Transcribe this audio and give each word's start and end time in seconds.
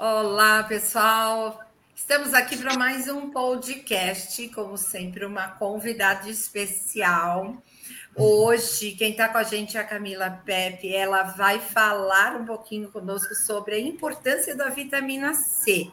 Olá, 0.00 0.62
pessoal. 0.62 1.60
Estamos 1.92 2.32
aqui 2.32 2.56
para 2.56 2.78
mais 2.78 3.08
um 3.08 3.30
podcast, 3.30 4.48
como 4.50 4.78
sempre, 4.78 5.24
uma 5.24 5.48
convidada 5.48 6.30
especial. 6.30 7.60
Hoje, 8.14 8.92
quem 8.92 9.10
está 9.10 9.28
com 9.28 9.38
a 9.38 9.42
gente 9.42 9.76
é 9.76 9.80
a 9.80 9.84
Camila 9.84 10.30
Pepe. 10.44 10.94
Ela 10.94 11.24
vai 11.24 11.58
falar 11.58 12.36
um 12.36 12.46
pouquinho 12.46 12.88
conosco 12.92 13.34
sobre 13.34 13.74
a 13.74 13.80
importância 13.80 14.54
da 14.54 14.68
vitamina 14.68 15.34
C, 15.34 15.90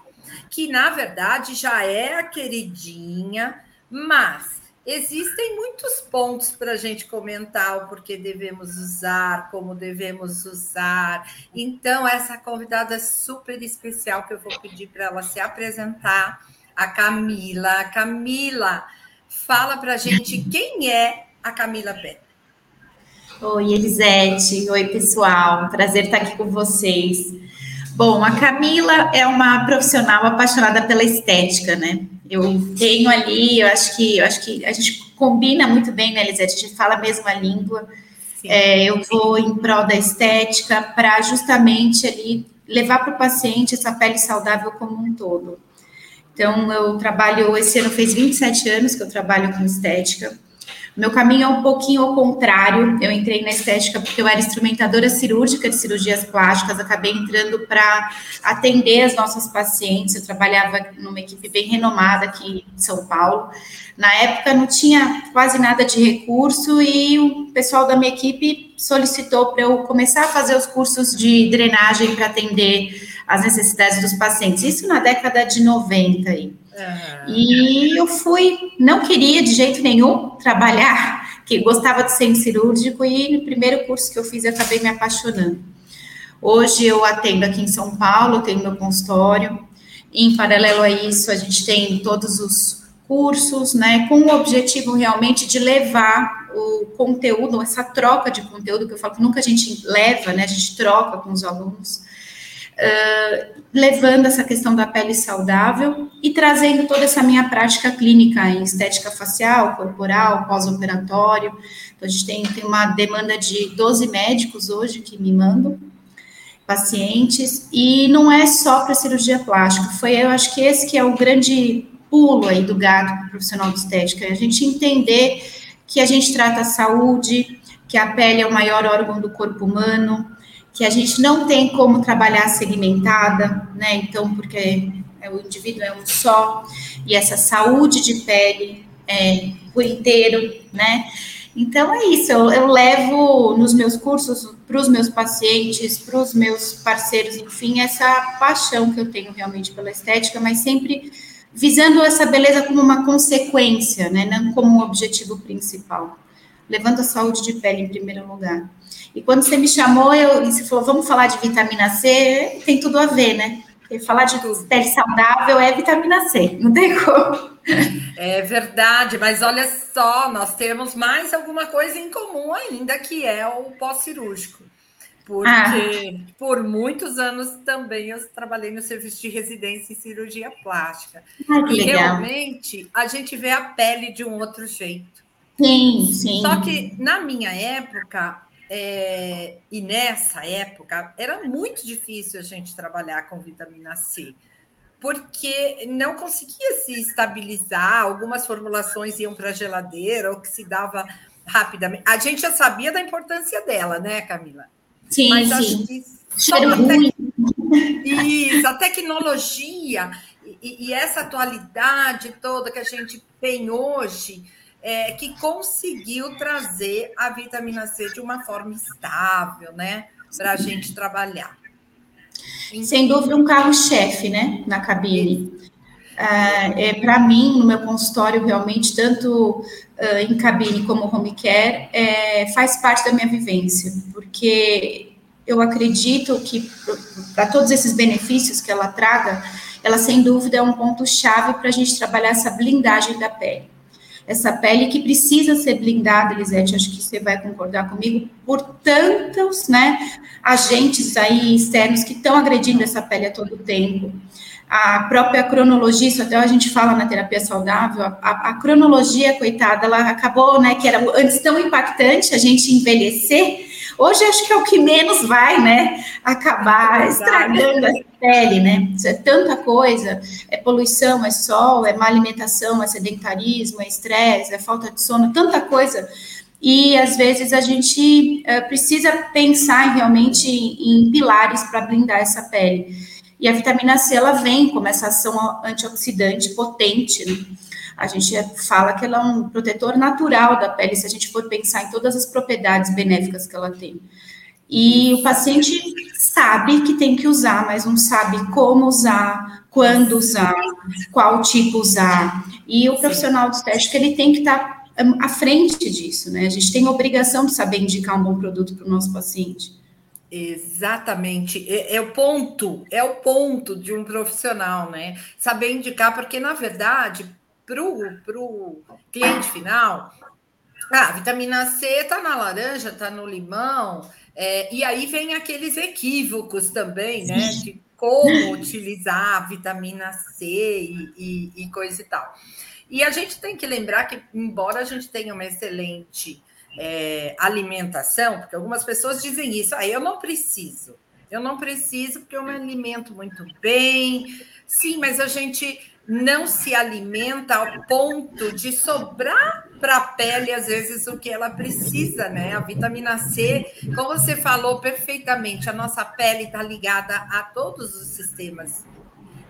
que 0.52 0.68
na 0.68 0.92
verdade 0.92 1.56
já 1.56 1.84
é 1.84 2.20
a 2.20 2.24
queridinha, 2.24 3.60
mas 3.90 4.62
Existem 4.86 5.56
muitos 5.56 6.02
pontos 6.12 6.52
para 6.52 6.74
a 6.74 6.76
gente 6.76 7.06
comentar 7.06 7.78
o 7.78 7.88
porquê 7.88 8.18
devemos 8.18 8.78
usar, 8.78 9.50
como 9.50 9.74
devemos 9.74 10.46
usar. 10.46 11.28
Então, 11.56 12.08
essa 12.08 12.38
convidada 12.38 12.94
é 12.94 13.00
super 13.00 13.64
especial 13.64 14.28
que 14.28 14.34
eu 14.36 14.40
vou 14.40 14.60
pedir 14.60 14.88
para 14.88 15.06
ela 15.06 15.24
se 15.24 15.40
apresentar, 15.40 16.40
a 16.76 16.88
Camila. 16.88 17.86
Camila, 17.86 18.86
fala 19.28 19.78
para 19.78 19.93
a 19.93 19.98
gente 19.98 20.43
quem 20.52 20.92
é 20.92 21.28
a 21.42 21.52
Camila 21.52 21.93
Pé. 21.96 22.20
Oi, 23.42 23.74
Elisete. 23.74 24.70
Oi, 24.70 24.88
pessoal. 24.90 25.68
Prazer 25.70 26.06
estar 26.06 26.18
aqui 26.18 26.38
com 26.38 26.52
vocês. 26.52 27.34
Bom, 27.96 28.24
a 28.24 28.40
Camila 28.40 29.12
é 29.15 29.26
uma 29.26 29.65
profissional 29.65 30.26
apaixonada 30.26 30.84
pela 30.84 31.04
estética, 31.04 31.76
né? 31.76 32.06
Eu 32.30 32.75
tenho 32.78 33.09
ali, 33.09 33.59
eu 33.59 33.67
acho 33.67 33.95
que, 33.95 34.17
eu 34.17 34.25
acho 34.25 34.44
que 34.44 34.66
a 34.66 34.72
gente 34.72 35.14
combina 35.16 35.67
muito 35.67 35.92
bem, 35.92 36.14
né, 36.14 36.23
Elisete? 36.23 36.56
A 36.56 36.67
gente 36.67 36.75
fala 36.75 36.95
a 36.95 37.00
mesma 37.00 37.34
língua. 37.34 37.88
É, 38.44 38.86
eu 38.86 39.02
vou 39.09 39.38
em 39.38 39.56
prol 39.56 39.86
da 39.86 39.95
estética 39.95 40.81
para 40.81 41.22
justamente 41.22 42.08
ali 42.08 42.45
levar 42.67 43.00
para 43.00 43.14
o 43.14 43.17
paciente 43.17 43.75
essa 43.75 43.94
pele 43.94 44.17
saudável 44.17 44.72
como 44.72 45.03
um 45.03 45.14
todo. 45.14 45.59
Então, 46.34 46.72
eu 46.72 46.98
trabalho, 46.98 47.56
esse 47.56 47.80
ano 47.80 47.90
fez 47.90 48.14
27 48.14 48.70
anos 48.70 48.96
que 48.96 49.03
eu 49.03 49.09
trabalho 49.09 49.53
com 49.56 49.64
estética. 49.64 50.38
Meu 50.96 51.12
caminho 51.12 51.44
é 51.44 51.48
um 51.48 51.62
pouquinho 51.62 52.04
ao 52.04 52.16
contrário. 52.16 52.98
Eu 53.02 53.12
entrei 53.12 53.42
na 53.42 53.50
estética 53.50 54.00
porque 54.00 54.22
eu 54.22 54.28
era 54.28 54.40
instrumentadora 54.40 55.10
cirúrgica 55.10 55.70
de 55.70 55.76
cirurgias 55.76 56.24
plásticas, 56.24 56.80
acabei 56.80 57.12
entrando 57.12 57.60
para 57.68 58.12
atender 58.42 59.02
as 59.02 59.14
nossas 59.14 59.48
pacientes. 59.48 60.16
Eu 60.16 60.26
trabalhava 60.26 60.80
numa 60.98 61.20
equipe 61.20 61.50
bem 61.50 61.68
renomada 61.68 62.26
aqui 62.26 62.64
em 62.74 62.78
São 62.78 63.06
Paulo. 63.08 63.50
Na 63.98 64.14
época 64.16 64.54
não 64.54 64.68
tinha 64.68 65.24
quase 65.34 65.60
nada 65.60 65.84
de 65.84 66.02
recurso 66.02 66.82
e 66.82 67.20
o 67.20 67.52
pessoal 67.54 67.88
da 67.88 67.98
minha 67.98 68.14
equipe 68.14 68.74
solicitou 68.78 69.48
para 69.48 69.64
eu 69.64 69.80
começar 69.80 70.22
a 70.22 70.28
fazer 70.28 70.56
os 70.56 70.66
cursos 70.66 71.14
de 71.14 71.50
drenagem 71.50 72.16
para 72.16 72.28
atender 72.28 73.02
as 73.28 73.44
necessidades 73.44 74.02
dos 74.02 74.14
pacientes. 74.14 74.64
Isso 74.64 74.88
na 74.88 75.00
década 75.00 75.44
de 75.44 75.62
90 75.62 76.30
aí. 76.30 76.54
E 77.28 77.98
eu 77.98 78.08
fui, 78.08 78.58
não 78.80 79.02
queria 79.02 79.42
de 79.42 79.54
jeito 79.54 79.81
nenhum 79.81 80.31
trabalhar, 80.31 81.44
que 81.45 81.59
gostava 81.59 82.04
de 82.04 82.12
ser 82.12 82.36
cirúrgico, 82.36 83.06
e 83.06 83.38
no 83.38 83.45
primeiro 83.45 83.86
curso 83.86 84.12
que 84.12 84.20
eu 84.20 84.23
fiz, 84.23 84.44
eu 84.44 84.52
acabei 84.52 84.80
me 84.80 84.90
apaixonando. 84.90 85.59
Hoje 86.42 86.86
eu 86.86 87.03
atendo 87.06 87.46
aqui 87.46 87.62
em 87.62 87.68
São 87.68 87.96
Paulo, 87.96 88.42
tenho 88.42 88.59
meu 88.59 88.76
consultório. 88.76 89.59
Em 90.14 90.36
paralelo 90.36 90.81
a 90.81 90.90
isso, 90.90 91.31
a 91.31 91.36
gente 91.36 91.66
tem 91.66 92.00
todos 92.00 92.40
os 92.40 92.84
cursos, 93.08 93.73
né, 93.73 94.08
com 94.08 94.20
o 94.22 94.36
objetivo 94.36 94.96
realmente 94.96 95.46
de 95.46 95.59
levar 95.59 96.50
o 96.56 96.86
conteúdo, 96.98 97.62
essa 97.62 97.84
troca 97.84 98.31
de 98.31 98.42
conteúdo 98.42 98.88
que 98.88 98.94
eu 98.94 98.98
falo 98.98 99.16
que 99.16 99.22
nunca 99.22 99.40
a 99.40 99.44
gente 99.44 99.86
leva, 99.86 100.34
né, 100.34 100.44
a 100.44 100.48
gente 100.48 100.76
troca 100.76 101.18
com 101.18 101.31
os 101.31 101.44
alunos, 101.44 102.02
uh, 102.78 103.62
levando 103.73 104.26
essa 104.26 104.44
questão 104.44 104.76
da 104.76 104.88
pele 104.88 105.14
saudável 105.14 106.09
e 106.22 106.31
trazendo 106.31 106.88
toda 106.88 107.04
essa 107.04 107.22
minha 107.22 107.50
prática 107.50 107.92
clínica 107.92 108.48
em 108.50 108.64
estética 108.64 109.12
facial, 109.12 109.76
corporal, 109.76 110.45
pós-operatório. 110.45 111.52
Então, 111.96 112.08
a 112.08 112.08
gente 112.08 112.25
tem, 112.25 112.44
tem 112.44 112.63
uma 112.63 112.88
demanda 112.88 113.38
de 113.38 113.69
12 113.75 114.08
médicos 114.08 114.69
hoje 114.69 115.00
que 115.00 115.22
me 115.22 115.34
mandam 115.34 115.80
pacientes, 116.66 117.69
e 117.72 118.08
não 118.08 118.31
é 118.31 118.47
só 118.47 118.86
para 118.86 118.96
cirurgia 118.96 119.38
plástica, 119.38 119.88
foi, 119.94 120.16
eu 120.16 120.30
acho 120.30 120.56
que 120.56 120.62
esse 120.62 120.88
que 120.88 120.97
é 120.97 121.03
o 121.03 121.16
grande 121.16 121.86
pulo 122.09 122.47
aí 122.47 122.63
do 122.63 122.74
gato 122.74 123.30
profissional 123.30 123.72
de 123.72 123.80
estética, 123.80 124.25
é 124.25 124.31
a 124.31 124.36
gente 124.36 124.66
entender 124.66 125.44
que 125.86 126.00
a 126.00 126.06
gente 126.06 126.34
trata 126.34 126.62
a 126.62 126.63
saúde, 126.63 127.62
que 127.88 127.97
a 127.97 128.13
pele 128.13 128.42
é 128.42 128.47
o 128.47 128.53
maior 128.53 128.84
órgão 128.86 129.22
do 129.22 129.30
corpo 129.30 129.66
humano, 129.66 130.34
que 130.75 130.86
a 130.86 130.90
gente 130.90 131.22
não 131.22 131.47
tem 131.47 131.69
como 131.69 132.02
trabalhar 132.02 132.50
segmentada, 132.50 133.68
né? 133.74 133.96
Então, 133.96 134.36
porque 134.36 134.91
é, 135.22 135.31
o 135.31 135.40
indivíduo 135.40 135.81
é 135.81 135.94
um 135.94 136.06
só, 136.06 136.63
e 137.08 137.16
essa 137.16 137.38
saúde 137.38 138.03
de 138.03 138.16
pele 138.25 138.86
é 139.08 139.52
por 139.74 139.84
inteiro, 139.84 140.53
né? 140.74 141.06
Então 141.56 141.94
é 141.94 142.08
isso, 142.08 142.30
eu, 142.34 142.52
eu 142.52 142.68
levo 142.68 143.58
nos 143.58 143.74
meus 143.74 143.96
cursos 143.96 144.53
para 144.68 144.78
os 144.78 144.90
meus 144.90 145.08
pacientes, 145.08 145.97
para 145.97 146.19
os 146.19 146.34
meus 146.34 146.74
parceiros, 146.74 147.38
enfim, 147.38 147.80
essa 147.80 148.36
paixão 148.38 148.92
que 148.92 149.00
eu 149.00 149.09
tenho 149.09 149.31
realmente 149.31 149.72
pela 149.72 149.90
estética, 149.90 150.42
mas 150.42 150.57
sempre 150.57 151.13
visando 151.53 152.02
essa 152.02 152.25
beleza 152.25 152.63
como 152.63 152.81
uma 152.81 153.06
consequência, 153.06 154.09
né? 154.09 154.25
Não 154.25 154.52
como 154.52 154.68
um 154.68 154.81
objetivo 154.81 155.38
principal. 155.38 156.19
Levando 156.70 157.02
a 157.02 157.03
saúde 157.03 157.44
de 157.44 157.53
pele 157.53 157.81
em 157.81 157.88
primeiro 157.88 158.28
lugar. 158.28 158.70
E 159.14 159.22
quando 159.22 159.44
você 159.44 159.56
me 159.56 159.68
chamou, 159.68 160.14
eu, 160.14 160.44
e 160.44 160.52
você 160.52 160.66
falou, 160.66 160.84
vamos 160.84 161.08
falar 161.08 161.28
de 161.28 161.38
vitamina 161.38 161.90
C, 161.90 162.62
tem 162.66 162.80
tudo 162.80 163.00
a 163.00 163.06
ver, 163.06 163.36
né? 163.36 163.64
Porque 163.80 164.00
falar 164.00 164.26
de 164.26 164.40
pele 164.68 164.86
saudável 164.86 165.59
é 165.59 165.72
vitamina 165.72 166.28
C, 166.30 166.58
não 166.59 166.74
tem 166.74 166.96
como. 167.00 167.56
É 168.18 168.42
verdade, 168.42 169.18
mas 169.18 169.42
olha 169.42 169.68
só, 169.68 170.31
nós 170.31 170.56
temos 170.56 170.96
mais 170.96 171.34
alguma 171.34 171.68
coisa 171.68 171.98
em 171.98 172.09
comum 172.12 172.54
ainda, 172.54 172.98
que 173.00 173.25
é 173.25 173.48
o 173.48 173.72
pós-cirúrgico. 173.72 174.64
Porque 175.25 175.50
ah. 175.50 176.31
por 176.38 176.64
muitos 176.64 177.18
anos 177.18 177.50
também 177.66 178.09
eu 178.09 178.28
trabalhei 178.30 178.70
no 178.70 178.81
serviço 178.81 179.22
de 179.22 179.30
residência 179.30 179.94
em 179.94 179.96
cirurgia 179.96 180.52
plástica. 180.64 181.24
Ah, 181.50 181.59
e 181.68 181.78
legal. 181.78 181.86
realmente 181.86 182.88
a 182.94 183.08
gente 183.08 183.36
vê 183.36 183.50
a 183.50 183.62
pele 183.62 184.12
de 184.12 184.24
um 184.24 184.38
outro 184.40 184.68
jeito. 184.68 185.25
Sim, 185.58 186.12
sim. 186.14 186.42
Só 186.42 186.60
que 186.62 186.96
na 186.98 187.22
minha 187.22 187.52
época, 187.52 188.42
é, 188.70 189.58
e 189.72 189.82
nessa 189.82 190.46
época 190.46 191.14
era 191.18 191.44
muito 191.44 191.86
difícil 191.86 192.40
a 192.40 192.44
gente 192.44 192.76
trabalhar 192.76 193.30
com 193.30 193.40
vitamina 193.40 193.96
C, 193.96 194.36
porque 195.00 195.86
não 195.88 196.16
conseguia 196.16 196.84
se 196.84 197.00
estabilizar, 197.00 198.02
algumas 198.02 198.46
formulações 198.46 199.20
iam 199.20 199.34
para 199.34 199.50
a 199.50 199.54
geladeira 199.54 200.32
ou 200.32 200.42
que 200.42 200.48
se 200.48 200.66
dava 200.66 201.08
rapidamente. 201.46 202.04
A 202.06 202.18
gente 202.18 202.42
já 202.42 202.52
sabia 202.52 202.92
da 202.92 203.00
importância 203.00 203.62
dela, 203.66 204.00
né, 204.00 204.22
Camila? 204.22 204.66
Sim, 205.10 205.30
Mas 205.30 205.50
sim. 205.50 205.86
que 205.86 206.04
só 206.38 206.56
a 206.56 206.76
Isso, 208.04 208.68
a 208.68 208.74
tecnologia 208.74 210.12
e, 210.62 210.88
e 210.88 210.94
essa 210.94 211.22
atualidade 211.22 212.36
toda 212.42 212.72
que 212.72 212.80
a 212.80 212.84
gente 212.84 213.24
tem 213.40 213.70
hoje 213.70 214.44
é, 214.85 215.13
que 215.13 215.29
conseguiu 215.40 216.38
trazer 216.38 217.12
a 217.18 217.31
vitamina 217.31 217.88
C 217.88 218.07
de 218.13 218.22
uma 218.22 218.44
forma 218.44 218.75
estável, 218.75 219.73
né? 219.73 220.06
Para 220.38 220.51
a 220.51 220.56
gente 220.56 220.94
trabalhar. 220.94 221.57
Sem 222.84 223.07
dúvida, 223.07 223.35
um 223.35 223.44
carro-chefe, 223.44 224.29
né? 224.29 224.63
Na 224.68 224.79
cabine. 224.81 225.51
É, 226.16 226.90
é 226.90 226.94
para 227.01 227.18
mim, 227.18 227.57
no 227.57 227.66
meu 227.66 227.79
consultório, 227.79 228.45
realmente, 228.45 228.95
tanto 228.95 229.66
em 230.19 230.38
cabine 230.38 230.84
como 230.84 231.06
home 231.06 231.34
care, 231.34 231.90
é, 231.91 232.51
faz 232.53 232.78
parte 232.78 233.06
da 233.06 233.12
minha 233.12 233.28
vivência, 233.28 233.91
porque 234.13 235.13
eu 235.47 235.62
acredito 235.62 236.40
que, 236.41 236.69
para 237.34 237.47
todos 237.47 237.72
esses 237.72 237.94
benefícios 237.94 238.62
que 238.62 238.69
ela 238.69 238.89
traga, 238.89 239.44
ela, 239.81 239.98
sem 239.98 240.21
dúvida, 240.21 240.57
é 240.57 240.62
um 240.62 240.74
ponto-chave 240.74 241.56
para 241.56 241.69
a 241.69 241.71
gente 241.71 241.98
trabalhar 241.98 242.30
essa 242.30 242.51
blindagem 242.51 243.18
da 243.18 243.30
pele 243.30 243.75
essa 244.27 244.51
pele 244.54 244.88
que 244.88 245.01
precisa 245.01 245.56
ser 245.56 245.75
blindada, 245.75 246.33
Elisete, 246.33 246.75
acho 246.75 246.89
que 246.89 247.01
você 247.01 247.19
vai 247.19 247.39
concordar 247.39 247.89
comigo, 247.89 248.27
por 248.45 248.62
tantos 248.83 249.68
né, 249.68 249.98
agentes 250.42 251.16
aí 251.16 251.56
externos 251.56 252.04
que 252.04 252.13
estão 252.13 252.36
agredindo 252.36 252.83
essa 252.83 253.01
pele 253.01 253.27
a 253.27 253.31
todo 253.31 253.57
tempo. 253.57 254.12
A 254.68 255.04
própria 255.04 255.44
cronologia, 255.44 256.07
isso 256.07 256.24
até 256.24 256.36
a 256.36 256.48
gente 256.48 256.72
fala 256.72 256.94
na 256.94 257.06
terapia 257.06 257.39
saudável, 257.39 258.04
a, 258.04 258.18
a, 258.19 258.50
a 258.50 258.54
cronologia, 258.56 259.38
coitada, 259.38 259.86
ela 259.86 260.10
acabou, 260.10 260.60
né, 260.60 260.74
que 260.74 260.88
era 260.88 261.00
antes 261.16 261.39
tão 261.39 261.60
impactante 261.60 262.33
a 262.33 262.38
gente 262.39 262.74
envelhecer, 262.74 263.75
Hoje 263.98 264.24
acho 264.26 264.46
que 264.46 264.54
é 264.54 264.56
o 264.56 264.64
que 264.64 264.78
menos 264.78 265.28
vai, 265.28 265.62
né? 265.62 266.04
Acabar 266.24 267.06
é 267.06 267.10
estragando 267.10 267.88
a 267.88 267.92
pele, 268.20 268.60
né? 268.60 268.90
Isso 268.96 269.08
é 269.08 269.14
tanta 269.14 269.58
coisa, 269.58 270.22
é 270.50 270.58
poluição, 270.58 271.26
é 271.26 271.32
sol, 271.32 271.86
é 271.86 271.94
má 271.94 272.08
alimentação, 272.08 272.82
é 272.82 272.88
sedentarismo, 272.88 273.82
é 273.82 273.88
estresse, 273.88 274.54
é 274.54 274.60
falta 274.60 274.92
de 274.92 275.02
sono, 275.02 275.32
tanta 275.32 275.62
coisa. 275.62 276.08
E 276.62 276.98
às 276.98 277.16
vezes 277.16 277.54
a 277.54 277.62
gente 277.62 278.44
uh, 278.48 278.68
precisa 278.68 279.12
pensar 279.34 279.94
realmente 279.94 280.50
em, 280.50 281.08
em 281.08 281.12
pilares 281.12 281.64
para 281.64 281.82
blindar 281.82 282.20
essa 282.20 282.44
pele. 282.44 282.96
E 283.40 283.48
a 283.48 283.52
vitamina 283.52 283.98
C, 283.98 284.16
ela 284.16 284.32
vem 284.32 284.70
como 284.70 284.88
essa 284.88 285.08
ação 285.08 285.62
antioxidante 285.64 286.56
potente, 286.56 287.26
né? 287.26 287.46
A 287.97 288.07
gente 288.07 288.33
fala 288.68 288.94
que 288.94 289.06
ela 289.06 289.18
é 289.18 289.21
um 289.21 289.50
protetor 289.50 289.97
natural 289.97 290.59
da 290.59 290.69
pele, 290.69 290.95
se 290.95 291.06
a 291.06 291.09
gente 291.09 291.31
for 291.31 291.47
pensar 291.47 291.83
em 291.83 291.92
todas 291.92 292.15
as 292.15 292.25
propriedades 292.25 292.94
benéficas 292.94 293.47
que 293.47 293.56
ela 293.56 293.71
tem. 293.71 294.00
E 294.69 295.13
o 295.13 295.24
paciente 295.24 295.94
sabe 296.18 296.81
que 296.81 296.95
tem 296.95 297.15
que 297.15 297.27
usar, 297.27 297.65
mas 297.65 297.86
não 297.86 297.95
sabe 297.95 298.51
como 298.51 298.86
usar, 298.88 299.65
quando 299.69 300.18
usar, 300.18 300.56
qual 301.12 301.42
tipo 301.42 301.80
usar. 301.80 302.45
E 302.68 302.89
o 302.89 302.97
profissional 302.97 303.50
de 303.50 303.57
estética, 303.57 303.98
ele 303.98 304.15
tem 304.15 304.31
que 304.33 304.39
estar 304.39 304.86
hum, 305.00 305.18
à 305.21 305.30
frente 305.30 305.89
disso, 305.89 306.31
né? 306.31 306.48
A 306.48 306.50
gente 306.50 306.71
tem 306.71 306.86
a 306.88 306.91
obrigação 306.91 307.45
de 307.45 307.53
saber 307.53 307.80
indicar 307.80 308.19
um 308.19 308.24
bom 308.24 308.39
produto 308.39 308.75
para 308.75 308.88
o 308.88 308.89
nosso 308.89 309.13
paciente. 309.13 309.74
Exatamente, 310.31 311.65
é, 311.69 311.95
é, 311.95 312.01
o 312.01 312.12
ponto, 312.12 312.83
é 312.91 313.03
o 313.03 313.15
ponto 313.15 313.75
de 313.75 313.94
um 313.94 314.03
profissional, 314.03 314.89
né? 314.89 315.18
Saber 315.38 315.71
indicar, 315.71 316.15
porque 316.15 316.39
na 316.39 316.53
verdade, 316.53 317.25
para 317.65 317.81
o 317.81 318.81
cliente 319.12 319.51
final, 319.51 320.13
ah, 320.91 321.09
a 321.09 321.12
vitamina 321.13 321.65
C 321.65 321.85
está 321.88 322.21
na 322.21 322.35
laranja, 322.35 322.89
está 322.89 323.09
no 323.09 323.25
limão, 323.25 324.09
é, 324.35 324.73
e 324.73 324.83
aí 324.83 325.06
vem 325.06 325.33
aqueles 325.33 325.77
equívocos 325.77 326.69
também, 326.69 327.25
né? 327.25 327.50
De 327.63 327.81
como 327.95 328.51
utilizar 328.51 329.35
a 329.35 329.39
vitamina 329.47 330.12
C 330.13 330.45
e, 330.45 331.13
e, 331.17 331.63
e 331.63 331.71
coisa 331.71 332.01
e 332.01 332.06
tal. 332.06 332.35
E 332.89 333.01
a 333.01 333.09
gente 333.09 333.39
tem 333.39 333.56
que 333.56 333.65
lembrar 333.65 334.06
que, 334.06 334.21
embora 334.33 334.81
a 334.81 334.83
gente 334.83 335.09
tenha 335.09 335.33
uma 335.33 335.45
excelente 335.45 336.44
é, 336.77 337.35
alimentação, 337.39 338.39
porque 338.41 338.56
algumas 338.56 338.83
pessoas 338.83 339.23
dizem 339.23 339.57
isso, 339.57 339.73
aí 339.75 339.91
ah, 339.91 339.95
eu 339.95 340.00
não 340.00 340.19
preciso, 340.19 340.95
eu 341.31 341.41
não 341.41 341.57
preciso 341.57 342.19
porque 342.19 342.35
eu 342.35 342.44
me 342.44 342.51
alimento 342.51 343.13
muito 343.13 343.44
bem. 343.59 344.39
Sim, 344.67 344.97
mas 344.97 345.19
a 345.19 345.27
gente 345.27 345.79
não 346.07 346.46
se 346.46 346.75
alimenta 346.75 347.56
ao 347.56 347.84
ponto 347.84 348.52
de 348.52 348.72
sobrar 348.72 349.68
para 349.80 349.98
a 349.98 350.02
pele, 350.02 350.52
às 350.52 350.68
vezes, 350.68 351.07
o 351.07 351.18
que 351.18 351.30
ela 351.30 351.50
precisa, 351.50 352.30
né? 352.30 352.56
A 352.56 352.60
vitamina 352.60 353.18
C, 353.18 353.66
como 353.96 354.10
você 354.10 354.36
falou 354.36 354.80
perfeitamente, 354.80 355.69
a 355.69 355.74
nossa 355.74 356.04
pele 356.06 356.44
está 356.44 356.62
ligada 356.62 357.16
a 357.16 357.44
todos 357.44 357.96
os 357.96 358.07
sistemas. 358.10 358.84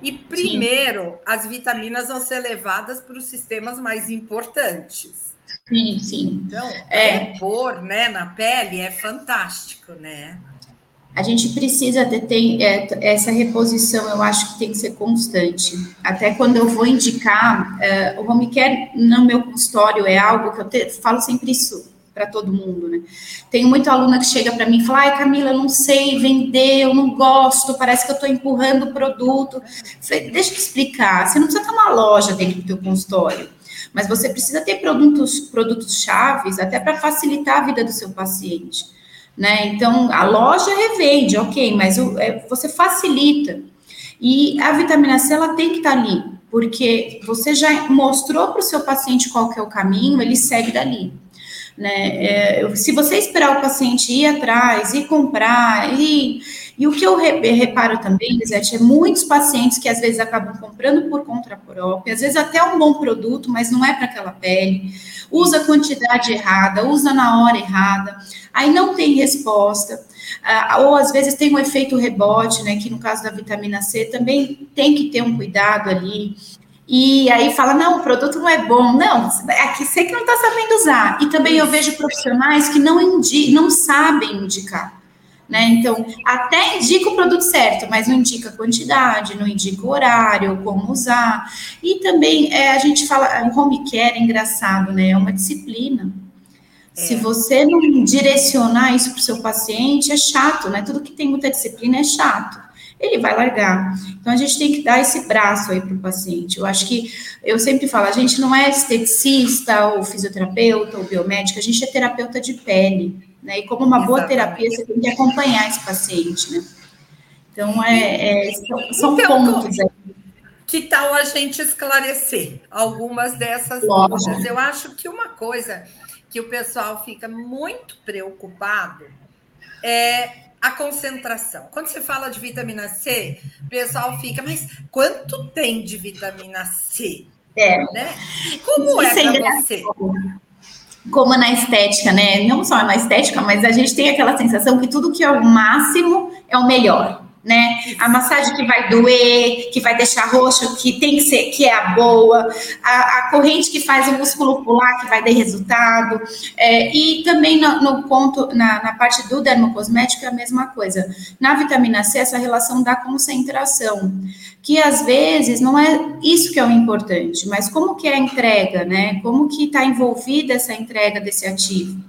E 0.01 0.11
primeiro, 0.11 1.11
sim. 1.11 1.17
as 1.25 1.45
vitaminas 1.45 2.07
vão 2.07 2.19
ser 2.19 2.39
levadas 2.39 2.99
para 2.99 3.17
os 3.17 3.25
sistemas 3.25 3.79
mais 3.79 4.09
importantes. 4.09 5.35
Sim, 5.67 5.99
sim. 5.99 6.43
Então, 6.45 6.67
é, 6.89 7.37
pôr 7.39 7.81
né, 7.81 8.09
na 8.09 8.27
pele 8.27 8.79
é 8.79 8.91
fantástico, 8.91 9.93
né? 9.93 10.39
A 11.15 11.23
gente 11.23 11.49
precisa 11.49 12.05
ter 12.05 12.21
tem, 12.21 12.61
é, 12.61 12.87
essa 13.01 13.31
reposição, 13.31 14.09
eu 14.09 14.21
acho 14.21 14.53
que 14.53 14.59
tem 14.59 14.71
que 14.71 14.77
ser 14.77 14.91
constante. 14.95 15.77
Até 16.03 16.33
quando 16.33 16.57
eu 16.57 16.67
vou 16.67 16.85
indicar, 16.85 17.77
é, 17.81 18.19
o 18.19 18.29
home 18.29 18.53
care 18.53 18.91
no 18.95 19.25
meu 19.25 19.43
consultório 19.43 20.05
é 20.05 20.17
algo 20.17 20.51
que 20.51 20.61
eu 20.61 20.65
te, 20.65 20.89
falo 21.01 21.21
sempre 21.21 21.51
isso 21.51 21.93
para 22.13 22.27
todo 22.27 22.51
mundo, 22.51 22.87
né? 22.87 23.01
Tenho 23.51 23.67
muita 23.67 23.91
aluna 23.91 24.19
que 24.19 24.25
chega 24.25 24.51
para 24.53 24.65
mim 24.65 24.79
e 24.79 24.85
fala: 24.85 24.99
ai, 24.99 25.17
Camila, 25.17 25.51
eu 25.51 25.57
não 25.57 25.69
sei 25.69 26.19
vender, 26.19 26.81
eu 26.81 26.93
não 26.93 27.15
gosto, 27.15 27.73
parece 27.75 28.05
que 28.05 28.11
eu 28.11 28.15
estou 28.15 28.29
empurrando 28.29 28.87
o 28.87 28.93
produto. 28.93 29.61
falei, 30.01 30.31
deixa 30.31 30.49
eu 30.49 30.55
te 30.55 30.61
explicar, 30.61 31.27
você 31.27 31.39
não 31.39 31.47
precisa 31.47 31.65
ter 31.65 31.71
uma 31.73 31.89
loja 31.89 32.33
dentro 32.33 32.61
do 32.61 32.67
teu 32.67 32.77
consultório 32.77 33.55
mas 33.95 34.09
você 34.09 34.27
precisa 34.27 34.59
ter 34.59 34.81
produtos, 34.81 35.39
produtos 35.39 36.03
chaves 36.03 36.59
até 36.59 36.81
para 36.81 36.99
facilitar 36.99 37.61
a 37.61 37.65
vida 37.65 37.81
do 37.81 37.93
seu 37.93 38.09
paciente. 38.09 38.93
Né? 39.37 39.67
Então, 39.67 40.11
a 40.11 40.23
loja 40.23 40.73
revende, 40.73 41.37
ok, 41.37 41.75
mas 41.75 41.97
o, 41.97 42.17
é, 42.17 42.45
você 42.49 42.69
facilita. 42.69 43.59
E 44.19 44.59
a 44.61 44.71
vitamina 44.71 45.19
C, 45.19 45.33
ela 45.33 45.55
tem 45.55 45.71
que 45.71 45.77
estar 45.77 45.91
tá 45.91 45.99
ali, 45.99 46.23
porque 46.49 47.19
você 47.25 47.53
já 47.53 47.89
mostrou 47.89 48.49
para 48.49 48.59
o 48.59 48.63
seu 48.63 48.79
paciente 48.81 49.29
qual 49.29 49.49
que 49.49 49.59
é 49.59 49.61
o 49.61 49.67
caminho, 49.67 50.21
ele 50.21 50.37
segue 50.37 50.71
dali. 50.71 51.11
Né? 51.77 52.25
É, 52.25 52.75
se 52.75 52.93
você 52.93 53.17
esperar 53.17 53.57
o 53.57 53.61
paciente 53.61 54.13
ir 54.13 54.25
atrás, 54.25 54.93
e 54.93 55.03
comprar, 55.03 55.99
e 55.99 56.39
e 56.77 56.87
o 56.87 56.91
que 56.91 57.05
eu 57.05 57.15
reparo 57.15 57.97
também, 57.99 58.37
Lisete, 58.37 58.75
é 58.75 58.79
muitos 58.79 59.23
pacientes 59.23 59.77
que 59.77 59.87
às 59.87 60.01
vezes 60.01 60.19
acabam 60.19 60.57
comprando 60.57 61.09
por 61.09 61.23
conta 61.23 61.55
própria, 61.55 62.13
às 62.13 62.19
vezes 62.19 62.35
até 62.35 62.61
um 62.61 62.77
bom 62.77 62.95
produto, 62.95 63.49
mas 63.49 63.71
não 63.71 63.83
é 63.85 63.93
para 63.93 64.05
aquela 64.05 64.31
pele, 64.31 64.93
usa 65.31 65.57
a 65.57 65.63
quantidade 65.63 66.33
errada, 66.33 66.85
usa 66.85 67.13
na 67.13 67.43
hora 67.43 67.57
errada, 67.57 68.17
aí 68.55 68.71
não 68.71 68.95
tem 68.95 69.15
resposta. 69.15 70.01
Ah, 70.41 70.77
ou 70.79 70.95
às 70.95 71.11
vezes 71.11 71.35
tem 71.35 71.53
um 71.53 71.59
efeito 71.59 71.97
rebote, 71.97 72.63
né? 72.63 72.77
Que 72.77 72.89
no 72.89 72.97
caso 72.97 73.21
da 73.21 73.29
vitamina 73.29 73.81
C 73.81 74.05
também 74.05 74.67
tem 74.73 74.95
que 74.95 75.09
ter 75.09 75.21
um 75.21 75.35
cuidado 75.35 75.89
ali. 75.89 76.37
E 76.87 77.29
aí 77.31 77.53
fala, 77.53 77.73
não, 77.73 77.99
o 77.99 78.03
produto 78.03 78.39
não 78.39 78.47
é 78.47 78.65
bom. 78.65 78.93
Não, 78.93 79.29
é 79.49 79.73
você 79.75 80.05
que 80.05 80.13
não 80.13 80.21
está 80.21 80.37
sabendo 80.37 80.75
usar. 80.75 81.17
E 81.21 81.29
também 81.29 81.57
eu 81.57 81.67
vejo 81.67 81.97
profissionais 81.97 82.69
que 82.69 82.79
não, 82.79 83.01
indi 83.01 83.51
não 83.51 83.69
sabem 83.69 84.37
indicar. 84.37 85.01
Né? 85.49 85.63
Então, 85.65 86.05
até 86.25 86.77
indica 86.77 87.09
o 87.09 87.15
produto 87.15 87.41
certo, 87.41 87.87
mas 87.87 88.07
não 88.07 88.15
indica 88.15 88.49
a 88.49 88.51
quantidade, 88.51 89.37
não 89.37 89.47
indica 89.47 89.85
o 89.85 89.89
horário, 89.89 90.61
como 90.63 90.91
usar. 90.91 91.51
E 91.83 91.99
também 91.99 92.51
é, 92.51 92.71
a 92.71 92.79
gente 92.79 93.05
fala, 93.05 93.47
o 93.47 93.59
home 93.59 93.83
care 93.83 94.17
é 94.17 94.19
engraçado, 94.19 94.91
né? 94.91 95.09
É 95.09 95.17
uma 95.17 95.31
disciplina. 95.31 96.11
É. 96.97 97.01
Se 97.01 97.15
você 97.15 97.65
não 97.65 98.03
direcionar 98.03 98.95
isso 98.95 99.11
para 99.11 99.19
o 99.19 99.23
seu 99.23 99.41
paciente, 99.41 100.11
é 100.11 100.17
chato, 100.17 100.69
né? 100.69 100.81
Tudo 100.81 101.01
que 101.01 101.11
tem 101.11 101.27
muita 101.27 101.49
disciplina 101.49 101.97
é 101.97 102.03
chato. 102.03 102.63
Ele 102.97 103.19
vai 103.19 103.35
largar. 103.35 103.93
Então 104.19 104.31
a 104.31 104.37
gente 104.37 104.57
tem 104.57 104.71
que 104.71 104.81
dar 104.81 104.99
esse 104.99 105.27
braço 105.27 105.71
aí 105.71 105.81
para 105.81 105.93
o 105.93 105.99
paciente. 105.99 106.57
Eu 106.57 106.65
acho 106.65 106.87
que 106.87 107.11
eu 107.43 107.59
sempre 107.59 107.87
falo, 107.87 108.07
a 108.07 108.11
gente 108.11 108.39
não 108.39 108.55
é 108.55 108.69
esteticista 108.69 109.87
ou 109.89 110.03
fisioterapeuta 110.03 110.97
ou 110.97 111.03
biomédica, 111.03 111.59
a 111.59 111.63
gente 111.63 111.83
é 111.83 111.87
terapeuta 111.87 112.39
de 112.39 112.53
pele. 112.53 113.35
Né? 113.43 113.59
E 113.59 113.63
como 113.67 113.85
uma 113.85 113.97
Exatamente. 113.97 114.07
boa 114.07 114.27
terapia, 114.27 114.71
você 114.71 114.85
tem 114.85 114.99
que 114.99 115.09
acompanhar 115.09 115.69
esse 115.69 115.79
paciente, 115.81 116.51
né? 116.51 116.65
Então, 117.51 117.83
é, 117.83 118.49
é 118.49 118.53
são, 118.53 118.93
são 118.93 119.13
então, 119.13 119.45
pontos 119.45 119.79
aí. 119.79 119.87
Que 120.67 120.81
tal 120.81 121.13
a 121.13 121.23
gente 121.23 121.61
esclarecer 121.61 122.61
algumas 122.71 123.37
dessas 123.37 123.81
dúvidas? 123.81 124.43
Eu 124.43 124.57
acho 124.57 124.95
que 124.95 125.07
uma 125.07 125.29
coisa 125.29 125.83
que 126.35 126.39
o 126.41 126.49
pessoal 126.49 127.01
fica 127.05 127.29
muito 127.29 127.95
preocupado 128.03 129.05
é 129.81 130.49
a 130.61 130.71
concentração. 130.71 131.69
Quando 131.71 131.87
você 131.87 132.01
fala 132.01 132.27
de 132.27 132.41
vitamina 132.41 132.89
C, 132.89 133.39
o 133.65 133.69
pessoal 133.69 134.19
fica, 134.19 134.43
mas 134.43 134.67
quanto 134.91 135.47
tem 135.51 135.81
de 135.81 135.95
vitamina 135.95 136.65
C? 136.65 137.25
É. 137.55 137.77
Né? 137.93 138.13
Como 138.65 139.01
Isso 139.01 139.17
é 139.17 139.39
para 139.39 139.61
você? 139.61 139.81
como 141.09 141.37
na 141.37 141.53
estética, 141.53 142.11
né? 142.11 142.43
Não 142.43 142.65
só 142.65 142.83
na 142.83 142.97
estética, 142.97 143.39
mas 143.39 143.63
a 143.63 143.71
gente 143.71 143.95
tem 143.95 144.09
aquela 144.09 144.37
sensação 144.37 144.77
que 144.77 144.89
tudo 144.89 145.13
que 145.13 145.23
é 145.23 145.31
o 145.31 145.41
máximo 145.41 146.33
é 146.49 146.57
o 146.57 146.67
melhor 146.67 147.24
né? 147.45 147.77
A 147.99 148.09
massagem 148.09 148.55
que 148.55 148.65
vai 148.65 148.89
doer, 148.89 149.69
que 149.71 149.79
vai 149.79 149.95
deixar 149.95 150.25
roxo, 150.25 150.75
que 150.77 150.99
tem 150.99 151.17
que 151.17 151.21
ser, 151.21 151.51
que 151.51 151.63
é 151.63 151.71
a 151.71 151.89
boa, 151.89 152.49
a, 152.83 153.19
a 153.19 153.29
corrente 153.29 153.69
que 153.69 153.81
faz 153.81 154.07
o 154.07 154.13
músculo 154.13 154.63
pular, 154.63 154.99
que 154.99 155.07
vai 155.07 155.23
dar 155.23 155.29
resultado, 155.29 156.19
é, 156.57 156.91
e 156.91 157.23
também 157.23 157.61
no, 157.61 157.81
no 157.81 158.03
ponto, 158.07 158.47
na, 158.55 158.81
na, 158.81 158.93
parte 158.93 159.27
do 159.29 159.41
dermocosmético 159.41 160.25
é 160.25 160.29
a 160.29 160.31
mesma 160.31 160.67
coisa. 160.67 161.15
Na 161.39 161.53
vitamina 161.53 162.03
C, 162.03 162.17
essa 162.17 162.39
relação 162.39 162.81
da 162.81 162.95
concentração, 162.95 164.11
que 164.65 164.79
às 164.79 165.05
vezes 165.05 165.61
não 165.61 165.77
é 165.77 166.17
isso 166.23 166.51
que 166.51 166.59
é 166.59 166.65
o 166.65 166.71
importante, 166.71 167.47
mas 167.47 167.69
como 167.69 167.93
que 167.93 168.07
é 168.07 168.15
a 168.15 168.17
entrega, 168.17 168.83
né? 168.83 169.21
Como 169.21 169.47
que 169.47 169.65
está 169.65 169.85
envolvida 169.85 170.53
essa 170.53 170.73
entrega 170.73 171.21
desse 171.21 171.45
ativo. 171.45 172.03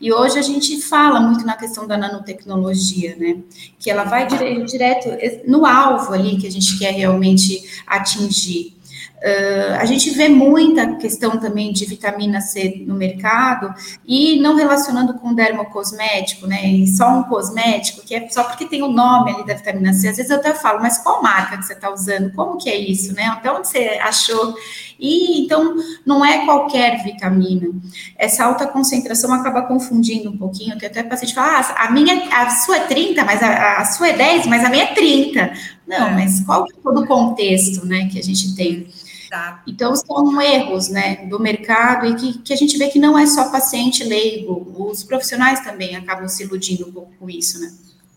E 0.00 0.10
hoje 0.10 0.38
a 0.38 0.42
gente 0.42 0.80
fala 0.80 1.20
muito 1.20 1.44
na 1.44 1.54
questão 1.54 1.86
da 1.86 1.98
nanotecnologia, 1.98 3.14
né? 3.14 3.36
Que 3.78 3.90
ela 3.90 4.04
vai 4.04 4.26
dire 4.26 4.64
direto 4.64 5.10
no 5.46 5.66
alvo 5.66 6.14
ali 6.14 6.38
que 6.38 6.46
a 6.46 6.50
gente 6.50 6.78
quer 6.78 6.94
realmente 6.94 7.62
atingir. 7.86 8.77
Uh, 9.18 9.74
a 9.80 9.84
gente 9.84 10.10
vê 10.10 10.28
muita 10.28 10.94
questão 10.94 11.38
também 11.38 11.72
de 11.72 11.84
vitamina 11.84 12.40
C 12.40 12.84
no 12.86 12.94
mercado 12.94 13.74
e 14.06 14.38
não 14.40 14.54
relacionando 14.54 15.14
com 15.14 15.34
dermocosmético, 15.34 16.46
né? 16.46 16.64
E 16.64 16.86
só 16.86 17.18
um 17.18 17.24
cosmético, 17.24 18.06
que 18.06 18.14
é 18.14 18.28
só 18.28 18.44
porque 18.44 18.66
tem 18.66 18.80
o 18.80 18.92
nome 18.92 19.32
ali 19.32 19.44
da 19.44 19.54
vitamina 19.54 19.92
C. 19.92 20.08
Às 20.08 20.18
vezes 20.18 20.30
eu 20.30 20.36
até 20.36 20.54
falo, 20.54 20.80
mas 20.80 20.98
qual 20.98 21.20
marca 21.20 21.58
que 21.58 21.66
você 21.66 21.72
está 21.72 21.92
usando? 21.92 22.32
Como 22.32 22.58
que 22.58 22.70
é 22.70 22.76
isso, 22.76 23.12
né? 23.12 23.24
Até 23.24 23.50
onde 23.50 23.66
você 23.66 23.98
achou? 24.00 24.54
E 25.00 25.44
então 25.44 25.74
não 26.06 26.24
é 26.24 26.44
qualquer 26.44 27.02
vitamina. 27.02 27.70
Essa 28.16 28.44
alta 28.44 28.68
concentração 28.68 29.32
acaba 29.32 29.62
confundindo 29.62 30.30
um 30.30 30.36
pouquinho. 30.36 30.78
Tem 30.78 30.88
até 30.88 31.02
paciente 31.02 31.34
fala, 31.34 31.58
ah, 31.58 31.86
a 31.86 31.90
minha, 31.90 32.22
a 32.32 32.50
sua 32.50 32.76
é 32.76 32.80
30, 32.86 33.24
mas 33.24 33.42
a, 33.42 33.78
a 33.78 33.84
sua 33.84 34.08
é 34.08 34.12
10, 34.16 34.46
mas 34.46 34.64
a 34.64 34.70
minha 34.70 34.84
é 34.84 34.94
30. 34.94 35.52
Não, 35.88 36.06
é. 36.08 36.10
mas 36.12 36.40
qual 36.42 36.64
é 36.64 36.82
todo 36.82 37.02
o 37.02 37.06
contexto, 37.06 37.84
né, 37.84 38.08
que 38.12 38.18
a 38.18 38.22
gente 38.22 38.54
tem? 38.54 38.86
Tá. 39.28 39.62
Então, 39.66 39.94
são 39.94 40.40
erros 40.40 40.88
né, 40.88 41.26
do 41.26 41.38
mercado 41.38 42.06
e 42.06 42.14
que, 42.14 42.38
que 42.38 42.52
a 42.52 42.56
gente 42.56 42.78
vê 42.78 42.88
que 42.88 42.98
não 42.98 43.18
é 43.18 43.26
só 43.26 43.50
paciente 43.50 44.02
leigo, 44.02 44.74
os 44.90 45.04
profissionais 45.04 45.60
também 45.60 45.96
acabam 45.96 46.26
se 46.28 46.44
iludindo 46.44 46.88
um 46.88 46.92
pouco 46.92 47.12
com 47.18 47.28
isso, 47.28 47.60
né? 47.60 47.70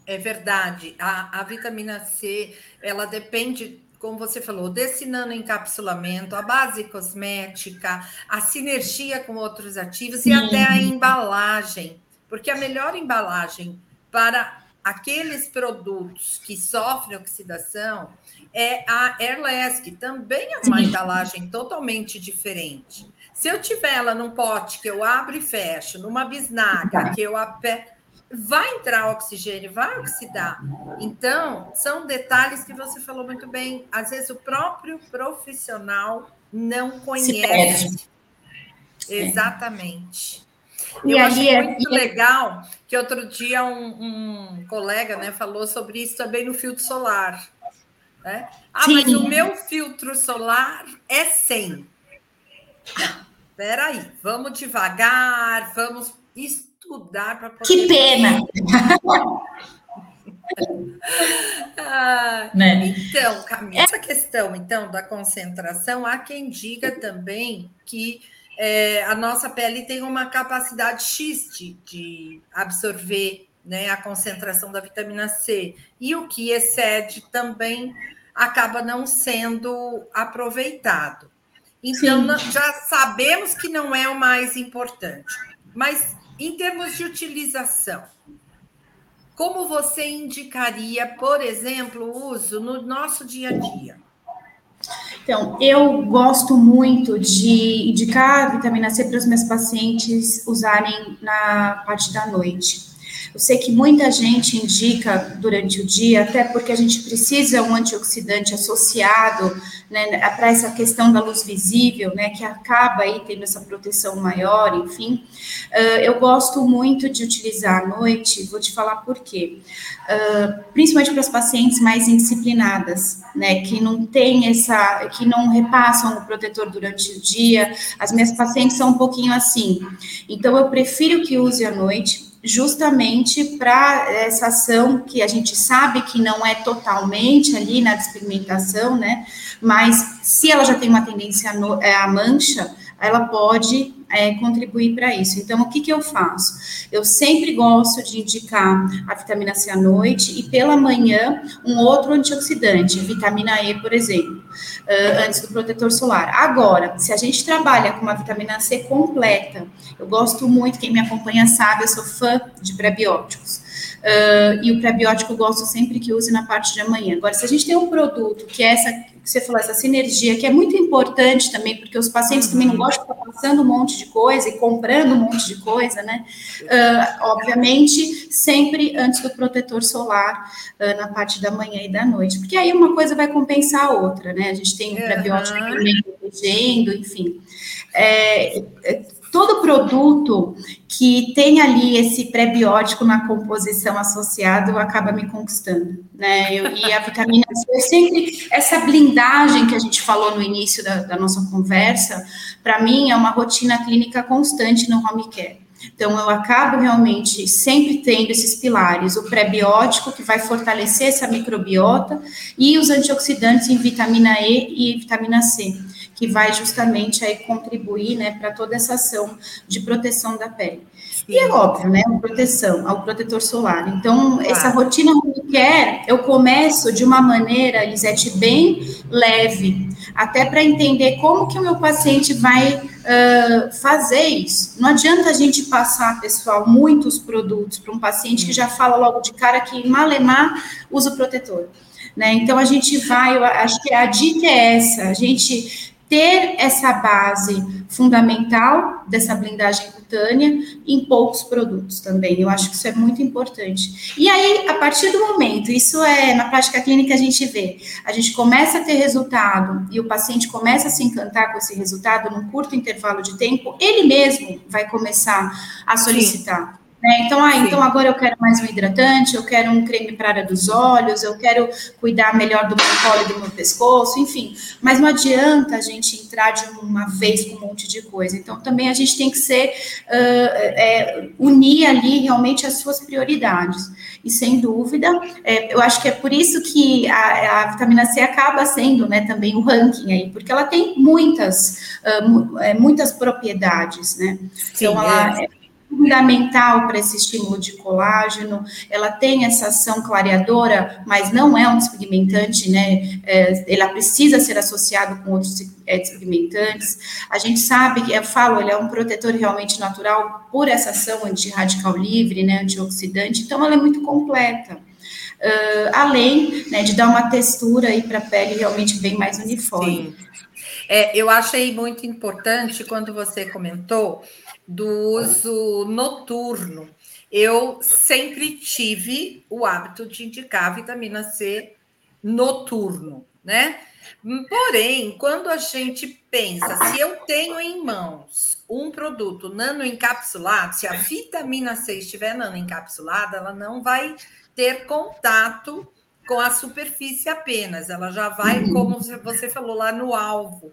É 0.06 0.18
verdade. 0.18 0.96
A, 0.98 1.40
a 1.40 1.44
vitamina 1.44 2.00
C, 2.00 2.56
ela 2.82 3.06
depende 3.06 3.82
como 4.02 4.18
você 4.18 4.42
falou, 4.42 4.68
desse 4.68 5.06
nanoencapsulamento, 5.06 6.36
a 6.36 6.42
base 6.42 6.86
cosmética, 6.86 8.04
a 8.28 8.42
sinergia 8.42 9.20
com 9.20 9.36
outros 9.36 9.78
ativos 9.78 10.22
Sim. 10.22 10.32
e 10.32 10.34
até 10.34 10.64
a 10.64 10.78
embalagem, 10.78 12.02
porque 12.28 12.50
a 12.50 12.58
melhor 12.58 12.96
embalagem 12.96 13.80
para 14.12 14.61
aqueles 14.84 15.48
produtos 15.48 16.42
que 16.46 16.58
sofrem 16.58 17.18
oxidação 17.18 18.10
é 18.54 18.84
a 18.90 19.16
Airless, 19.20 19.82
que 19.82 19.92
também 19.92 20.54
é 20.54 20.60
uma 20.66 20.82
embalagem 20.82 21.50
totalmente 21.50 22.20
diferente. 22.20 23.10
Se 23.34 23.48
eu 23.48 23.62
tiver 23.62 23.94
ela 23.94 24.14
num 24.14 24.32
pote 24.32 24.80
que 24.82 24.88
eu 24.88 25.04
abro 25.04 25.38
e 25.38 25.42
fecho, 25.42 26.00
numa 26.00 26.26
bisnaga 26.26 27.12
que 27.14 27.22
eu 27.22 27.38
aperto 27.38 28.02
vai 28.34 28.76
entrar 28.76 29.10
oxigênio, 29.10 29.74
vai 29.74 30.00
oxidar. 30.00 30.62
Então, 31.00 31.72
são 31.76 32.08
detalhes 32.08 32.64
que 32.64 32.74
você 32.74 33.02
falou 33.02 33.26
muito 33.26 33.48
bem. 33.48 33.86
Às 33.92 34.10
vezes 34.10 34.30
o 34.30 34.36
próprio 34.36 35.00
profissional 35.12 36.30
não 36.52 37.00
conhece. 37.02 38.08
Exatamente. 39.10 40.46
E 41.06 41.12
Eu 41.12 41.20
achei 41.20 41.50
é 41.50 41.64
muito 41.64 41.90
legal 41.90 42.62
que 42.88 42.98
outro 42.98 43.28
dia 43.28 43.64
um, 43.64 44.60
um, 44.60 44.66
colega 44.68 45.18
né, 45.18 45.32
falou 45.32 45.66
sobre 45.66 46.04
isso 46.04 46.18
também 46.18 46.46
no 46.46 46.54
filtro 46.54 46.84
solar. 46.84 47.48
Né? 48.24 48.48
Ah, 48.74 48.84
Sim. 48.84 48.96
mas 48.96 49.14
o 49.14 49.28
meu 49.28 49.56
filtro 49.56 50.16
solar 50.16 50.86
é 51.10 51.26
100. 51.26 51.88
Espera 53.50 53.88
aí, 53.88 54.12
vamos 54.22 54.58
devagar, 54.58 55.74
vamos 55.74 56.14
estudar 56.36 57.40
para 57.40 57.50
poder. 57.50 57.66
Que 57.66 57.88
pena! 57.88 58.40
ah, 61.78 62.50
né? 62.54 62.88
Então, 62.88 63.44
Camila, 63.44 63.84
essa 63.84 64.00
questão 64.00 64.56
então 64.56 64.92
da 64.92 65.02
concentração, 65.02 66.06
há 66.06 66.18
quem 66.18 66.50
diga 66.50 66.92
também 66.92 67.70
que 67.86 68.22
é, 68.58 69.04
a 69.04 69.16
nossa 69.16 69.50
pele 69.50 69.84
tem 69.84 70.02
uma 70.02 70.28
capacidade 70.28 71.04
X 71.04 71.58
de, 71.58 71.74
de 71.86 72.42
absorver 72.54 73.48
né, 73.66 73.90
a 73.90 73.98
concentração 73.98 74.72
da 74.72 74.80
vitamina 74.80 75.28
C, 75.28 75.76
e 76.00 76.16
o 76.16 76.28
que 76.28 76.50
excede 76.50 77.22
também 77.32 77.96
acaba 78.34 78.82
não 78.82 79.06
sendo 79.06 80.04
aproveitado. 80.14 81.30
Então, 81.84 82.38
Sim. 82.38 82.52
já 82.52 82.74
sabemos 82.74 83.54
que 83.56 83.68
não 83.68 83.96
é 83.96 84.08
o 84.08 84.20
mais 84.20 84.56
importante, 84.56 85.34
mas 85.74 86.16
em 86.40 86.56
termos 86.58 86.96
de 86.98 87.04
utilização, 87.04 88.04
como 89.36 89.68
você 89.68 90.08
indicaria, 90.08 91.08
por 91.08 91.42
exemplo, 91.42 92.06
o 92.06 92.32
uso 92.32 92.60
no 92.60 92.82
nosso 92.82 93.26
dia 93.26 93.50
a 93.50 93.54
dia? 93.54 94.01
Então, 95.24 95.58
eu 95.62 96.04
gosto 96.04 96.58
muito 96.58 97.20
de 97.20 97.90
indicar 97.90 98.56
vitamina 98.56 98.90
C 98.90 99.06
para 99.06 99.18
os 99.18 99.26
meus 99.26 99.44
pacientes 99.44 100.46
usarem 100.48 101.18
na 101.22 101.84
parte 101.86 102.12
da 102.12 102.28
noite. 102.28 102.91
Eu 103.34 103.40
sei 103.40 103.58
que 103.58 103.72
muita 103.72 104.12
gente 104.12 104.58
indica 104.58 105.38
durante 105.40 105.80
o 105.80 105.86
dia, 105.86 106.24
até 106.24 106.44
porque 106.44 106.72
a 106.72 106.76
gente 106.76 107.02
precisa 107.02 107.64
um 107.64 107.74
antioxidante 107.74 108.54
associado 108.54 109.56
né, 109.90 110.18
para 110.36 110.48
essa 110.48 110.72
questão 110.72 111.12
da 111.14 111.22
luz 111.22 111.44
visível, 111.44 112.14
né, 112.14 112.30
que 112.30 112.44
acaba 112.44 113.04
aí 113.04 113.22
tendo 113.26 113.44
essa 113.44 113.62
proteção 113.62 114.18
maior, 114.18 114.76
enfim. 114.86 115.24
Uh, 115.72 116.00
eu 116.02 116.20
gosto 116.20 116.66
muito 116.68 117.10
de 117.10 117.24
utilizar 117.24 117.84
à 117.84 117.88
noite, 117.88 118.44
vou 118.44 118.60
te 118.60 118.74
falar 118.74 118.98
por 118.98 119.20
quê. 119.20 119.60
Uh, 120.10 120.64
principalmente 120.74 121.12
para 121.12 121.22
as 121.22 121.30
pacientes 121.30 121.80
mais 121.80 122.08
indisciplinadas, 122.10 123.22
né, 123.34 123.62
que 123.62 123.82
não 123.82 124.06
tem 124.06 124.50
essa, 124.50 125.08
que 125.10 125.26
não 125.26 125.50
repassam 125.50 126.18
o 126.18 126.26
protetor 126.26 126.70
durante 126.70 127.12
o 127.12 127.22
dia. 127.22 127.74
As 127.98 128.12
minhas 128.12 128.34
pacientes 128.34 128.76
são 128.76 128.90
um 128.90 128.98
pouquinho 128.98 129.34
assim. 129.34 129.80
Então, 130.28 130.58
eu 130.58 130.70
prefiro 130.70 131.22
que 131.24 131.38
use 131.38 131.66
à 131.66 131.72
noite 131.74 132.31
justamente 132.44 133.44
para 133.58 134.12
essa 134.12 134.48
ação 134.48 135.00
que 135.00 135.22
a 135.22 135.28
gente 135.28 135.56
sabe 135.56 136.02
que 136.04 136.20
não 136.20 136.46
é 136.46 136.56
totalmente 136.56 137.56
ali 137.56 137.82
na 137.82 137.96
despigmentação, 137.96 138.98
né? 138.98 139.26
Mas 139.62 140.20
se 140.24 140.52
ela 140.52 140.64
já 140.64 140.74
tem 140.74 140.90
uma 140.90 141.06
tendência 141.06 141.54
é, 141.82 141.96
à 141.96 142.08
mancha, 142.08 142.76
ela 143.02 143.26
pode 143.26 143.94
é, 144.12 144.36
contribuir 144.36 144.94
para 144.94 145.16
isso. 145.16 145.40
Então, 145.40 145.62
o 145.62 145.70
que, 145.70 145.82
que 145.82 145.92
eu 145.92 146.02
faço? 146.02 146.86
Eu 146.92 147.04
sempre 147.04 147.54
gosto 147.54 148.04
de 148.04 148.22
indicar 148.22 148.86
a 149.08 149.16
vitamina 149.16 149.56
C 149.56 149.72
à 149.72 149.76
noite 149.76 150.38
e 150.38 150.44
pela 150.44 150.78
manhã 150.78 151.42
um 151.66 151.80
outro 151.80 152.14
antioxidante, 152.14 153.00
vitamina 153.00 153.62
E, 153.64 153.80
por 153.82 153.94
exemplo, 153.94 154.38
uh, 154.38 155.26
antes 155.26 155.42
do 155.42 155.48
protetor 155.48 155.92
solar. 155.92 156.30
Agora, 156.36 156.98
se 157.00 157.12
a 157.12 157.18
gente 157.18 157.44
trabalha 157.44 157.94
com 157.94 158.02
uma 158.02 158.14
vitamina 158.14 158.60
C 158.60 158.80
completa, 158.80 159.66
eu 159.98 160.08
gosto 160.08 160.48
muito, 160.48 160.78
quem 160.78 160.92
me 160.92 161.00
acompanha 161.00 161.48
sabe, 161.48 161.84
eu 161.84 161.88
sou 161.88 162.04
fã 162.04 162.40
de 162.62 162.74
prebióticos. 162.74 163.61
Uh, 164.02 164.64
e 164.64 164.72
o 164.72 164.82
prebiótico 164.82 165.34
eu 165.34 165.38
gosto 165.38 165.64
sempre 165.66 166.00
que 166.00 166.12
use 166.12 166.32
na 166.32 166.46
parte 166.46 166.74
de 166.74 166.82
amanhã. 166.82 167.16
Agora, 167.16 167.34
se 167.34 167.46
a 167.46 167.48
gente 167.48 167.66
tem 167.66 167.76
um 167.76 167.88
produto 167.88 168.46
que 168.46 168.64
é 168.64 168.74
essa 168.74 168.92
que 168.92 169.30
você 169.30 169.40
falou, 169.40 169.60
essa 169.60 169.76
sinergia, 169.76 170.36
que 170.40 170.46
é 170.48 170.50
muito 170.50 170.76
importante 170.76 171.52
também, 171.52 171.78
porque 171.78 171.96
os 171.96 172.10
pacientes 172.10 172.48
uhum. 172.48 172.54
também 172.54 172.68
não 172.68 172.78
gostam 172.78 173.06
de 173.06 173.12
estar 173.12 173.26
passando 173.26 173.62
um 173.62 173.66
monte 173.66 173.98
de 174.00 174.06
coisa 174.08 174.50
e 174.50 174.58
comprando 174.58 175.14
um 175.14 175.18
monte 175.18 175.48
de 175.48 175.62
coisa, 175.62 176.02
né? 176.02 176.26
Uh, 176.64 177.26
obviamente, 177.26 178.34
sempre 178.34 178.98
antes 178.98 179.22
do 179.22 179.30
protetor 179.30 179.84
solar, 179.84 180.52
uh, 180.80 180.98
na 181.00 181.08
parte 181.08 181.40
da 181.40 181.52
manhã 181.52 181.84
e 181.84 181.92
da 181.92 182.04
noite, 182.04 182.40
porque 182.40 182.58
aí 182.58 182.74
uma 182.74 182.96
coisa 182.96 183.14
vai 183.14 183.28
compensar 183.28 183.86
a 183.86 183.92
outra, 183.92 184.34
né? 184.34 184.50
A 184.50 184.54
gente 184.56 184.76
tem 184.76 184.96
o 184.96 185.00
uhum. 185.00 185.06
prebiótico 185.06 185.60
também 185.60 186.04
protegendo, 186.32 186.94
enfim. 186.94 187.42
É, 187.94 188.60
é 188.84 189.06
todo 189.32 189.62
produto 189.62 190.56
que 190.88 191.34
tem 191.34 191.62
ali 191.62 191.98
esse 191.98 192.26
prebiótico 192.26 193.06
na 193.06 193.26
composição 193.28 193.98
associado 193.98 194.78
acaba 194.78 195.12
me 195.12 195.28
conquistando, 195.28 196.04
né? 196.14 196.54
Eu, 196.54 196.76
e 196.76 196.92
a 196.92 197.00
vitamina 197.00 197.46
C, 197.54 197.66
eu 197.70 197.82
sempre, 197.82 198.48
essa 198.52 198.80
blindagem 198.82 199.68
que 199.68 199.76
a 199.76 199.80
gente 199.80 200.02
falou 200.02 200.36
no 200.36 200.42
início 200.42 200.84
da, 200.84 201.04
da 201.04 201.18
nossa 201.18 201.50
conversa, 201.50 202.26
para 202.62 202.82
mim 202.82 203.10
é 203.10 203.16
uma 203.16 203.30
rotina 203.30 203.84
clínica 203.86 204.22
constante 204.22 204.90
no 204.90 204.98
home 204.98 205.30
care. 205.30 205.62
Então, 205.84 206.12
eu 206.12 206.30
acabo 206.30 206.80
realmente 206.80 207.48
sempre 207.48 208.00
tendo 208.00 208.30
esses 208.30 208.56
pilares: 208.56 209.16
o 209.16 209.24
prebiótico, 209.24 210.12
que 210.12 210.22
vai 210.22 210.38
fortalecer 210.38 211.08
essa 211.08 211.28
microbiota, 211.28 212.22
e 212.56 212.78
os 212.78 212.92
antioxidantes 212.92 213.68
em 213.68 213.78
vitamina 213.78 214.40
E 214.42 214.94
e 214.94 215.00
vitamina 215.00 215.42
C 215.42 215.76
que 216.22 216.28
vai 216.28 216.54
justamente 216.54 217.26
aí 217.26 217.38
contribuir, 217.38 218.16
né, 218.16 218.38
para 218.40 218.52
toda 218.52 218.76
essa 218.76 218.94
ação 218.94 219.40
de 219.68 219.80
proteção 219.80 220.38
da 220.38 220.48
pele. 220.48 220.86
Sim. 221.12 221.24
E 221.28 221.40
é 221.40 221.48
óbvio, 221.48 221.90
né, 221.90 222.04
a 222.06 222.12
proteção, 222.20 222.88
ao 222.88 223.02
protetor 223.02 223.42
solar. 223.42 223.88
Então, 223.98 224.38
claro. 224.38 224.52
essa 224.52 224.70
rotina 224.70 225.14
quer, 225.50 226.04
eu 226.08 226.20
começo 226.20 226.94
de 226.94 227.04
uma 227.04 227.24
maneira, 227.24 227.84
Lisete, 227.86 228.38
bem 228.38 228.88
leve, 229.10 229.90
até 230.14 230.46
para 230.46 230.64
entender 230.64 231.18
como 231.20 231.48
que 231.48 231.58
o 231.58 231.62
meu 231.64 231.78
paciente 231.78 232.36
vai 232.36 232.76
uh, 232.76 233.74
fazer 233.82 234.28
isso. 234.28 234.76
Não 234.80 234.90
adianta 234.90 235.28
a 235.28 235.34
gente 235.34 235.64
passar, 235.64 236.22
pessoal, 236.22 236.70
muitos 236.70 237.18
produtos 237.18 237.80
para 237.80 237.92
um 237.92 237.98
paciente 237.98 238.46
que 238.46 238.54
já 238.54 238.68
fala 238.68 238.96
logo 238.96 239.22
de 239.22 239.34
cara 239.34 239.60
que 239.62 239.90
malemar 239.90 240.54
usa 240.92 241.10
o 241.10 241.16
protetor. 241.16 241.68
Né? 242.16 242.34
Então 242.34 242.60
a 242.60 242.66
gente 242.66 242.98
vai, 243.08 243.38
eu 243.38 243.44
acho 243.44 243.82
que 243.82 243.92
a 243.92 244.06
dica 244.06 244.46
é 244.46 244.76
essa, 244.76 245.04
a 245.04 245.14
gente 245.14 245.91
ter 246.12 246.56
essa 246.58 246.92
base 246.92 247.86
fundamental 247.88 249.06
dessa 249.08 249.34
blindagem 249.34 249.92
cutânea 249.92 250.62
em 250.86 251.06
poucos 251.06 251.42
produtos 251.42 252.02
também. 252.02 252.38
Eu 252.38 252.50
acho 252.50 252.70
que 252.70 252.76
isso 252.76 252.86
é 252.86 252.92
muito 252.92 253.22
importante. 253.22 254.14
E 254.18 254.30
aí, 254.30 254.68
a 254.68 254.74
partir 254.74 255.10
do 255.10 255.20
momento, 255.20 255.72
isso 255.72 256.04
é 256.04 256.34
na 256.34 256.50
prática 256.50 256.82
clínica 256.82 257.14
a 257.14 257.18
gente 257.18 257.46
vê, 257.46 257.78
a 258.04 258.12
gente 258.12 258.34
começa 258.34 258.80
a 258.80 258.84
ter 258.84 258.96
resultado 258.96 259.88
e 259.90 260.02
o 260.02 260.04
paciente 260.04 260.50
começa 260.50 260.90
a 260.90 260.92
se 260.92 261.02
encantar 261.02 261.54
com 261.54 261.58
esse 261.58 261.74
resultado 261.76 262.30
num 262.30 262.50
curto 262.50 262.76
intervalo 262.76 263.22
de 263.22 263.38
tempo, 263.38 263.78
ele 263.80 264.04
mesmo 264.04 264.60
vai 264.68 264.90
começar 264.90 265.50
a 265.88 265.96
solicitar. 265.96 266.74
Sim. 266.74 266.81
Né? 267.02 267.24
Então, 267.26 267.44
ah, 267.44 267.58
então 267.58 267.82
agora 267.82 268.10
eu 268.10 268.14
quero 268.14 268.36
mais 268.40 268.60
um 268.62 268.66
hidratante, 268.66 269.36
eu 269.36 269.44
quero 269.44 269.72
um 269.72 269.84
creme 269.84 270.12
para 270.12 270.28
a 270.28 270.32
área 270.32 270.46
dos 270.46 270.70
olhos, 270.70 271.24
eu 271.24 271.36
quero 271.36 271.68
cuidar 272.00 272.36
melhor 272.36 272.68
do 272.68 272.76
meu 272.76 272.86
colo 273.02 273.24
e 273.24 273.34
do 273.34 273.40
meu 273.40 273.50
pescoço, 273.50 274.20
enfim. 274.20 274.56
Mas 274.80 275.00
não 275.00 275.08
adianta 275.08 275.78
a 275.78 275.82
gente 275.82 276.22
entrar 276.22 276.52
de 276.52 276.64
uma 276.80 277.08
vez 277.08 277.46
com 277.46 277.56
um 277.56 277.60
monte 277.62 277.88
de 277.88 278.04
coisa. 278.04 278.38
Então, 278.38 278.60
também 278.60 278.88
a 278.88 278.94
gente 278.94 279.18
tem 279.18 279.32
que 279.32 279.38
ser, 279.40 279.70
uh, 279.70 280.12
é, 280.14 281.30
unir 281.40 281.88
ali 281.88 282.20
realmente 282.20 282.68
as 282.68 282.74
suas 282.76 283.00
prioridades. 283.00 283.92
E 284.24 284.30
sem 284.30 284.60
dúvida, 284.60 285.10
é, 285.44 285.74
eu 285.74 285.82
acho 285.82 286.00
que 286.04 286.08
é 286.08 286.12
por 286.12 286.32
isso 286.32 286.62
que 286.62 287.10
a, 287.10 287.62
a, 287.62 287.72
vitamina 287.72 288.06
C 288.06 288.22
acaba 288.22 288.64
sendo, 288.68 289.10
né, 289.10 289.22
também 289.22 289.56
o 289.56 289.62
ranking 289.62 290.14
aí, 290.14 290.30
porque 290.30 290.52
ela 290.52 290.66
tem 290.66 290.94
muitas, 291.00 291.98
uh, 292.06 292.80
muitas 292.80 293.12
propriedades, 293.12 294.18
né? 294.18 294.38
Sim, 294.74 294.86
então, 294.86 295.02
ela. 295.02 295.42
É, 295.42 295.61
fundamental 295.92 296.88
para 296.88 296.98
esse 296.98 297.18
estímulo 297.18 297.60
de 297.60 297.74
colágeno, 297.74 298.64
ela 298.90 299.12
tem 299.12 299.44
essa 299.44 299.68
ação 299.68 300.02
clareadora, 300.02 301.04
mas 301.06 301.34
não 301.34 301.58
é 301.58 301.68
um 301.68 301.78
despigmentante, 301.78 302.72
né? 302.72 303.20
É, 303.26 303.66
ela 303.74 303.90
precisa 303.90 304.40
ser 304.40 304.58
associado 304.58 305.22
com 305.22 305.32
outros 305.32 305.62
é, 305.86 305.98
despigmentantes. 305.98 306.98
A 307.30 307.38
gente 307.38 307.60
sabe 307.60 308.04
que, 308.04 308.14
eu 308.14 308.24
falo, 308.24 308.62
ele 308.62 308.72
é 308.72 308.78
um 308.78 308.88
protetor 308.88 309.34
realmente 309.34 309.80
natural 309.82 310.48
por 310.50 310.70
essa 310.70 310.92
ação 310.92 311.26
anti-radical 311.26 311.98
livre, 311.98 312.42
né? 312.44 312.62
Antioxidante, 312.62 313.42
então 313.42 313.64
ela 313.64 313.74
é 313.74 313.78
muito 313.78 314.02
completa. 314.02 314.76
Uh, 315.42 315.90
além 315.94 316.66
né, 316.70 316.84
de 316.84 316.94
dar 316.94 317.08
uma 317.08 317.28
textura 317.32 317.88
aí 317.88 318.04
para 318.04 318.20
a 318.20 318.22
pele 318.22 318.60
realmente 318.60 319.00
bem 319.00 319.18
mais 319.18 319.40
uniforme. 319.40 320.16
Sim. 320.16 320.32
É, 320.88 321.18
eu 321.18 321.30
achei 321.30 321.74
muito 321.74 322.06
importante 322.06 322.84
quando 322.84 323.14
você 323.14 323.46
comentou 323.46 324.24
do 324.68 324.88
uso 324.88 325.86
noturno. 325.86 326.90
Eu 327.32 327.80
sempre 327.82 328.58
tive 328.58 329.46
o 329.50 329.66
hábito 329.66 330.06
de 330.06 330.26
indicar 330.26 330.76
vitamina 330.76 331.24
C 331.24 331.76
noturno, 332.24 333.26
né? 333.44 333.80
Porém, 334.50 335.18
quando 335.18 335.50
a 335.50 335.58
gente 335.58 336.08
pensa, 336.30 336.78
se 336.86 337.00
eu 337.00 337.18
tenho 337.26 337.60
em 337.60 337.84
mãos 337.84 338.64
um 338.70 338.92
produto 338.92 339.54
nanoencapsulado, 339.54 340.76
se 340.76 340.88
a 340.88 340.94
vitamina 340.94 341.76
C 341.76 342.00
estiver 342.00 342.36
nanoencapsulada, 342.36 343.38
ela 343.38 343.54
não 343.54 343.82
vai 343.82 344.16
ter 344.56 344.86
contato 344.86 345.88
com 346.28 346.40
a 346.40 346.52
superfície 346.52 347.30
apenas, 347.30 347.90
ela 347.90 348.12
já 348.12 348.30
vai, 348.30 348.68
como 348.70 349.00
você 349.24 349.50
falou 349.50 349.76
lá, 349.76 349.92
no 349.92 350.14
alvo. 350.14 350.72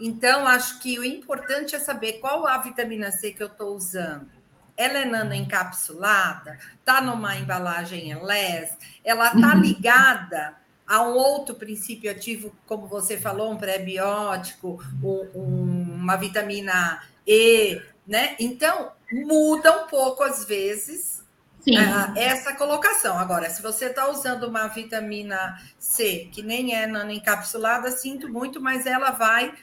Então, 0.00 0.46
acho 0.46 0.80
que 0.80 0.98
o 0.98 1.04
importante 1.04 1.76
é 1.76 1.78
saber 1.78 2.14
qual 2.14 2.46
a 2.46 2.56
vitamina 2.56 3.12
C 3.12 3.32
que 3.32 3.42
eu 3.42 3.48
estou 3.48 3.76
usando. 3.76 4.26
Ela 4.74 5.00
é 5.00 5.04
nanoencapsulada? 5.04 6.58
Está 6.78 7.02
numa 7.02 7.36
embalagem 7.36 8.14
LES? 8.14 8.78
Ela 9.04 9.26
está 9.26 9.54
uhum. 9.54 9.60
ligada 9.60 10.54
a 10.88 11.02
um 11.02 11.12
outro 11.12 11.54
princípio 11.54 12.10
ativo, 12.10 12.56
como 12.66 12.86
você 12.86 13.18
falou, 13.18 13.52
um 13.52 13.58
pré-biótico, 13.58 14.82
um, 15.04 15.96
uma 15.96 16.16
vitamina 16.16 17.02
E, 17.26 17.80
né? 18.06 18.34
Então, 18.40 18.92
muda 19.12 19.82
um 19.82 19.86
pouco, 19.86 20.22
às 20.22 20.46
vezes, 20.46 21.22
uh, 21.68 22.18
essa 22.18 22.54
colocação. 22.54 23.18
Agora, 23.18 23.50
se 23.50 23.60
você 23.60 23.86
está 23.86 24.08
usando 24.08 24.44
uma 24.44 24.66
vitamina 24.68 25.60
C, 25.78 26.30
que 26.32 26.42
nem 26.42 26.74
é 26.74 26.86
nanoencapsulada, 26.86 27.90
sinto 27.90 28.28
muito, 28.30 28.62
mas 28.62 28.86
ela 28.86 29.10
vai 29.10 29.54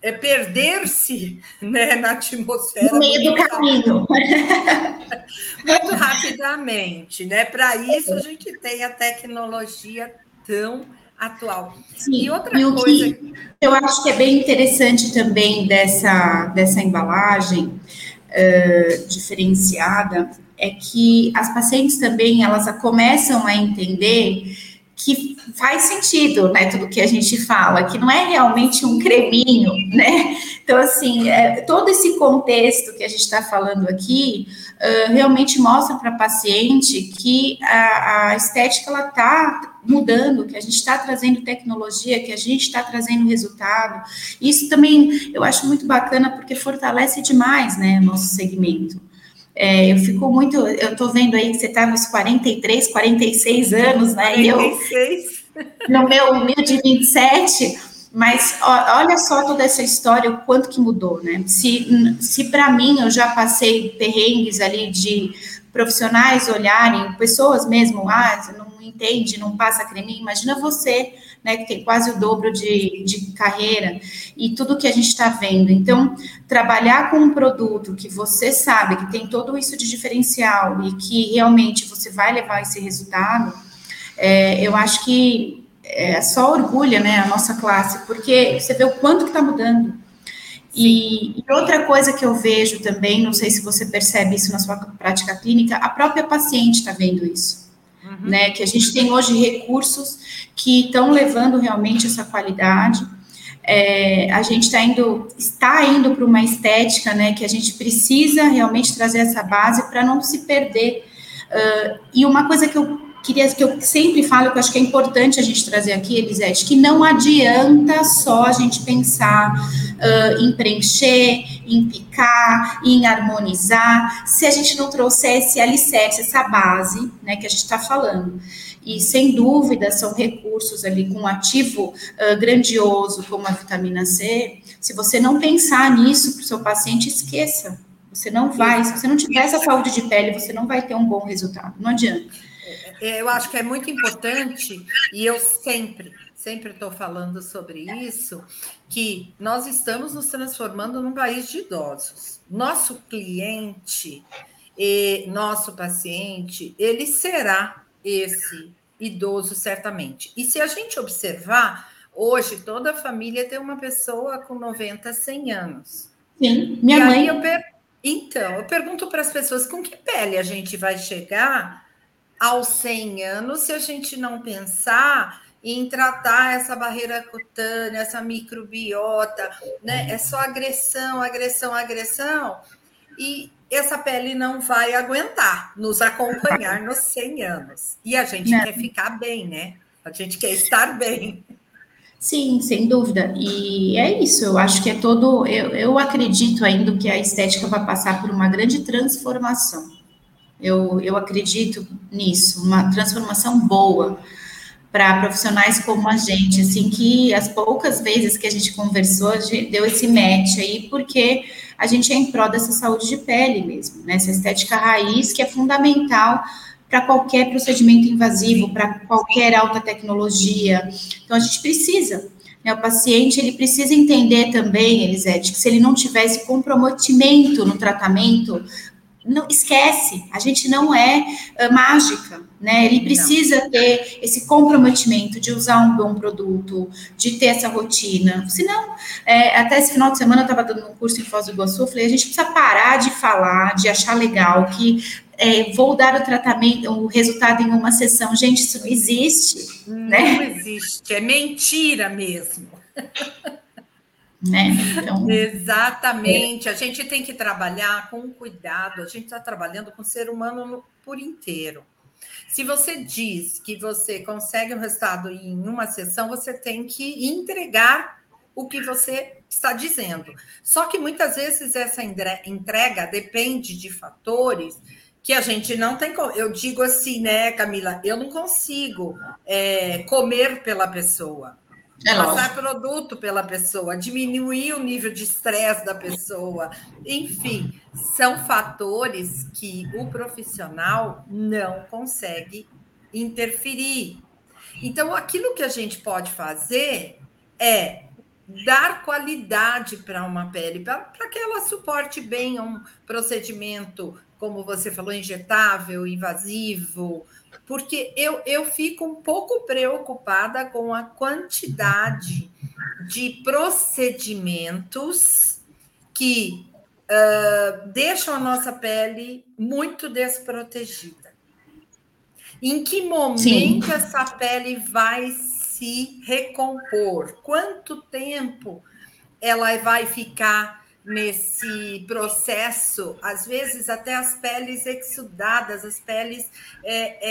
é 0.00 0.12
perder-se 0.12 1.40
né, 1.60 1.96
na 1.96 2.12
atmosfera. 2.12 2.92
No 2.92 2.98
meio 2.98 3.30
do 3.30 3.34
caminho. 3.34 4.06
Muito 5.66 5.94
rapidamente, 5.94 7.24
né? 7.24 7.44
Para 7.44 7.76
isso 7.76 8.14
a 8.14 8.20
gente 8.20 8.52
tem 8.58 8.84
a 8.84 8.90
tecnologia 8.90 10.14
tão 10.46 10.84
atual. 11.18 11.74
Sim, 11.96 12.14
e 12.14 12.30
outra 12.30 12.58
e 12.58 12.64
coisa. 12.64 13.12
Que 13.12 13.34
eu 13.60 13.74
acho 13.74 14.02
que 14.02 14.10
é 14.10 14.16
bem 14.16 14.38
interessante 14.38 15.12
também 15.12 15.66
dessa, 15.66 16.46
dessa 16.46 16.80
embalagem 16.80 17.66
uh, 17.66 19.08
diferenciada 19.08 20.30
é 20.56 20.70
que 20.70 21.32
as 21.36 21.54
pacientes 21.54 21.98
também 21.98 22.42
elas 22.42 22.68
começam 22.80 23.46
a 23.46 23.54
entender 23.54 24.56
que 24.98 25.36
faz 25.54 25.82
sentido, 25.82 26.52
né, 26.52 26.66
tudo 26.66 26.88
que 26.88 27.00
a 27.00 27.06
gente 27.06 27.38
fala, 27.46 27.84
que 27.84 27.96
não 27.96 28.10
é 28.10 28.26
realmente 28.26 28.84
um 28.84 28.98
creminho, 28.98 29.72
né? 29.88 30.36
Então, 30.62 30.76
assim, 30.76 31.30
é, 31.30 31.60
todo 31.62 31.88
esse 31.88 32.18
contexto 32.18 32.94
que 32.96 33.04
a 33.04 33.08
gente 33.08 33.20
está 33.20 33.40
falando 33.42 33.88
aqui 33.88 34.48
uh, 34.76 35.12
realmente 35.12 35.60
mostra 35.60 35.96
para 35.96 36.10
a 36.10 36.18
paciente 36.18 37.00
que 37.02 37.58
a, 37.62 38.28
a 38.28 38.36
estética 38.36 38.90
ela 38.90 39.08
está 39.08 39.76
mudando, 39.86 40.44
que 40.46 40.56
a 40.56 40.60
gente 40.60 40.74
está 40.74 40.98
trazendo 40.98 41.42
tecnologia, 41.42 42.22
que 42.22 42.32
a 42.32 42.36
gente 42.36 42.62
está 42.62 42.82
trazendo 42.82 43.28
resultado. 43.28 44.02
Isso 44.40 44.68
também 44.68 45.30
eu 45.32 45.42
acho 45.44 45.66
muito 45.66 45.86
bacana 45.86 46.30
porque 46.30 46.54
fortalece 46.54 47.22
demais, 47.22 47.78
né, 47.78 48.00
nosso 48.00 48.34
segmento. 48.34 49.00
É, 49.60 49.92
eu 49.92 49.96
fico 49.98 50.30
muito, 50.30 50.56
eu 50.56 50.92
estou 50.92 51.12
vendo 51.12 51.34
aí 51.34 51.50
que 51.50 51.58
você 51.58 51.66
está 51.66 51.84
nos 51.84 52.06
43, 52.06 52.92
46 52.92 53.72
anos, 53.72 54.14
né? 54.14 54.34
46. 54.34 55.44
E 55.56 55.58
eu, 55.58 55.66
no 55.88 56.08
meu 56.08 56.30
humilde 56.30 56.80
27, 56.80 57.76
mas 58.12 58.56
olha 58.62 59.18
só 59.18 59.44
toda 59.44 59.64
essa 59.64 59.82
história, 59.82 60.30
o 60.30 60.38
quanto 60.42 60.68
que 60.68 60.80
mudou, 60.80 61.20
né? 61.24 61.42
Se, 61.46 62.16
se 62.20 62.44
para 62.52 62.70
mim 62.70 63.00
eu 63.00 63.10
já 63.10 63.30
passei 63.30 63.88
perrengues 63.98 64.60
ali 64.60 64.92
de 64.92 65.32
profissionais 65.72 66.48
olharem, 66.48 67.14
pessoas 67.14 67.68
mesmo, 67.68 68.08
ah, 68.08 68.54
não 68.56 68.80
entende, 68.80 69.40
não 69.40 69.56
passa 69.56 69.84
creme, 69.86 70.20
imagina 70.20 70.60
você 70.60 71.14
né, 71.44 71.56
que 71.56 71.66
tem 71.66 71.84
quase 71.84 72.10
o 72.10 72.18
dobro 72.18 72.52
de, 72.52 73.04
de 73.04 73.32
carreira, 73.32 74.00
e 74.36 74.50
tudo 74.50 74.76
que 74.76 74.86
a 74.86 74.92
gente 74.92 75.08
está 75.08 75.28
vendo. 75.28 75.70
Então, 75.70 76.14
trabalhar 76.46 77.10
com 77.10 77.18
um 77.18 77.30
produto 77.30 77.94
que 77.94 78.08
você 78.08 78.52
sabe 78.52 78.96
que 78.96 79.12
tem 79.12 79.26
todo 79.26 79.56
isso 79.56 79.76
de 79.76 79.88
diferencial 79.88 80.82
e 80.84 80.94
que 80.96 81.34
realmente 81.34 81.86
você 81.86 82.10
vai 82.10 82.32
levar 82.32 82.62
esse 82.62 82.80
resultado, 82.80 83.52
é, 84.16 84.60
eu 84.62 84.74
acho 84.76 85.04
que 85.04 85.66
é 85.84 86.20
só 86.20 86.52
orgulha 86.52 87.00
né, 87.00 87.18
a 87.18 87.26
nossa 87.26 87.54
classe, 87.54 88.06
porque 88.06 88.58
você 88.60 88.74
vê 88.74 88.84
o 88.84 88.92
quanto 88.96 89.24
que 89.24 89.30
está 89.30 89.40
mudando. 89.40 89.94
E, 90.74 91.40
e, 91.40 91.44
outra 91.50 91.86
coisa 91.86 92.12
que 92.12 92.24
eu 92.24 92.34
vejo 92.34 92.80
também, 92.80 93.22
não 93.22 93.32
sei 93.32 93.50
se 93.50 93.62
você 93.62 93.86
percebe 93.86 94.36
isso 94.36 94.52
na 94.52 94.58
sua 94.58 94.76
prática 94.76 95.34
clínica, 95.34 95.76
a 95.76 95.88
própria 95.88 96.24
paciente 96.24 96.80
está 96.80 96.92
vendo 96.92 97.24
isso 97.24 97.67
uhum. 98.20 98.30
né? 98.30 98.50
Que 98.50 98.62
a 98.62 98.66
gente 98.66 98.92
tem 98.92 99.10
hoje 99.10 99.38
recursos 99.38 100.18
que 100.54 100.86
estão 100.86 101.10
levando 101.10 101.58
realmente 101.58 102.06
essa 102.06 102.24
qualidade. 102.24 103.06
É, 103.62 104.30
a 104.32 104.42
gente 104.42 104.64
está 104.64 104.82
indo, 104.82 105.28
está 105.36 105.84
indo 105.84 106.14
para 106.14 106.24
uma 106.24 106.42
estética, 106.42 107.14
né? 107.14 107.32
Que 107.32 107.44
a 107.44 107.48
gente 107.48 107.74
precisa 107.74 108.44
realmente 108.44 108.94
trazer 108.96 109.18
essa 109.18 109.42
base 109.42 109.88
para 109.90 110.04
não 110.04 110.20
se 110.22 110.38
perder. 110.46 111.04
Uh, 111.50 111.98
e 112.14 112.26
uma 112.26 112.46
coisa 112.46 112.68
que 112.68 112.76
eu 112.76 113.08
queria 113.22 113.46
que 113.52 113.62
eu 113.62 113.80
sempre 113.80 114.22
falo, 114.22 114.50
que 114.50 114.56
eu 114.56 114.60
acho 114.60 114.72
que 114.72 114.78
é 114.78 114.80
importante 114.80 115.38
a 115.38 115.42
gente 115.42 115.68
trazer 115.68 115.92
aqui, 115.92 116.16
Elisete, 116.16 116.64
que 116.64 116.76
não 116.76 117.04
adianta 117.04 118.02
só 118.04 118.44
a 118.44 118.52
gente 118.52 118.82
pensar 118.82 119.52
uh, 119.98 120.42
em 120.42 120.52
preencher, 120.52 121.44
em 121.66 121.88
picar, 121.88 122.80
em 122.84 123.06
harmonizar, 123.06 124.26
se 124.26 124.46
a 124.46 124.50
gente 124.50 124.76
não 124.76 124.90
trouxer 124.90 125.38
esse 125.38 125.60
alicerce, 125.60 126.20
essa 126.20 126.44
base, 126.48 127.10
né, 127.22 127.36
que 127.36 127.46
a 127.46 127.50
gente 127.50 127.62
está 127.62 127.78
falando. 127.78 128.40
E 128.84 129.00
sem 129.00 129.34
dúvida 129.34 129.90
são 129.90 130.14
recursos 130.14 130.84
ali 130.84 131.08
com 131.08 131.20
um 131.20 131.26
ativo 131.26 131.92
uh, 131.92 132.38
grandioso 132.38 133.22
como 133.24 133.46
a 133.46 133.50
vitamina 133.50 134.06
C. 134.06 134.60
Se 134.80 134.94
você 134.94 135.20
não 135.20 135.38
pensar 135.38 135.94
nisso 135.96 136.34
para 136.34 136.42
o 136.42 136.44
seu 136.44 136.60
paciente, 136.60 137.08
esqueça. 137.08 137.78
Você 138.10 138.30
não 138.30 138.50
vai, 138.50 138.82
se 138.84 138.96
você 138.96 139.06
não 139.06 139.16
tiver 139.16 139.40
essa 139.40 139.58
saúde 139.58 139.92
de 139.92 140.02
pele, 140.02 140.32
você 140.32 140.52
não 140.52 140.66
vai 140.66 140.80
ter 140.80 140.94
um 140.94 141.04
bom 141.04 141.24
resultado. 141.24 141.74
Não 141.78 141.90
adianta. 141.90 142.28
É, 143.00 143.20
eu 143.20 143.28
acho 143.28 143.50
que 143.50 143.56
é 143.56 143.62
muito 143.62 143.88
importante, 143.90 144.84
e 145.12 145.24
eu 145.24 145.38
sempre, 145.38 146.12
sempre 146.38 146.70
estou 146.70 146.92
falando 146.92 147.42
sobre 147.42 147.80
isso, 148.06 148.44
que 148.88 149.34
nós 149.40 149.66
estamos 149.66 150.14
nos 150.14 150.26
transformando 150.26 151.02
num 151.02 151.12
país 151.12 151.50
de 151.50 151.58
idosos. 151.58 152.40
Nosso 152.48 153.02
cliente, 153.10 154.24
e 154.78 155.24
nosso 155.26 155.72
paciente, 155.72 156.76
ele 156.78 157.08
será 157.08 157.82
esse 158.04 158.72
idoso, 159.00 159.56
certamente. 159.56 160.32
E 160.36 160.44
se 160.44 160.60
a 160.60 160.68
gente 160.68 161.00
observar, 161.00 161.92
hoje 162.14 162.60
toda 162.60 162.92
a 162.92 162.96
família 162.96 163.48
tem 163.48 163.58
uma 163.58 163.76
pessoa 163.76 164.38
com 164.38 164.54
90, 164.54 165.12
100 165.12 165.52
anos. 165.52 166.08
Sim, 166.40 166.78
minha 166.80 166.98
e 166.98 167.04
mãe. 167.04 167.26
Eu 167.26 167.40
per... 167.40 167.60
Então, 168.04 168.54
eu 168.54 168.64
pergunto 168.64 169.08
para 169.08 169.22
as 169.22 169.32
pessoas 169.32 169.66
com 169.66 169.82
que 169.82 169.96
pele 169.96 170.38
a 170.38 170.42
gente 170.44 170.76
vai 170.76 170.96
chegar 170.96 171.84
aos 172.38 172.68
100 172.68 173.24
anos 173.24 173.60
se 173.62 173.72
a 173.72 173.80
gente 173.80 174.16
não 174.16 174.40
pensar 174.40 175.47
em 175.62 175.88
tratar 175.88 176.54
essa 176.54 176.76
barreira 176.76 177.22
cutânea, 177.30 177.98
essa 177.98 178.20
microbiota, 178.20 179.50
né? 179.82 180.10
É 180.10 180.18
só 180.18 180.38
agressão, 180.38 181.20
agressão, 181.20 181.74
agressão, 181.74 182.56
e 183.18 183.50
essa 183.70 183.98
pele 183.98 184.34
não 184.34 184.60
vai 184.60 184.94
aguentar 184.94 185.72
nos 185.76 186.00
acompanhar 186.00 186.80
nos 186.82 186.98
100 186.98 187.42
anos. 187.42 187.98
E 188.04 188.16
a 188.16 188.24
gente 188.24 188.50
não. 188.50 188.62
quer 188.62 188.74
ficar 188.74 189.18
bem, 189.18 189.46
né? 189.46 189.74
A 190.04 190.12
gente 190.12 190.38
quer 190.38 190.52
estar 190.52 190.98
bem. 190.98 191.44
Sim, 192.18 192.60
sem 192.60 192.88
dúvida. 192.88 193.32
E 193.36 193.96
é 193.96 194.20
isso, 194.22 194.44
eu 194.44 194.58
acho 194.58 194.82
que 194.82 194.90
é 194.90 194.94
todo. 194.94 195.46
Eu, 195.46 195.70
eu 195.70 195.98
acredito 195.98 196.64
ainda 196.64 196.96
que 196.96 197.08
a 197.08 197.18
estética 197.18 197.66
vai 197.66 197.84
passar 197.84 198.20
por 198.20 198.30
uma 198.30 198.48
grande 198.48 198.80
transformação. 198.80 199.98
Eu, 200.60 201.00
eu 201.00 201.16
acredito 201.16 201.86
nisso, 202.10 202.64
uma 202.64 202.90
transformação 202.90 203.60
boa. 203.60 204.18
Para 204.90 205.20
profissionais 205.20 205.78
como 205.80 206.08
a 206.08 206.16
gente, 206.16 206.62
assim, 206.62 206.88
que 206.88 207.34
as 207.34 207.48
poucas 207.48 208.00
vezes 208.00 208.36
que 208.36 208.46
a 208.46 208.50
gente 208.50 208.72
conversou, 208.72 209.30
a 209.30 209.40
gente 209.40 209.70
deu 209.70 209.84
esse 209.84 210.08
match 210.08 210.58
aí, 210.58 210.88
porque 210.88 211.44
a 211.76 211.86
gente 211.86 212.12
é 212.12 212.16
em 212.16 212.30
prol 212.32 212.50
dessa 212.50 212.72
saúde 212.72 213.08
de 213.08 213.18
pele 213.18 213.62
mesmo, 213.64 214.04
né? 214.04 214.14
Essa 214.14 214.30
estética 214.30 214.76
raiz 214.76 215.32
que 215.32 215.42
é 215.42 215.46
fundamental 215.46 216.42
para 216.88 217.02
qualquer 217.02 217.50
procedimento 217.50 218.08
invasivo, 218.08 218.72
para 218.72 219.00
qualquer 219.00 219.54
alta 219.54 219.80
tecnologia. 219.80 220.88
Então, 221.24 221.36
a 221.36 221.40
gente 221.40 221.60
precisa. 221.60 222.30
Né? 222.64 222.72
O 222.72 222.80
paciente, 222.80 223.38
ele 223.38 223.52
precisa 223.52 223.92
entender 223.92 224.50
também, 224.50 225.04
Elisete, 225.04 225.52
que 225.52 225.58
se 225.58 225.68
ele 225.68 225.80
não 225.80 225.94
tiver 225.94 226.24
esse 226.24 226.46
comprometimento 226.46 227.64
no 227.64 227.76
tratamento, 227.76 228.64
não 229.28 229.46
esquece, 229.48 230.24
a 230.32 230.38
gente 230.38 230.68
não 230.68 230.94
é 230.94 231.24
uh, 231.60 231.72
mágica, 231.72 232.40
né? 232.58 232.86
Ele 232.86 233.00
precisa 233.00 233.60
não. 233.60 233.70
ter 233.70 234.18
esse 234.22 234.46
comprometimento 234.46 235.38
de 235.38 235.52
usar 235.52 235.78
um 235.78 235.96
bom 235.96 236.14
produto, 236.14 236.90
de 237.16 237.32
ter 237.32 237.46
essa 237.46 237.68
rotina. 237.68 238.48
Senão, 238.48 238.94
é, 239.26 239.58
até 239.58 239.78
esse 239.78 239.92
final 239.92 240.10
de 240.10 240.18
semana 240.18 240.40
eu 240.40 240.46
estava 240.46 240.64
dando 240.64 240.88
um 240.88 240.94
curso 240.94 241.20
em 241.20 241.24
Foz 241.24 241.46
do 241.46 241.52
Iguaçu, 241.52 241.82
eu 241.82 241.86
falei, 241.86 242.06
a 242.06 242.08
gente 242.08 242.26
precisa 242.26 242.46
parar 242.46 242.96
de 242.96 243.10
falar, 243.10 243.74
de 243.74 243.88
achar 243.88 244.14
legal 244.14 244.64
que 244.66 245.04
é, 245.36 245.72
vou 245.72 245.94
dar 245.94 246.20
o 246.20 246.24
tratamento, 246.24 246.90
o 246.90 247.06
resultado 247.06 247.62
em 247.62 247.70
uma 247.70 247.92
sessão. 247.92 248.34
Gente, 248.34 248.62
isso 248.62 248.80
não 248.80 248.86
existe. 248.86 249.82
Não 249.86 250.08
né? 250.08 250.56
existe, 250.56 251.14
é 251.14 251.20
mentira 251.20 252.08
mesmo. 252.08 252.66
Né? 254.40 254.68
Então, 254.96 255.28
Exatamente. 255.28 256.68
A 256.68 256.74
gente 256.74 257.04
tem 257.04 257.24
que 257.24 257.34
trabalhar 257.34 258.08
com 258.10 258.30
cuidado. 258.30 259.02
A 259.02 259.06
gente 259.06 259.24
está 259.24 259.40
trabalhando 259.40 259.90
com 259.92 260.02
o 260.02 260.04
ser 260.04 260.30
humano 260.30 260.84
por 261.04 261.18
inteiro. 261.18 261.84
Se 262.48 262.64
você 262.64 263.02
diz 263.02 263.58
que 263.58 263.76
você 263.76 264.20
consegue 264.20 264.74
um 264.74 264.78
resultado 264.78 265.28
em 265.30 265.68
uma 265.68 265.86
sessão, 265.86 266.28
você 266.28 266.54
tem 266.54 266.84
que 266.86 267.26
entregar 267.26 268.22
o 268.54 268.66
que 268.66 268.80
você 268.80 269.38
está 269.48 269.72
dizendo. 269.72 270.32
Só 270.62 270.86
que 270.86 270.98
muitas 270.98 271.36
vezes 271.36 271.76
essa 271.76 272.02
entrega 272.02 273.06
depende 273.06 273.76
de 273.76 273.90
fatores 273.90 274.80
que 275.22 275.32
a 275.32 275.40
gente 275.40 275.76
não 275.76 275.96
tem. 275.96 276.12
Eu 276.34 276.52
digo 276.52 276.82
assim, 276.82 277.20
né, 277.20 277.52
Camila? 277.52 278.00
Eu 278.02 278.16
não 278.16 278.30
consigo 278.30 279.18
é, 279.44 279.98
comer 280.04 280.62
pela 280.62 280.88
pessoa. 280.88 281.58
É 282.06 282.14
passar 282.14 282.54
produto 282.54 283.16
pela 283.16 283.42
pessoa, 283.42 283.96
diminuir 283.96 284.72
o 284.72 284.78
nível 284.78 285.12
de 285.12 285.24
estresse 285.24 285.84
da 285.84 285.94
pessoa, 285.94 286.70
enfim, 287.04 287.80
são 288.16 288.46
fatores 288.46 289.48
que 289.52 289.84
o 289.96 290.06
profissional 290.06 291.24
não 291.28 291.84
consegue 291.90 292.68
interferir. 293.12 294.22
Então, 294.80 295.14
aquilo 295.14 295.54
que 295.54 295.62
a 295.62 295.68
gente 295.68 295.98
pode 295.98 296.30
fazer 296.30 297.20
é 297.58 298.04
dar 298.64 299.04
qualidade 299.04 299.98
para 299.98 300.24
uma 300.24 300.50
pele, 300.50 300.80
para 300.80 301.28
que 301.28 301.38
ela 301.38 301.62
suporte 301.62 302.20
bem 302.20 302.60
um 302.60 302.80
procedimento, 303.06 304.18
como 304.38 304.64
você 304.64 304.90
falou, 304.90 305.12
injetável, 305.12 306.06
invasivo, 306.06 307.26
porque 307.66 308.14
eu, 308.16 308.40
eu 308.46 308.64
fico 308.64 309.04
um 309.04 309.16
pouco 309.16 309.66
preocupada 309.66 310.64
com 310.66 310.94
a 310.94 311.02
quantidade 311.02 312.50
de 313.06 313.42
procedimentos 313.44 315.60
que 316.14 316.66
uh, 317.04 317.88
deixam 317.88 318.34
a 318.34 318.40
nossa 318.40 318.72
pele 318.72 319.44
muito 319.58 320.08
desprotegida. 320.08 321.28
Em 322.60 322.82
que 322.82 323.02
momento 323.02 323.86
Sim. 323.86 323.92
essa 323.92 324.24
pele 324.24 324.76
vai 324.76 325.30
se 325.30 326.20
recompor? 326.24 327.34
Quanto 327.42 328.02
tempo 328.02 328.82
ela 329.40 329.76
vai 329.78 330.06
ficar 330.06 330.84
nesse 331.08 332.04
processo, 332.06 333.16
às 333.22 333.46
vezes 333.46 333.88
até 333.88 334.14
as 334.14 334.34
peles 334.34 334.84
exudadas, 334.84 335.82
as 335.84 335.98
peles 335.98 336.46
é, 336.84 337.28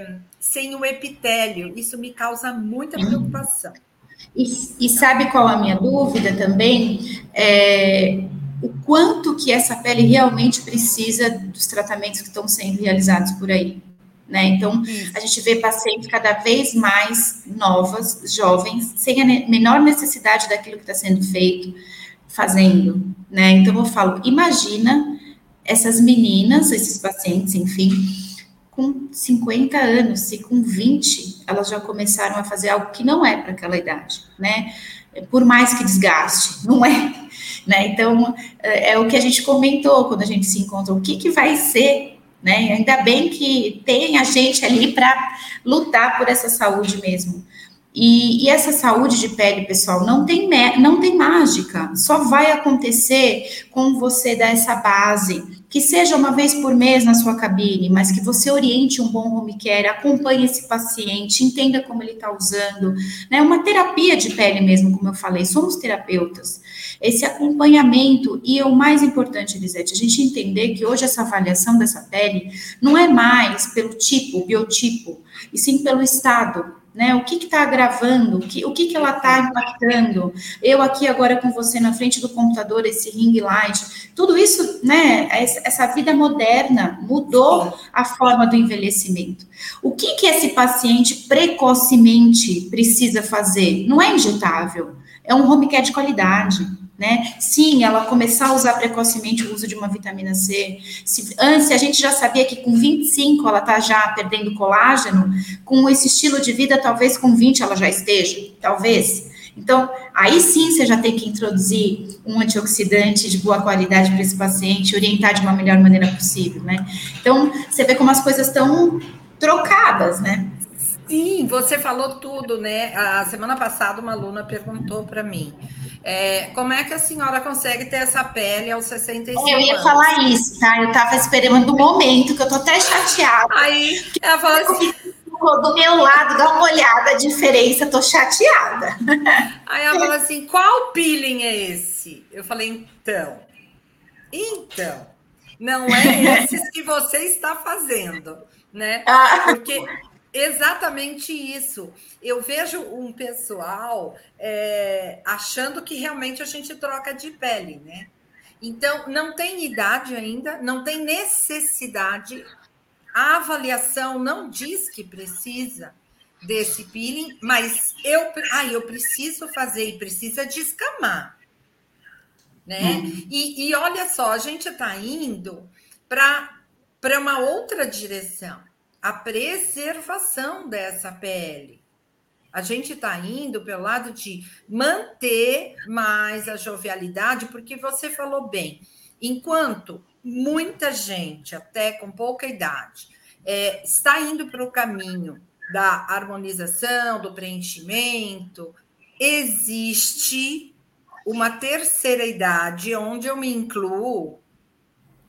é, 0.00 0.16
sem 0.40 0.74
o 0.74 0.84
epitélio. 0.84 1.72
Isso 1.76 1.96
me 1.96 2.12
causa 2.12 2.52
muita 2.52 2.98
preocupação. 2.98 3.72
E, 4.34 4.44
e 4.80 4.88
sabe 4.88 5.30
qual 5.30 5.46
a 5.46 5.56
minha 5.56 5.76
dúvida 5.76 6.34
também? 6.34 7.22
É, 7.32 8.24
o 8.60 8.70
quanto 8.84 9.36
que 9.36 9.52
essa 9.52 9.76
pele 9.76 10.02
realmente 10.02 10.62
precisa 10.62 11.30
dos 11.30 11.66
tratamentos 11.66 12.22
que 12.22 12.28
estão 12.28 12.48
sendo 12.48 12.82
realizados 12.82 13.32
por 13.32 13.50
aí. 13.50 13.80
Né? 14.28 14.46
Então, 14.46 14.82
a 15.14 15.20
gente 15.20 15.40
vê 15.42 15.56
pacientes 15.56 16.08
cada 16.08 16.32
vez 16.34 16.74
mais 16.74 17.42
novas, 17.46 18.22
jovens, 18.34 18.94
sem 18.96 19.20
a 19.20 19.24
menor 19.24 19.80
necessidade 19.80 20.48
daquilo 20.48 20.76
que 20.76 20.90
está 20.90 20.94
sendo 20.94 21.22
feito 21.22 21.74
fazendo, 22.32 23.11
né? 23.32 23.52
Então 23.52 23.74
eu 23.74 23.86
falo, 23.86 24.20
imagina 24.24 25.18
essas 25.64 25.98
meninas, 26.00 26.70
esses 26.70 26.98
pacientes, 26.98 27.54
enfim, 27.54 27.90
com 28.70 29.08
50 29.10 29.78
anos, 29.78 30.20
se 30.20 30.38
com 30.38 30.62
20 30.62 31.44
elas 31.46 31.68
já 31.68 31.80
começaram 31.80 32.36
a 32.36 32.44
fazer 32.44 32.68
algo 32.68 32.90
que 32.92 33.02
não 33.02 33.24
é 33.24 33.38
para 33.38 33.52
aquela 33.52 33.76
idade, 33.76 34.22
né? 34.38 34.74
Por 35.30 35.44
mais 35.44 35.74
que 35.74 35.84
desgaste, 35.84 36.66
não 36.66 36.84
é, 36.84 37.14
né? 37.66 37.88
Então 37.88 38.34
é, 38.58 38.92
é 38.92 38.98
o 38.98 39.08
que 39.08 39.16
a 39.16 39.20
gente 39.20 39.42
comentou 39.42 40.04
quando 40.04 40.22
a 40.22 40.26
gente 40.26 40.44
se 40.44 40.60
encontra, 40.60 40.92
o 40.92 41.00
que 41.00 41.16
que 41.16 41.30
vai 41.30 41.56
ser, 41.56 42.18
né? 42.42 42.74
Ainda 42.74 43.02
bem 43.02 43.30
que 43.30 43.82
tem 43.86 44.18
a 44.18 44.24
gente 44.24 44.64
ali 44.64 44.92
para 44.92 45.38
lutar 45.64 46.18
por 46.18 46.28
essa 46.28 46.50
saúde 46.50 47.00
mesmo. 47.00 47.44
E, 47.94 48.44
e, 48.44 48.48
essa 48.48 48.72
saúde 48.72 49.20
de 49.20 49.28
pele, 49.28 49.66
pessoal, 49.66 50.06
não 50.06 50.24
tem, 50.24 50.48
não 50.80 50.98
tem 50.98 51.14
mágica. 51.14 51.94
Só 51.94 52.24
vai 52.24 52.50
acontecer 52.50 53.66
com 53.70 53.98
você 53.98 54.34
dar 54.34 54.48
essa 54.48 54.74
base. 54.76 55.62
Que 55.68 55.80
seja 55.80 56.16
uma 56.16 56.32
vez 56.32 56.54
por 56.54 56.74
mês 56.74 57.04
na 57.04 57.14
sua 57.14 57.34
cabine, 57.34 57.88
mas 57.88 58.12
que 58.12 58.20
você 58.20 58.50
oriente 58.50 59.00
um 59.00 59.08
bom 59.08 59.34
home 59.34 59.56
care, 59.58 59.86
acompanhe 59.86 60.44
esse 60.44 60.68
paciente, 60.68 61.44
entenda 61.44 61.82
como 61.82 62.02
ele 62.02 62.12
está 62.12 62.30
usando. 62.30 62.94
Né? 63.30 63.40
Uma 63.40 63.62
terapia 63.62 64.16
de 64.16 64.30
pele 64.30 64.60
mesmo, 64.60 64.96
como 64.96 65.10
eu 65.10 65.14
falei, 65.14 65.46
somos 65.46 65.76
terapeutas. 65.76 66.60
Esse 67.00 67.24
acompanhamento, 67.24 68.40
e 68.44 68.62
o 68.62 68.74
mais 68.74 69.02
importante, 69.02 69.56
Elisete, 69.56 69.94
a 69.94 69.96
gente 69.96 70.22
entender 70.22 70.74
que 70.74 70.84
hoje 70.84 71.04
essa 71.04 71.22
avaliação 71.22 71.78
dessa 71.78 72.02
pele 72.02 72.50
não 72.80 72.96
é 72.96 73.08
mais 73.08 73.68
pelo 73.68 73.94
tipo, 73.94 74.44
biotipo, 74.44 75.22
e 75.52 75.58
sim 75.58 75.78
pelo 75.82 76.02
estado 76.02 76.81
né? 76.94 77.14
O 77.14 77.24
que 77.24 77.36
está 77.36 77.62
agravando? 77.62 78.38
O 78.38 78.40
que, 78.40 78.64
o 78.64 78.72
que, 78.72 78.86
que 78.86 78.96
ela 78.96 79.16
está 79.16 79.40
impactando? 79.40 80.32
Eu 80.62 80.82
aqui 80.82 81.08
agora 81.08 81.36
com 81.36 81.50
você 81.50 81.80
na 81.80 81.92
frente 81.92 82.20
do 82.20 82.28
computador, 82.28 82.84
esse 82.86 83.10
ring 83.10 83.40
light, 83.40 84.10
tudo 84.14 84.36
isso, 84.36 84.80
né? 84.84 85.28
Essa 85.30 85.86
vida 85.88 86.14
moderna 86.14 86.98
mudou 87.02 87.78
a 87.92 88.04
forma 88.04 88.46
do 88.46 88.56
envelhecimento. 88.56 89.46
O 89.82 89.92
que, 89.92 90.14
que 90.16 90.26
esse 90.26 90.50
paciente 90.50 91.26
precocemente 91.28 92.62
precisa 92.70 93.22
fazer? 93.22 93.86
Não 93.88 94.00
é 94.00 94.14
injetável, 94.14 94.96
é 95.24 95.34
um 95.34 95.50
home 95.50 95.68
care 95.68 95.84
de 95.84 95.92
qualidade 95.92 96.81
né? 97.02 97.34
Sim, 97.40 97.82
ela 97.82 98.04
começar 98.04 98.50
a 98.50 98.54
usar 98.54 98.74
precocemente 98.74 99.44
o 99.44 99.52
uso 99.52 99.66
de 99.66 99.74
uma 99.74 99.88
vitamina 99.88 100.36
C. 100.36 100.78
Se, 101.04 101.34
antes, 101.36 101.72
a 101.72 101.76
gente 101.76 102.00
já 102.00 102.12
sabia 102.12 102.44
que 102.44 102.54
com 102.54 102.76
25 102.76 103.48
ela 103.48 103.58
está 103.58 103.80
já 103.80 104.06
perdendo 104.10 104.54
colágeno, 104.54 105.34
com 105.64 105.90
esse 105.90 106.06
estilo 106.06 106.40
de 106.40 106.52
vida, 106.52 106.78
talvez 106.78 107.18
com 107.18 107.34
20 107.34 107.60
ela 107.60 107.74
já 107.74 107.88
esteja, 107.88 108.38
talvez. 108.60 109.32
Então, 109.56 109.90
aí 110.14 110.40
sim 110.40 110.70
você 110.70 110.86
já 110.86 110.96
tem 110.96 111.16
que 111.16 111.28
introduzir 111.28 112.20
um 112.24 112.40
antioxidante 112.40 113.28
de 113.28 113.38
boa 113.38 113.60
qualidade 113.60 114.08
para 114.12 114.20
esse 114.20 114.36
paciente, 114.36 114.94
orientar 114.94 115.34
de 115.34 115.40
uma 115.40 115.52
melhor 115.52 115.78
maneira 115.80 116.06
possível, 116.06 116.62
né? 116.62 116.86
Então, 117.20 117.52
você 117.68 117.82
vê 117.82 117.96
como 117.96 118.12
as 118.12 118.22
coisas 118.22 118.46
estão 118.46 119.00
trocadas, 119.40 120.20
né? 120.20 120.48
Sim, 121.08 121.48
você 121.48 121.78
falou 121.78 122.10
tudo, 122.20 122.58
né? 122.58 122.94
A 122.94 123.24
semana 123.24 123.56
passada 123.56 124.00
uma 124.00 124.12
aluna 124.12 124.44
perguntou 124.44 125.02
para 125.02 125.24
mim 125.24 125.52
é, 126.04 126.50
como 126.54 126.72
é 126.72 126.84
que 126.84 126.94
a 126.94 126.98
senhora 126.98 127.40
consegue 127.40 127.84
ter 127.86 127.96
essa 127.96 128.24
pele 128.24 128.70
aos 128.70 128.86
65 128.86 129.48
Eu 129.48 129.60
ia 129.60 129.72
anos? 129.74 129.82
falar 129.82 130.22
isso, 130.24 130.58
tá? 130.58 130.78
Eu 130.78 130.88
estava 130.88 131.14
esperando 131.16 131.72
o 131.72 131.76
momento, 131.78 132.34
que 132.34 132.42
eu 132.42 132.48
tô 132.48 132.56
até 132.56 132.80
chateada. 132.80 133.54
Aí 133.54 134.04
ela 134.20 134.38
falou 134.38 134.58
assim. 134.58 134.94
Do 135.42 135.74
meu 135.74 135.96
lado, 135.96 136.38
dá 136.38 136.52
uma 136.52 136.62
olhada, 136.62 137.10
a 137.10 137.14
diferença, 137.14 137.86
tô 137.86 138.00
chateada. 138.00 138.96
Aí 139.66 139.84
ela 139.84 139.98
falou 139.98 140.14
assim: 140.14 140.46
qual 140.46 140.92
peeling 140.92 141.42
é 141.42 141.56
esse? 141.70 142.24
Eu 142.30 142.44
falei, 142.44 142.68
então. 142.68 143.40
Então, 144.32 145.06
não 145.58 145.86
é 145.92 146.38
esses 146.44 146.70
que 146.70 146.82
você 146.82 147.18
está 147.18 147.56
fazendo, 147.56 148.38
né? 148.72 149.02
Ah. 149.04 149.42
Porque 149.46 149.84
Exatamente 150.32 151.32
isso. 151.32 151.92
Eu 152.22 152.40
vejo 152.40 152.80
um 152.80 153.12
pessoal 153.12 154.16
é, 154.38 155.20
achando 155.24 155.82
que 155.82 155.96
realmente 155.96 156.42
a 156.42 156.46
gente 156.46 156.74
troca 156.76 157.12
de 157.12 157.30
pele, 157.32 157.82
né? 157.84 158.08
Então, 158.60 159.08
não 159.08 159.34
tem 159.34 159.64
idade 159.64 160.14
ainda, 160.14 160.56
não 160.62 160.84
tem 160.84 161.04
necessidade. 161.04 162.44
A 163.12 163.36
avaliação 163.36 164.18
não 164.18 164.48
diz 164.48 164.88
que 164.88 165.04
precisa. 165.04 165.94
desse 166.42 166.84
peeling, 166.86 167.38
mas 167.40 167.94
eu, 168.04 168.32
ah, 168.50 168.66
eu 168.66 168.82
preciso 168.82 169.46
fazer 169.52 169.90
e 169.90 169.98
precisa 169.98 170.44
descamar. 170.44 171.38
Né? 172.66 172.80
Uhum. 172.80 173.26
E, 173.30 173.68
e 173.68 173.74
olha 173.76 174.08
só, 174.08 174.32
a 174.32 174.38
gente 174.38 174.68
está 174.68 174.96
indo 174.96 175.68
para 176.08 177.18
uma 177.18 177.38
outra 177.38 177.86
direção 177.86 178.60
a 179.02 179.12
preservação 179.12 180.68
dessa 180.68 181.10
pele. 181.10 181.82
A 182.52 182.62
gente 182.62 182.92
está 182.92 183.18
indo 183.18 183.64
pelo 183.64 183.82
lado 183.82 184.12
de 184.12 184.46
manter 184.68 185.74
mais 185.88 186.48
a 186.48 186.56
jovialidade, 186.56 187.46
porque 187.46 187.76
você 187.76 188.10
falou 188.10 188.48
bem, 188.48 188.80
enquanto 189.20 190.04
muita 190.22 190.92
gente, 190.92 191.56
até 191.56 191.92
com 191.92 192.12
pouca 192.12 192.46
idade, 192.46 193.08
é, 193.44 193.82
está 193.82 194.20
indo 194.20 194.48
para 194.48 194.62
o 194.62 194.70
caminho 194.70 195.40
da 195.72 196.06
harmonização, 196.08 197.20
do 197.20 197.32
preenchimento, 197.32 198.74
existe 199.18 200.76
uma 201.26 201.50
terceira 201.50 202.26
idade 202.26 202.94
onde 202.94 203.26
eu 203.26 203.36
me 203.36 203.52
incluo 203.52 204.41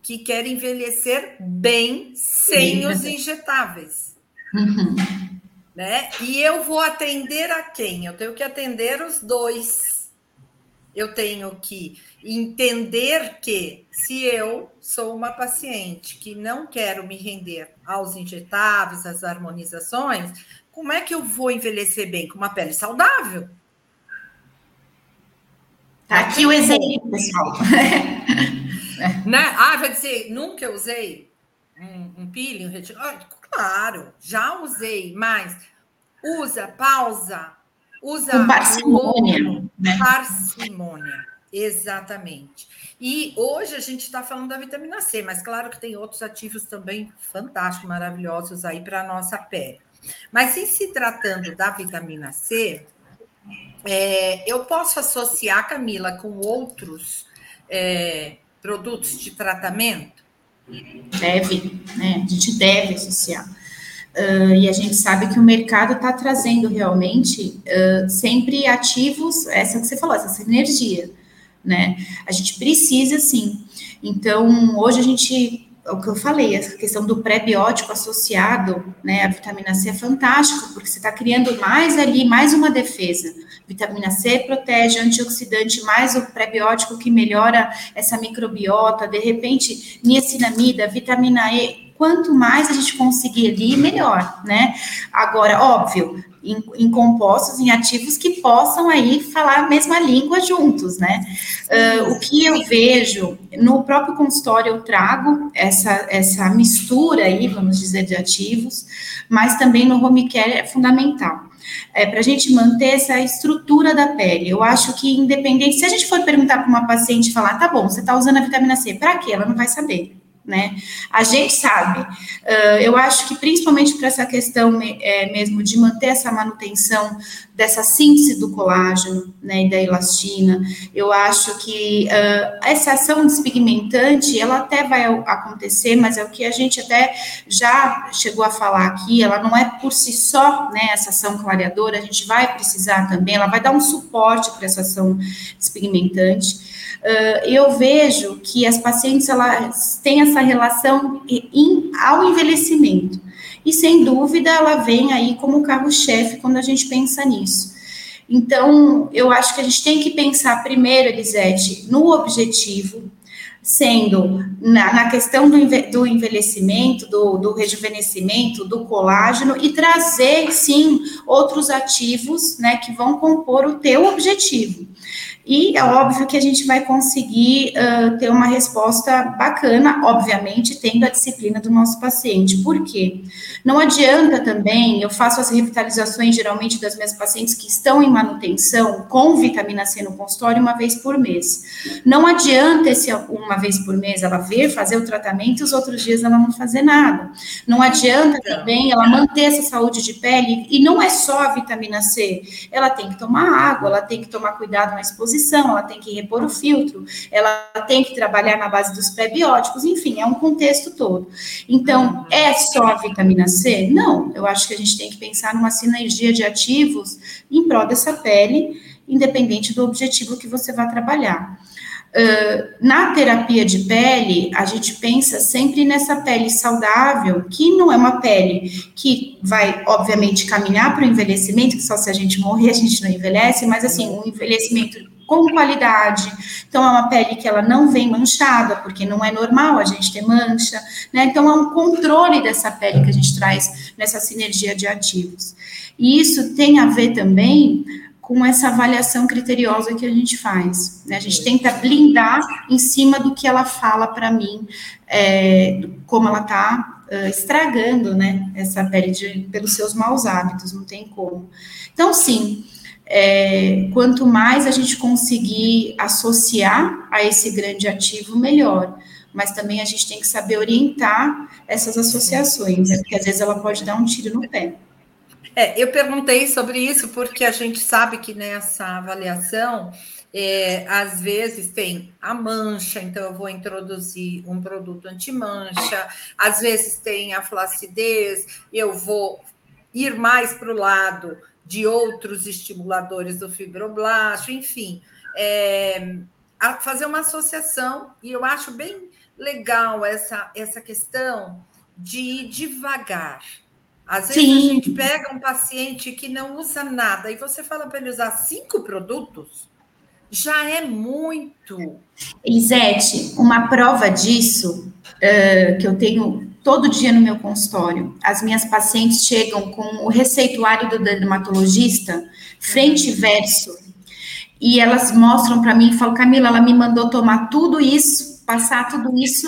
que 0.04 0.18
quer 0.18 0.46
envelhecer 0.46 1.38
bem 1.40 2.14
sem 2.14 2.82
Sim. 2.82 2.86
os 2.86 3.06
injetáveis. 3.06 4.18
Uhum. 4.54 4.96
Né? 5.74 6.10
E 6.20 6.42
eu 6.42 6.64
vou 6.64 6.80
atender 6.80 7.50
a 7.50 7.64
quem? 7.64 8.06
Eu 8.06 8.16
tenho 8.16 8.34
que 8.34 8.44
atender 8.44 9.02
os 9.02 9.22
dois. 9.22 10.12
Eu 10.94 11.16
tenho 11.16 11.56
que 11.56 12.00
entender 12.24 13.40
que 13.42 13.88
se 13.90 14.26
eu 14.26 14.70
sou 14.80 15.16
uma 15.16 15.32
paciente 15.32 16.18
que 16.18 16.36
não 16.36 16.68
quero 16.68 17.08
me 17.08 17.16
render 17.16 17.70
aos 17.84 18.16
injetáveis, 18.16 19.06
às 19.06 19.24
harmonizações, 19.24 20.32
como 20.72 20.92
é 20.92 21.02
que 21.02 21.16
eu 21.16 21.24
vou 21.24 21.50
envelhecer 21.50 22.12
bem 22.12 22.28
com 22.28 22.38
uma 22.38 22.50
pele 22.50 22.74
saudável? 22.74 23.50
Tá 26.08 26.20
aqui 26.20 26.46
o 26.46 26.52
exemplo, 26.52 27.10
pessoal. 27.10 27.58
né? 29.26 29.56
Ah, 29.58 29.78
vai 29.78 29.92
dizer, 29.92 30.32
nunca 30.32 30.70
usei 30.72 31.32
um, 31.80 32.24
um 32.24 32.32
peeling, 32.32 32.68
um 32.68 32.72
retiro. 32.72 33.00
Claro, 33.50 34.14
já 34.20 34.62
usei, 34.62 35.14
mas 35.16 35.56
usa, 36.24 36.68
pausa, 36.68 37.52
usa 38.02 38.32
Com 38.32 38.48
parcimônia. 38.48 39.64
Né? 39.78 39.98
Parcimônia, 39.98 41.26
exatamente. 41.52 42.96
E 43.00 43.34
hoje 43.36 43.76
a 43.76 43.80
gente 43.80 44.02
está 44.02 44.24
falando 44.24 44.50
da 44.50 44.58
vitamina 44.58 45.02
C, 45.02 45.22
mas 45.22 45.42
claro 45.42 45.70
que 45.70 45.80
tem 45.80 45.96
outros 45.96 46.22
ativos 46.24 46.64
também 46.64 47.12
fantásticos, 47.18 47.88
maravilhosos 47.88 48.66
aí 48.66 48.82
para 48.82 49.02
a 49.02 49.08
nossa 49.08 49.38
pele. 49.38 49.80
Mas 50.32 50.58
em 50.58 50.66
se 50.66 50.92
tratando 50.92 51.56
da 51.56 51.70
vitamina 51.70 52.32
C, 52.32 52.86
é, 53.86 54.50
eu 54.50 54.66
posso 54.66 55.00
associar, 55.00 55.68
Camila, 55.68 56.14
com 56.14 56.40
outros 56.40 57.28
é, 57.70 58.38
produtos 58.64 59.20
de 59.20 59.32
tratamento? 59.32 60.24
Deve, 61.20 61.82
né? 61.98 62.24
A 62.26 62.28
gente 62.28 62.54
deve 62.54 62.94
associar. 62.94 63.46
Uh, 64.16 64.56
e 64.56 64.70
a 64.70 64.72
gente 64.72 64.96
sabe 64.96 65.28
que 65.34 65.40
o 65.40 65.44
mercado 65.44 65.94
está 65.94 66.14
trazendo 66.14 66.70
realmente 66.70 67.60
uh, 67.68 68.10
sempre 68.10 68.66
ativos, 68.66 69.46
essa 69.48 69.80
que 69.80 69.88
você 69.88 69.98
falou, 69.98 70.16
essa 70.16 70.42
energia, 70.42 71.12
né? 71.66 71.98
A 72.26 72.32
gente 72.32 72.58
precisa 72.58 73.20
sim. 73.20 73.66
Então, 74.02 74.78
hoje 74.80 75.00
a 75.00 75.04
gente 75.04 75.68
o 75.86 76.02
que 76.02 76.08
eu 76.08 76.16
falei, 76.16 76.56
essa 76.56 76.78
questão 76.78 77.06
do 77.06 77.18
pré-biótico 77.18 77.92
associado, 77.92 78.94
né, 79.04 79.26
à 79.26 79.28
vitamina 79.28 79.74
C 79.74 79.90
é 79.90 79.94
fantástico, 79.94 80.74
porque 80.74 80.88
você 80.88 80.98
está 80.98 81.12
criando 81.12 81.60
mais 81.60 81.98
ali, 81.98 82.24
mais 82.24 82.54
uma 82.54 82.72
defesa. 82.72 83.34
Vitamina 83.68 84.10
C 84.10 84.40
protege, 84.40 85.00
antioxidante, 85.00 85.82
mais 85.84 86.16
o 86.16 86.22
pré-biótico 86.28 86.98
que 86.98 87.12
melhora 87.12 87.70
essa 87.94 88.18
microbiota, 88.18 89.08
de 89.08 89.20
repente, 89.20 90.00
niacinamida, 90.04 90.88
vitamina 90.88 91.54
E, 91.54 91.93
quanto 91.98 92.34
mais 92.34 92.70
a 92.70 92.74
gente 92.74 92.98
conseguir 92.98 93.52
ali, 93.52 93.78
melhor, 93.78 94.42
né? 94.46 94.74
Agora, 95.12 95.62
óbvio, 95.62 96.24
em, 96.44 96.62
em, 96.76 96.92
compostos, 96.92 97.60
em 97.60 97.72
ativos 97.72 98.18
que 98.18 98.42
possam 98.42 98.90
aí 98.90 99.22
falar 99.22 99.60
a 99.60 99.70
mesma 99.70 100.00
língua 100.00 100.42
juntos, 100.42 100.98
né? 100.98 101.26
Uh, 101.70 102.12
o 102.12 102.20
que 102.20 102.46
eu 102.46 102.66
vejo 102.66 103.38
no 103.58 103.84
próprio 103.84 104.16
consultório, 104.16 104.74
eu 104.74 104.82
trago 104.82 105.50
essa, 105.56 106.06
essa 106.10 106.50
mistura 106.50 107.24
aí, 107.24 107.48
vamos 107.48 107.80
dizer, 107.80 108.04
de 108.04 108.16
ativos, 108.16 108.86
mas 109.30 109.58
também 109.58 109.88
no 109.88 110.04
home 110.06 110.30
care 110.30 110.52
é 110.52 110.66
fundamental. 110.66 111.46
É, 111.94 112.06
para 112.06 112.20
a 112.20 112.24
gente 112.24 112.52
manter 112.52 112.96
essa 112.96 113.18
estrutura 113.20 113.96
da 113.96 114.08
pele. 114.10 114.50
Eu 114.50 114.62
acho 114.62 114.94
que, 115.00 115.18
independente, 115.18 115.80
se 115.80 115.86
a 115.86 115.90
gente 115.90 116.06
for 116.08 116.22
perguntar 116.24 116.58
para 116.58 116.68
uma 116.68 116.86
paciente 116.86 117.30
e 117.30 117.34
falar, 117.34 117.58
tá 117.58 117.70
bom, 117.70 117.88
você 117.88 118.02
está 118.02 118.18
usando 118.18 118.38
a 118.38 118.42
vitamina 118.42 118.76
C, 118.76 118.96
para 118.96 119.18
quê? 119.20 119.32
Ela 119.32 119.46
não 119.46 119.56
vai 119.56 119.70
saber 119.70 120.23
né? 120.46 120.76
A 121.10 121.24
gente 121.24 121.54
sabe. 121.54 122.02
Uh, 122.02 122.78
eu 122.82 122.98
acho 122.98 123.28
que 123.28 123.36
principalmente 123.36 123.94
para 123.94 124.08
essa 124.08 124.26
questão 124.26 124.80
é, 124.82 125.32
mesmo 125.32 125.64
de 125.64 125.78
manter 125.78 126.08
essa 126.08 126.32
manutenção 126.32 127.18
dessa 127.56 127.84
síntese 127.84 128.40
do 128.40 128.52
colágeno, 128.52 129.34
né, 129.42 129.66
e 129.66 129.70
da 129.70 129.78
elastina, 129.78 130.60
eu 130.94 131.14
acho 131.14 131.60
que 131.60 132.08
uh, 132.08 132.60
essa 132.68 132.94
ação 132.94 133.26
despigmentante, 133.26 134.40
ela 134.40 134.58
até 134.58 134.88
vai 134.88 135.06
acontecer, 135.06 135.96
mas 135.96 136.18
é 136.18 136.24
o 136.24 136.30
que 136.30 136.46
a 136.46 136.52
gente 136.52 136.82
até 136.82 137.14
já 137.48 138.10
chegou 138.12 138.44
a 138.44 138.50
falar 138.50 138.88
aqui, 138.88 139.22
ela 139.22 139.42
não 139.42 139.56
é 139.56 139.66
por 139.80 139.94
si 139.94 140.12
só, 140.12 140.72
né, 140.72 140.90
essa 140.92 141.12
ação 141.12 141.38
clareadora, 141.38 142.00
a 142.00 142.02
gente 142.02 142.26
vai 142.26 142.56
precisar 142.56 143.08
também, 143.08 143.36
ela 143.36 143.48
vai 143.48 143.62
dar 143.62 143.72
um 143.72 143.80
suporte 143.80 144.50
para 144.52 144.66
essa 144.66 144.82
ação 144.82 145.18
despigmentante. 145.58 146.83
Uh, 147.04 147.50
eu 147.50 147.72
vejo 147.78 148.40
que 148.42 148.66
as 148.66 148.78
pacientes 148.78 149.28
elas 149.28 150.00
têm 150.02 150.22
essa 150.22 150.40
relação 150.40 151.22
em, 151.28 151.92
ao 152.00 152.24
envelhecimento. 152.30 153.20
E 153.66 153.74
sem 153.74 154.06
dúvida 154.06 154.50
ela 154.50 154.78
vem 154.78 155.12
aí 155.12 155.36
como 155.36 155.64
carro-chefe 155.64 156.38
quando 156.38 156.58
a 156.58 156.62
gente 156.62 156.88
pensa 156.88 157.26
nisso. 157.26 157.74
Então, 158.30 159.10
eu 159.14 159.32
acho 159.32 159.54
que 159.54 159.62
a 159.62 159.64
gente 159.64 159.84
tem 159.84 160.00
que 160.00 160.12
pensar 160.12 160.64
primeiro, 160.64 161.10
Elisete, 161.10 161.88
no 161.90 162.10
objetivo, 162.10 163.12
sendo 163.62 164.44
na, 164.62 164.94
na 164.94 165.10
questão 165.10 165.50
do, 165.50 165.58
do 165.90 166.06
envelhecimento, 166.06 167.08
do, 167.10 167.38
do, 167.38 167.54
rejuvenescimento, 167.54 168.66
do 168.66 168.86
colágeno, 168.86 169.56
e 169.62 169.70
trazer, 169.70 170.52
sim, 170.52 171.02
outros 171.26 171.70
ativos, 171.70 172.58
né, 172.58 172.78
que 172.78 172.92
vão 172.92 173.20
compor 173.20 173.66
o 173.66 173.76
teu 173.76 174.06
objetivo. 174.06 174.88
E 175.46 175.78
é 175.78 175.84
óbvio 175.84 176.26
que 176.26 176.38
a 176.38 176.42
gente 176.42 176.66
vai 176.66 176.86
conseguir 176.86 177.74
uh, 177.76 178.18
ter 178.18 178.30
uma 178.30 178.46
resposta 178.46 179.24
bacana, 179.38 180.02
obviamente, 180.06 180.80
tendo 180.80 181.06
a 181.06 181.10
disciplina 181.10 181.60
do 181.60 181.70
nosso 181.70 182.00
paciente. 182.00 182.60
Por 182.60 182.82
quê? 182.86 183.22
Não 183.64 183.78
adianta 183.78 184.40
também, 184.40 185.02
eu 185.02 185.10
faço 185.10 185.42
as 185.42 185.50
revitalizações 185.50 186.34
geralmente 186.34 186.80
das 186.80 186.96
minhas 186.96 187.12
pacientes 187.12 187.56
que 187.56 187.68
estão 187.68 188.02
em 188.02 188.10
manutenção 188.10 189.02
com 189.10 189.36
vitamina 189.36 189.86
C 189.86 190.02
no 190.02 190.14
consultório 190.14 190.62
uma 190.62 190.74
vez 190.74 190.96
por 190.96 191.18
mês. 191.18 192.02
Não 192.06 192.26
adianta 192.26 192.90
esse 192.90 193.14
uma 193.14 193.58
vez 193.58 193.78
por 193.80 193.98
mês 193.98 194.24
ela 194.24 194.38
vir 194.38 194.70
fazer 194.70 194.96
o 194.96 195.06
tratamento 195.06 195.60
e 195.60 195.64
os 195.64 195.74
outros 195.74 196.02
dias 196.04 196.24
ela 196.24 196.40
não 196.40 196.54
fazer 196.54 196.84
nada. 196.84 197.32
Não 197.68 197.82
adianta 197.82 198.40
também 198.42 198.92
ela 198.92 199.08
manter 199.08 199.44
essa 199.44 199.70
saúde 199.70 200.02
de 200.02 200.14
pele, 200.14 200.66
e 200.70 200.82
não 200.82 201.02
é 201.02 201.10
só 201.10 201.40
a 201.40 201.54
vitamina 201.54 202.02
C, 202.02 202.44
ela 202.72 202.90
tem 202.90 203.10
que 203.10 203.20
tomar 203.20 203.50
água, 203.50 203.90
ela 203.90 204.02
tem 204.02 204.22
que 204.22 204.30
tomar 204.30 204.54
cuidado 204.54 204.94
na 204.94 205.02
exposição 205.02 205.33
ela 205.70 205.84
tem 205.84 206.00
que 206.00 206.14
repor 206.14 206.44
o 206.44 206.50
filtro, 206.50 207.06
ela 207.32 207.56
tem 207.88 208.04
que 208.04 208.16
trabalhar 208.16 208.58
na 208.58 208.70
base 208.70 208.94
dos 208.94 209.10
pré-bióticos, 209.10 209.84
enfim, 209.84 210.20
é 210.20 210.26
um 210.26 210.34
contexto 210.34 210.92
todo. 210.92 211.28
Então, 211.68 212.26
é 212.32 212.54
só 212.54 212.84
a 212.84 212.96
vitamina 212.96 213.48
C? 213.48 213.90
Não, 213.92 214.32
eu 214.36 214.46
acho 214.46 214.68
que 214.68 214.74
a 214.74 214.78
gente 214.78 214.98
tem 214.98 215.10
que 215.10 215.18
pensar 215.18 215.54
numa 215.54 215.72
sinergia 215.72 216.34
de 216.34 216.44
ativos 216.44 217.18
em 217.50 217.68
prol 217.68 217.88
dessa 217.88 218.14
pele, 218.14 218.82
independente 219.08 219.74
do 219.74 219.84
objetivo 219.84 220.38
que 220.38 220.48
você 220.48 220.72
vai 220.72 220.90
trabalhar. 220.90 221.60
Uh, 222.16 222.76
na 222.80 223.12
terapia 223.16 223.66
de 223.66 223.80
pele, 223.80 224.52
a 224.54 224.66
gente 224.66 224.98
pensa 224.98 225.40
sempre 225.40 225.84
nessa 225.84 226.18
pele 226.18 226.48
saudável, 226.48 227.44
que 227.50 227.76
não 227.76 227.92
é 227.92 227.98
uma 227.98 228.22
pele 228.22 228.70
que 228.94 229.40
vai, 229.42 229.84
obviamente, 229.88 230.46
caminhar 230.46 230.94
para 230.94 231.04
o 231.04 231.08
envelhecimento, 231.08 231.76
que 231.76 231.82
só 231.82 231.98
se 231.98 232.12
a 232.12 232.14
gente 232.14 232.40
morrer 232.40 232.70
a 232.70 232.74
gente 232.74 233.02
não 233.02 233.10
envelhece, 233.10 233.66
mas 233.66 233.84
assim, 233.84 234.08
um 234.08 234.28
envelhecimento 234.28 235.12
com 235.26 235.48
qualidade. 235.48 236.32
Então, 236.68 236.84
é 236.84 236.90
uma 236.90 237.10
pele 237.10 237.36
que 237.36 237.48
ela 237.48 237.62
não 237.62 237.92
vem 237.92 238.10
manchada, 238.10 238.78
porque 238.78 239.06
não 239.06 239.24
é 239.24 239.32
normal 239.32 239.80
a 239.80 239.86
gente 239.86 240.12
ter 240.12 240.22
mancha, 240.22 240.82
né? 241.12 241.26
Então, 241.26 241.50
é 241.50 241.54
um 241.54 241.70
controle 241.72 242.42
dessa 242.42 242.72
pele 242.72 243.04
que 243.04 243.10
a 243.10 243.14
gente 243.14 243.36
traz 243.38 243.94
nessa 243.98 244.20
sinergia 244.20 244.76
de 244.76 244.88
ativos. 244.88 245.56
E 245.98 246.20
isso 246.20 246.56
tem 246.56 246.80
a 246.80 246.88
ver 246.88 247.14
também 247.14 247.86
com 248.24 248.46
essa 248.46 248.70
avaliação 248.70 249.28
criteriosa 249.28 249.94
que 249.96 250.06
a 250.06 250.10
gente 250.10 250.38
faz. 250.38 251.04
Né? 251.06 251.18
A 251.18 251.20
gente 251.20 251.44
tenta 251.44 251.72
blindar 251.74 252.42
em 252.70 252.80
cima 252.80 253.20
do 253.20 253.36
que 253.36 253.46
ela 253.46 253.66
fala 253.66 254.08
para 254.08 254.32
mim, 254.32 254.66
é, 255.06 255.82
como 256.08 256.30
ela 256.30 256.40
está 256.40 257.04
uh, 257.12 257.28
estragando 257.28 258.16
né, 258.16 258.50
essa 258.56 258.84
pele 258.86 259.12
de, 259.12 259.48
pelos 259.52 259.74
seus 259.74 259.94
maus 259.94 260.26
hábitos, 260.26 260.72
não 260.72 260.86
tem 260.86 261.06
como. 261.06 261.50
Então, 261.94 262.14
sim, 262.14 262.64
é, 263.16 263.90
quanto 263.94 264.26
mais 264.26 264.66
a 264.66 264.72
gente 264.72 264.98
conseguir 264.98 265.94
associar 266.00 267.08
a 267.12 267.24
esse 267.24 267.52
grande 267.52 267.88
ativo, 267.88 268.36
melhor. 268.36 268.98
Mas 269.32 269.52
também 269.52 269.82
a 269.82 269.86
gente 269.86 270.08
tem 270.08 270.20
que 270.20 270.26
saber 270.26 270.58
orientar 270.58 271.64
essas 271.68 271.96
associações, 271.96 272.90
né? 272.90 272.98
porque 272.98 273.16
às 273.16 273.24
vezes 273.24 273.40
ela 273.40 273.60
pode 273.60 273.84
dar 273.84 273.96
um 273.98 274.04
tiro 274.04 274.34
no 274.34 274.50
pé. 274.50 274.74
É, 275.56 275.80
eu 275.80 275.92
perguntei 275.92 276.48
sobre 276.48 276.80
isso 276.80 277.10
porque 277.10 277.46
a 277.46 277.52
gente 277.52 277.80
sabe 277.80 278.18
que 278.18 278.34
nessa 278.34 278.98
avaliação, 278.98 279.92
é, 280.34 280.84
às 280.88 281.22
vezes 281.22 281.68
tem 281.68 282.12
a 282.20 282.34
mancha, 282.34 283.00
então 283.00 283.26
eu 283.26 283.34
vou 283.36 283.48
introduzir 283.48 284.44
um 284.50 284.60
produto 284.60 285.08
anti-mancha, 285.08 286.08
às 286.36 286.62
vezes 286.62 286.98
tem 286.98 287.36
a 287.36 287.44
flacidez, 287.44 288.60
eu 288.74 288.92
vou 288.98 289.40
ir 289.94 290.16
mais 290.16 290.54
para 290.54 290.74
o 290.74 290.76
lado 290.76 291.38
de 291.66 291.88
outros 291.88 292.46
estimuladores 292.46 293.40
do 293.40 293.50
fibroblasto, 293.50 294.52
enfim, 294.52 295.02
é, 295.36 296.18
fazer 296.82 297.06
uma 297.06 297.20
associação, 297.20 298.14
e 298.22 298.32
eu 298.32 298.44
acho 298.44 298.72
bem 298.72 299.10
legal 299.38 300.06
essa, 300.06 300.52
essa 300.56 300.82
questão 300.82 301.66
de 301.98 302.20
ir 302.20 302.50
devagar 302.50 303.44
às 304.06 304.28
vezes 304.28 304.44
Sim. 304.44 304.70
a 304.70 304.74
gente 304.74 304.92
pega 304.92 305.34
um 305.34 305.40
paciente 305.40 306.12
que 306.12 306.28
não 306.28 306.58
usa 306.58 306.84
nada 306.84 307.32
e 307.32 307.36
você 307.36 307.64
fala 307.64 307.88
para 307.88 308.00
ele 308.00 308.10
usar 308.10 308.32
cinco 308.32 308.84
produtos, 308.84 309.70
já 310.34 310.68
é 310.68 310.82
muito. 310.84 312.00
Elisete, 312.44 313.36
uma 313.38 313.68
prova 313.68 314.10
disso 314.10 314.92
uh, 315.08 315.78
que 315.78 315.88
eu 315.88 315.96
tenho 315.96 316.52
todo 316.64 316.90
dia 316.90 317.14
no 317.14 317.22
meu 317.22 317.38
consultório. 317.38 318.18
As 318.24 318.42
minhas 318.42 318.66
pacientes 318.66 319.26
chegam 319.26 319.72
com 319.72 320.04
o 320.04 320.10
receituário 320.10 320.90
do 320.90 321.00
dermatologista, 321.00 322.24
frente 322.60 323.10
e 323.10 323.12
verso, 323.12 323.78
e 324.60 324.80
elas 324.80 325.12
mostram 325.12 325.62
para 325.62 325.76
mim 325.76 325.92
e 325.92 325.98
falam: 325.98 326.16
Camila, 326.16 326.48
ela 326.48 326.62
me 326.62 326.74
mandou 326.74 327.10
tomar 327.10 327.50
tudo 327.50 327.80
isso, 327.80 328.44
passar 328.44 328.90
tudo 328.90 329.16
isso. 329.16 329.48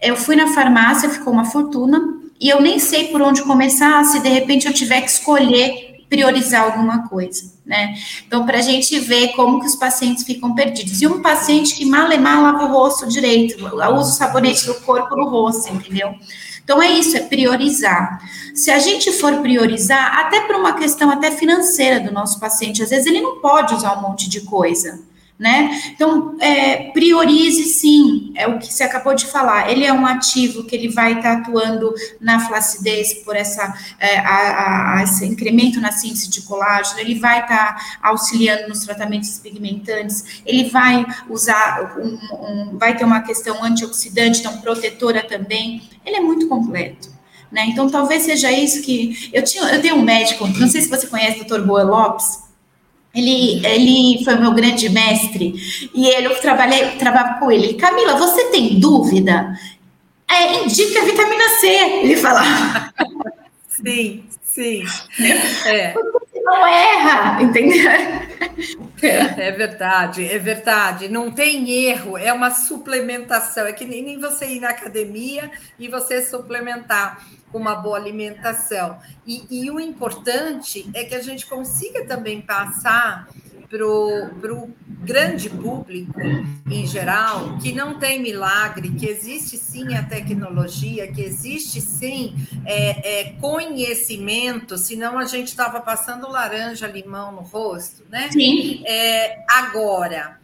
Eu 0.00 0.16
fui 0.16 0.34
na 0.34 0.48
farmácia, 0.48 1.10
ficou 1.10 1.32
uma 1.32 1.44
fortuna 1.44 2.00
e 2.40 2.48
eu 2.48 2.62
nem 2.62 2.78
sei 2.78 3.08
por 3.08 3.20
onde 3.20 3.42
começar 3.42 4.02
se 4.04 4.20
de 4.20 4.28
repente 4.28 4.66
eu 4.66 4.72
tiver 4.72 5.02
que 5.02 5.10
escolher 5.10 6.04
priorizar 6.08 6.62
alguma 6.62 7.08
coisa, 7.08 7.52
né? 7.66 7.94
Então, 8.26 8.46
para 8.46 8.58
a 8.58 8.62
gente 8.62 8.98
ver 9.00 9.32
como 9.32 9.60
que 9.60 9.66
os 9.66 9.74
pacientes 9.74 10.22
ficam 10.22 10.54
perdidos. 10.54 11.02
E 11.02 11.06
um 11.06 11.20
paciente 11.20 11.74
que 11.74 11.84
mal 11.84 12.10
e 12.12 12.18
mal 12.18 12.42
lava 12.42 12.64
o 12.64 12.72
rosto 12.72 13.08
direito, 13.08 13.56
usa 13.64 13.96
o 13.96 14.04
sabonete 14.04 14.66
do 14.66 14.74
corpo 14.76 15.16
no 15.16 15.28
rosto, 15.28 15.72
entendeu? 15.72 16.14
Então, 16.62 16.80
é 16.80 16.90
isso, 16.90 17.16
é 17.16 17.20
priorizar. 17.20 18.20
Se 18.54 18.70
a 18.70 18.78
gente 18.78 19.12
for 19.12 19.40
priorizar, 19.40 20.18
até 20.18 20.40
por 20.40 20.56
uma 20.56 20.74
questão 20.74 21.10
até 21.10 21.30
financeira 21.30 22.00
do 22.00 22.12
nosso 22.12 22.38
paciente, 22.38 22.82
às 22.82 22.90
vezes 22.90 23.06
ele 23.06 23.20
não 23.20 23.40
pode 23.40 23.74
usar 23.74 23.98
um 23.98 24.02
monte 24.02 24.28
de 24.28 24.40
coisa, 24.42 25.00
né? 25.38 25.92
Então, 25.94 26.36
é, 26.40 26.90
priorize 26.92 27.64
sim, 27.64 28.32
é 28.34 28.46
o 28.46 28.58
que 28.58 28.72
você 28.72 28.84
acabou 28.84 29.14
de 29.14 29.26
falar. 29.26 29.70
Ele 29.70 29.84
é 29.84 29.92
um 29.92 30.06
ativo 30.06 30.64
que 30.64 30.74
ele 30.74 30.88
vai 30.88 31.12
estar 31.12 31.36
tá 31.36 31.42
atuando 31.42 31.92
na 32.20 32.40
flacidez 32.40 33.14
por 33.22 33.36
essa, 33.36 33.74
é, 33.98 34.18
a, 34.18 34.98
a, 34.98 35.02
esse 35.02 35.26
incremento 35.26 35.78
na 35.80 35.92
síntese 35.92 36.30
de 36.30 36.40
colágeno, 36.42 37.00
ele 37.00 37.18
vai 37.18 37.42
estar 37.42 37.74
tá 37.74 37.98
auxiliando 38.02 38.68
nos 38.68 38.80
tratamentos 38.80 39.38
pigmentantes, 39.38 40.40
ele 40.46 40.70
vai 40.70 41.04
usar, 41.28 41.98
um, 41.98 42.18
um, 42.34 42.78
vai 42.78 42.96
ter 42.96 43.04
uma 43.04 43.20
questão 43.20 43.62
antioxidante, 43.62 44.40
então 44.40 44.60
protetora 44.60 45.22
também. 45.22 45.82
Ele 46.04 46.16
é 46.16 46.20
muito 46.20 46.48
completo. 46.48 47.14
Né? 47.50 47.66
Então, 47.68 47.88
talvez 47.88 48.22
seja 48.22 48.50
isso 48.50 48.82
que. 48.82 49.30
Eu, 49.32 49.42
tinha, 49.44 49.62
eu 49.64 49.80
tenho 49.80 49.96
um 49.96 50.02
médico, 50.02 50.46
não 50.46 50.68
sei 50.68 50.80
se 50.80 50.88
você 50.88 51.06
conhece 51.06 51.42
o 51.42 51.44
Dr. 51.44 51.60
Boa 51.60 51.82
Lopes, 51.82 52.45
ele, 53.16 53.66
ele 53.66 54.24
foi 54.24 54.36
meu 54.36 54.52
grande 54.52 54.88
mestre 54.90 55.54
e 55.94 56.06
ele, 56.06 56.26
eu 56.26 56.40
trabalhei, 56.40 56.90
trabalhava 56.92 57.38
com 57.38 57.50
ele. 57.50 57.74
Camila, 57.74 58.16
você 58.16 58.50
tem 58.50 58.78
dúvida? 58.78 59.58
É, 60.28 60.64
indica 60.64 61.00
a 61.00 61.04
vitamina 61.04 61.48
C, 61.60 61.66
ele 61.66 62.16
falava. 62.16 62.92
Sim, 63.68 64.24
sim. 64.42 64.84
É. 65.66 65.92
Você 65.92 66.40
não 66.40 66.66
erra, 66.66 67.42
entendeu? 67.42 67.90
É, 69.02 69.48
é 69.48 69.52
verdade, 69.52 70.24
é 70.24 70.38
verdade. 70.38 71.08
Não 71.08 71.30
tem 71.30 71.70
erro, 71.70 72.16
é 72.16 72.32
uma 72.32 72.50
suplementação. 72.50 73.66
É 73.66 73.72
que 73.72 73.84
nem 73.84 74.18
você 74.18 74.46
ir 74.46 74.60
na 74.60 74.70
academia 74.70 75.50
e 75.78 75.88
você 75.88 76.22
suplementar 76.22 77.22
com 77.56 77.60
uma 77.60 77.74
boa 77.74 77.96
alimentação. 77.96 78.98
E, 79.26 79.46
e 79.50 79.70
o 79.70 79.80
importante 79.80 80.88
é 80.92 81.04
que 81.04 81.14
a 81.14 81.22
gente 81.22 81.46
consiga 81.46 82.04
também 82.04 82.42
passar 82.42 83.28
para 83.68 83.84
o 83.84 84.70
grande 84.86 85.48
público 85.48 86.20
em 86.70 86.86
geral 86.86 87.58
que 87.58 87.72
não 87.72 87.98
tem 87.98 88.20
milagre, 88.20 88.90
que 88.90 89.06
existe 89.06 89.56
sim 89.56 89.94
a 89.94 90.02
tecnologia, 90.04 91.10
que 91.10 91.22
existe 91.22 91.80
sim 91.80 92.34
é, 92.64 93.20
é, 93.20 93.32
conhecimento, 93.40 94.76
senão 94.76 95.18
a 95.18 95.24
gente 95.24 95.48
estava 95.48 95.80
passando 95.80 96.30
laranja, 96.30 96.86
limão 96.86 97.32
no 97.32 97.40
rosto, 97.40 98.04
né? 98.10 98.28
Sim. 98.30 98.84
É, 98.86 99.44
agora, 99.48 100.38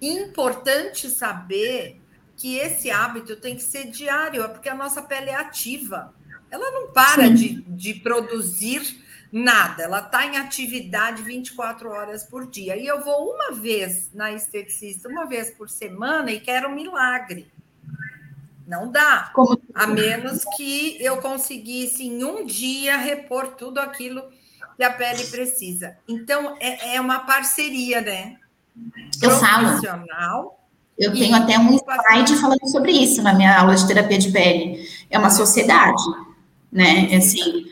importante 0.00 1.08
saber 1.10 2.00
que 2.36 2.56
esse 2.56 2.90
hábito 2.90 3.36
tem 3.36 3.54
que 3.54 3.62
ser 3.62 3.84
diário, 3.90 4.48
porque 4.48 4.68
a 4.68 4.74
nossa 4.74 5.02
pele 5.02 5.30
é 5.30 5.36
ativa. 5.36 6.12
Ela 6.54 6.70
não 6.70 6.92
para 6.92 7.28
de, 7.28 7.62
de 7.62 7.94
produzir 7.94 9.02
nada, 9.32 9.82
ela 9.82 9.98
está 9.98 10.24
em 10.24 10.36
atividade 10.36 11.20
24 11.20 11.90
horas 11.90 12.22
por 12.22 12.48
dia. 12.48 12.76
E 12.76 12.86
eu 12.86 13.02
vou 13.02 13.34
uma 13.34 13.50
vez 13.50 14.08
na 14.14 14.30
esteticista, 14.30 15.08
uma 15.08 15.26
vez 15.26 15.50
por 15.50 15.68
semana, 15.68 16.30
e 16.30 16.38
quero 16.38 16.68
um 16.68 16.74
milagre. 16.76 17.50
Não 18.64 18.88
dá. 18.88 19.32
Como? 19.34 19.60
A 19.74 19.88
menos 19.88 20.44
que 20.56 20.96
eu 21.00 21.16
conseguisse 21.16 22.04
em 22.04 22.22
um 22.22 22.46
dia 22.46 22.96
repor 22.98 23.48
tudo 23.56 23.78
aquilo 23.78 24.22
que 24.76 24.84
a 24.84 24.92
pele 24.92 25.24
precisa. 25.24 25.96
Então, 26.06 26.56
é, 26.60 26.94
é 26.94 27.00
uma 27.00 27.18
parceria, 27.18 28.00
né? 28.00 28.36
Eu 29.20 29.30
falo. 29.32 30.54
Eu 30.96 31.12
tenho 31.12 31.34
até 31.34 31.58
um 31.58 31.76
slide 31.76 32.36
falando 32.40 32.68
sobre 32.68 32.92
isso 32.92 33.20
na 33.20 33.34
minha 33.34 33.58
aula 33.58 33.74
de 33.74 33.84
terapia 33.88 34.18
de 34.18 34.30
pele. 34.30 34.88
É 35.10 35.18
uma 35.18 35.30
sociedade 35.30 36.00
né? 36.74 37.08
Assim, 37.16 37.66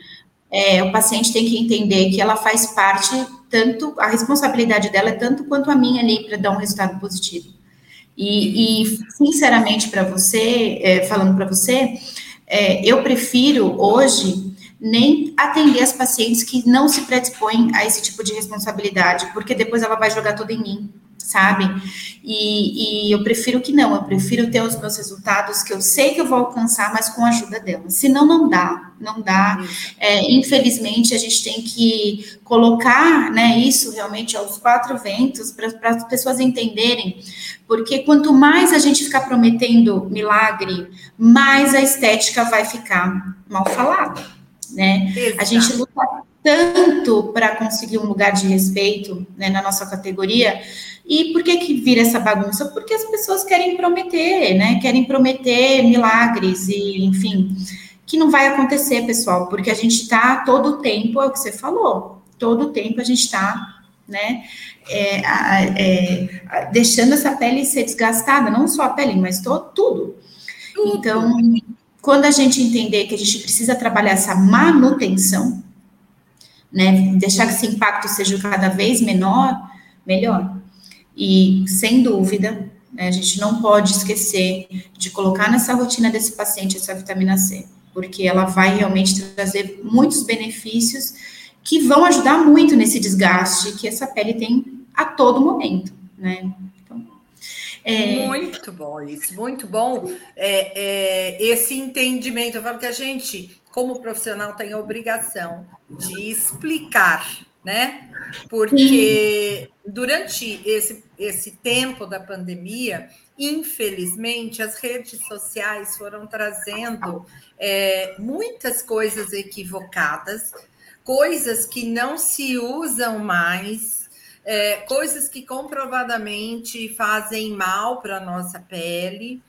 é, 0.49 0.81
o 0.81 0.91
paciente 0.91 1.33
tem 1.33 1.45
que 1.45 1.59
entender 1.59 2.09
que 2.09 2.21
ela 2.21 2.37
faz 2.37 2.67
parte, 2.67 3.13
tanto, 3.49 3.93
a 3.99 4.07
responsabilidade 4.07 4.89
dela 4.89 5.09
é 5.09 5.13
tanto 5.13 5.43
quanto 5.43 5.69
a 5.69 5.75
minha 5.75 6.01
ali 6.01 6.23
para 6.23 6.37
dar 6.37 6.51
um 6.51 6.57
resultado 6.57 6.99
positivo. 7.01 7.49
E, 8.17 8.83
e 8.83 8.99
sinceramente, 9.17 9.89
para 9.89 10.03
você, 10.03 10.79
é, 10.81 11.05
falando 11.05 11.35
para 11.35 11.45
você, 11.45 11.95
é, 12.47 12.85
eu 12.85 13.03
prefiro 13.03 13.75
hoje 13.81 14.53
nem 14.79 15.33
atender 15.35 15.81
as 15.81 15.91
pacientes 15.91 16.43
que 16.43 16.67
não 16.67 16.87
se 16.87 17.01
predispõem 17.01 17.69
a 17.73 17.85
esse 17.85 18.01
tipo 18.01 18.23
de 18.23 18.33
responsabilidade, 18.33 19.27
porque 19.33 19.55
depois 19.55 19.81
ela 19.81 19.95
vai 19.95 20.11
jogar 20.11 20.33
tudo 20.33 20.51
em 20.51 20.61
mim 20.61 20.93
sabe? 21.33 21.65
E, 22.23 23.07
e, 23.07 23.11
eu 23.11 23.23
prefiro 23.23 23.59
que 23.59 23.73
não, 23.73 23.95
eu 23.95 24.03
prefiro 24.03 24.49
ter 24.49 24.61
os 24.61 24.79
meus 24.79 24.95
resultados 24.95 25.63
que 25.63 25.73
eu 25.73 25.81
sei 25.81 26.13
que 26.13 26.21
eu 26.21 26.27
vou 26.27 26.37
alcançar, 26.37 26.93
mas 26.93 27.09
com 27.09 27.25
a 27.25 27.29
ajuda 27.29 27.59
dela. 27.59 27.89
Senão 27.89 28.25
não 28.25 28.47
dá, 28.47 28.93
não 29.01 29.19
dá. 29.19 29.61
É, 29.99 30.31
infelizmente, 30.31 31.13
a 31.13 31.17
gente 31.17 31.43
tem 31.43 31.61
que 31.63 32.37
colocar 32.43 33.31
né, 33.31 33.57
isso 33.57 33.91
realmente 33.91 34.37
aos 34.37 34.57
quatro 34.59 34.97
ventos 34.99 35.51
para 35.51 35.89
as 35.89 36.03
pessoas 36.07 36.39
entenderem, 36.39 37.19
porque 37.67 37.99
quanto 37.99 38.31
mais 38.31 38.71
a 38.71 38.77
gente 38.77 39.03
ficar 39.03 39.21
prometendo 39.21 40.07
milagre, 40.09 40.87
mais 41.17 41.73
a 41.73 41.81
estética 41.81 42.43
vai 42.45 42.63
ficar 42.63 43.35
mal 43.49 43.67
falada. 43.67 44.42
Né? 44.73 45.13
A 45.37 45.43
gente 45.43 45.73
luta 45.73 46.01
tanto 46.43 47.31
para 47.33 47.55
conseguir 47.55 47.97
um 47.97 48.05
lugar 48.05 48.33
de 48.33 48.47
respeito 48.47 49.25
né, 49.37 49.49
na 49.49 49.61
nossa 49.61 49.85
categoria, 49.85 50.61
e 51.05 51.31
por 51.33 51.43
que 51.43 51.57
que 51.57 51.73
vira 51.75 52.01
essa 52.01 52.19
bagunça? 52.19 52.65
Porque 52.65 52.93
as 52.93 53.05
pessoas 53.05 53.43
querem 53.43 53.75
prometer, 53.75 54.53
né? 54.55 54.79
Querem 54.79 55.03
prometer 55.03 55.83
milagres 55.83 56.67
e, 56.69 57.03
enfim, 57.03 57.55
que 58.05 58.17
não 58.17 58.31
vai 58.31 58.47
acontecer, 58.47 59.05
pessoal, 59.05 59.47
porque 59.47 59.69
a 59.69 59.73
gente 59.73 60.03
está 60.03 60.43
todo 60.45 60.69
o 60.69 60.77
tempo, 60.77 61.21
é 61.21 61.25
o 61.25 61.31
que 61.31 61.39
você 61.39 61.51
falou, 61.51 62.21
todo 62.37 62.67
o 62.67 62.69
tempo 62.71 63.01
a 63.01 63.03
gente 63.03 63.19
está, 63.19 63.81
né? 64.07 64.43
É, 64.89 65.21
é, 65.77 66.69
deixando 66.71 67.13
essa 67.13 67.31
pele 67.35 67.65
ser 67.65 67.83
desgastada, 67.83 68.49
não 68.49 68.67
só 68.67 68.83
a 68.83 68.89
pele, 68.89 69.15
mas 69.15 69.41
todo, 69.41 69.71
tudo. 69.73 70.15
Então, 70.77 71.37
quando 72.03 72.25
a 72.25 72.31
gente 72.31 72.61
entender 72.61 73.05
que 73.05 73.15
a 73.15 73.17
gente 73.17 73.39
precisa 73.39 73.73
trabalhar 73.75 74.11
essa 74.11 74.35
manutenção, 74.35 75.63
né? 76.69 77.15
Deixar 77.15 77.47
que 77.47 77.53
esse 77.53 77.65
impacto 77.65 78.09
seja 78.09 78.37
cada 78.39 78.67
vez 78.67 78.99
menor, 78.99 79.57
melhor. 80.05 80.57
E, 81.15 81.63
sem 81.65 82.03
dúvida, 82.03 82.69
né, 82.91 83.07
a 83.07 83.11
gente 83.11 83.39
não 83.39 83.61
pode 83.61 83.93
esquecer 83.93 84.67
de 84.97 85.11
colocar 85.11 85.49
nessa 85.49 85.73
rotina 85.73 86.11
desse 86.11 86.33
paciente 86.33 86.75
essa 86.75 86.93
vitamina 86.93 87.37
C, 87.37 87.65
porque 87.93 88.27
ela 88.27 88.43
vai 88.43 88.75
realmente 88.75 89.21
trazer 89.21 89.79
muitos 89.81 90.23
benefícios 90.23 91.13
que 91.63 91.79
vão 91.79 92.03
ajudar 92.03 92.39
muito 92.39 92.75
nesse 92.75 92.99
desgaste 92.99 93.77
que 93.77 93.87
essa 93.87 94.07
pele 94.07 94.33
tem 94.33 94.83
a 94.93 95.05
todo 95.05 95.39
momento, 95.39 95.93
né? 96.17 96.51
É... 97.83 98.25
Muito 98.25 98.71
bom 98.71 99.01
isso, 99.01 99.35
muito 99.35 99.67
bom 99.67 100.09
é, 100.35 101.35
é, 101.35 101.43
esse 101.43 101.73
entendimento. 101.73 102.57
Eu 102.57 102.63
falo 102.63 102.79
que 102.79 102.85
a 102.85 102.91
gente, 102.91 103.61
como 103.71 104.01
profissional, 104.01 104.55
tem 104.55 104.73
a 104.73 104.79
obrigação 104.79 105.65
de 105.89 106.29
explicar 106.29 107.45
né? 107.63 108.09
Porque 108.49 109.69
durante 109.85 110.61
esse, 110.65 111.03
esse 111.17 111.51
tempo 111.51 112.05
da 112.05 112.19
pandemia, 112.19 113.09
infelizmente, 113.39 114.61
as 114.61 114.77
redes 114.77 115.25
sociais 115.25 115.97
foram 115.97 116.27
trazendo 116.27 117.25
é, 117.57 118.15
muitas 118.19 118.81
coisas 118.81 119.31
equivocadas, 119.31 120.51
coisas 121.03 121.65
que 121.65 121.85
não 121.85 122.17
se 122.17 122.57
usam 122.57 123.19
mais, 123.19 124.02
é, 124.45 124.77
coisas 124.87 125.27
que 125.27 125.41
comprovadamente 125.43 126.93
fazem 126.95 127.51
mal 127.51 128.01
para 128.01 128.17
a 128.17 128.19
nossa 128.19 128.59
pele. 128.59 129.41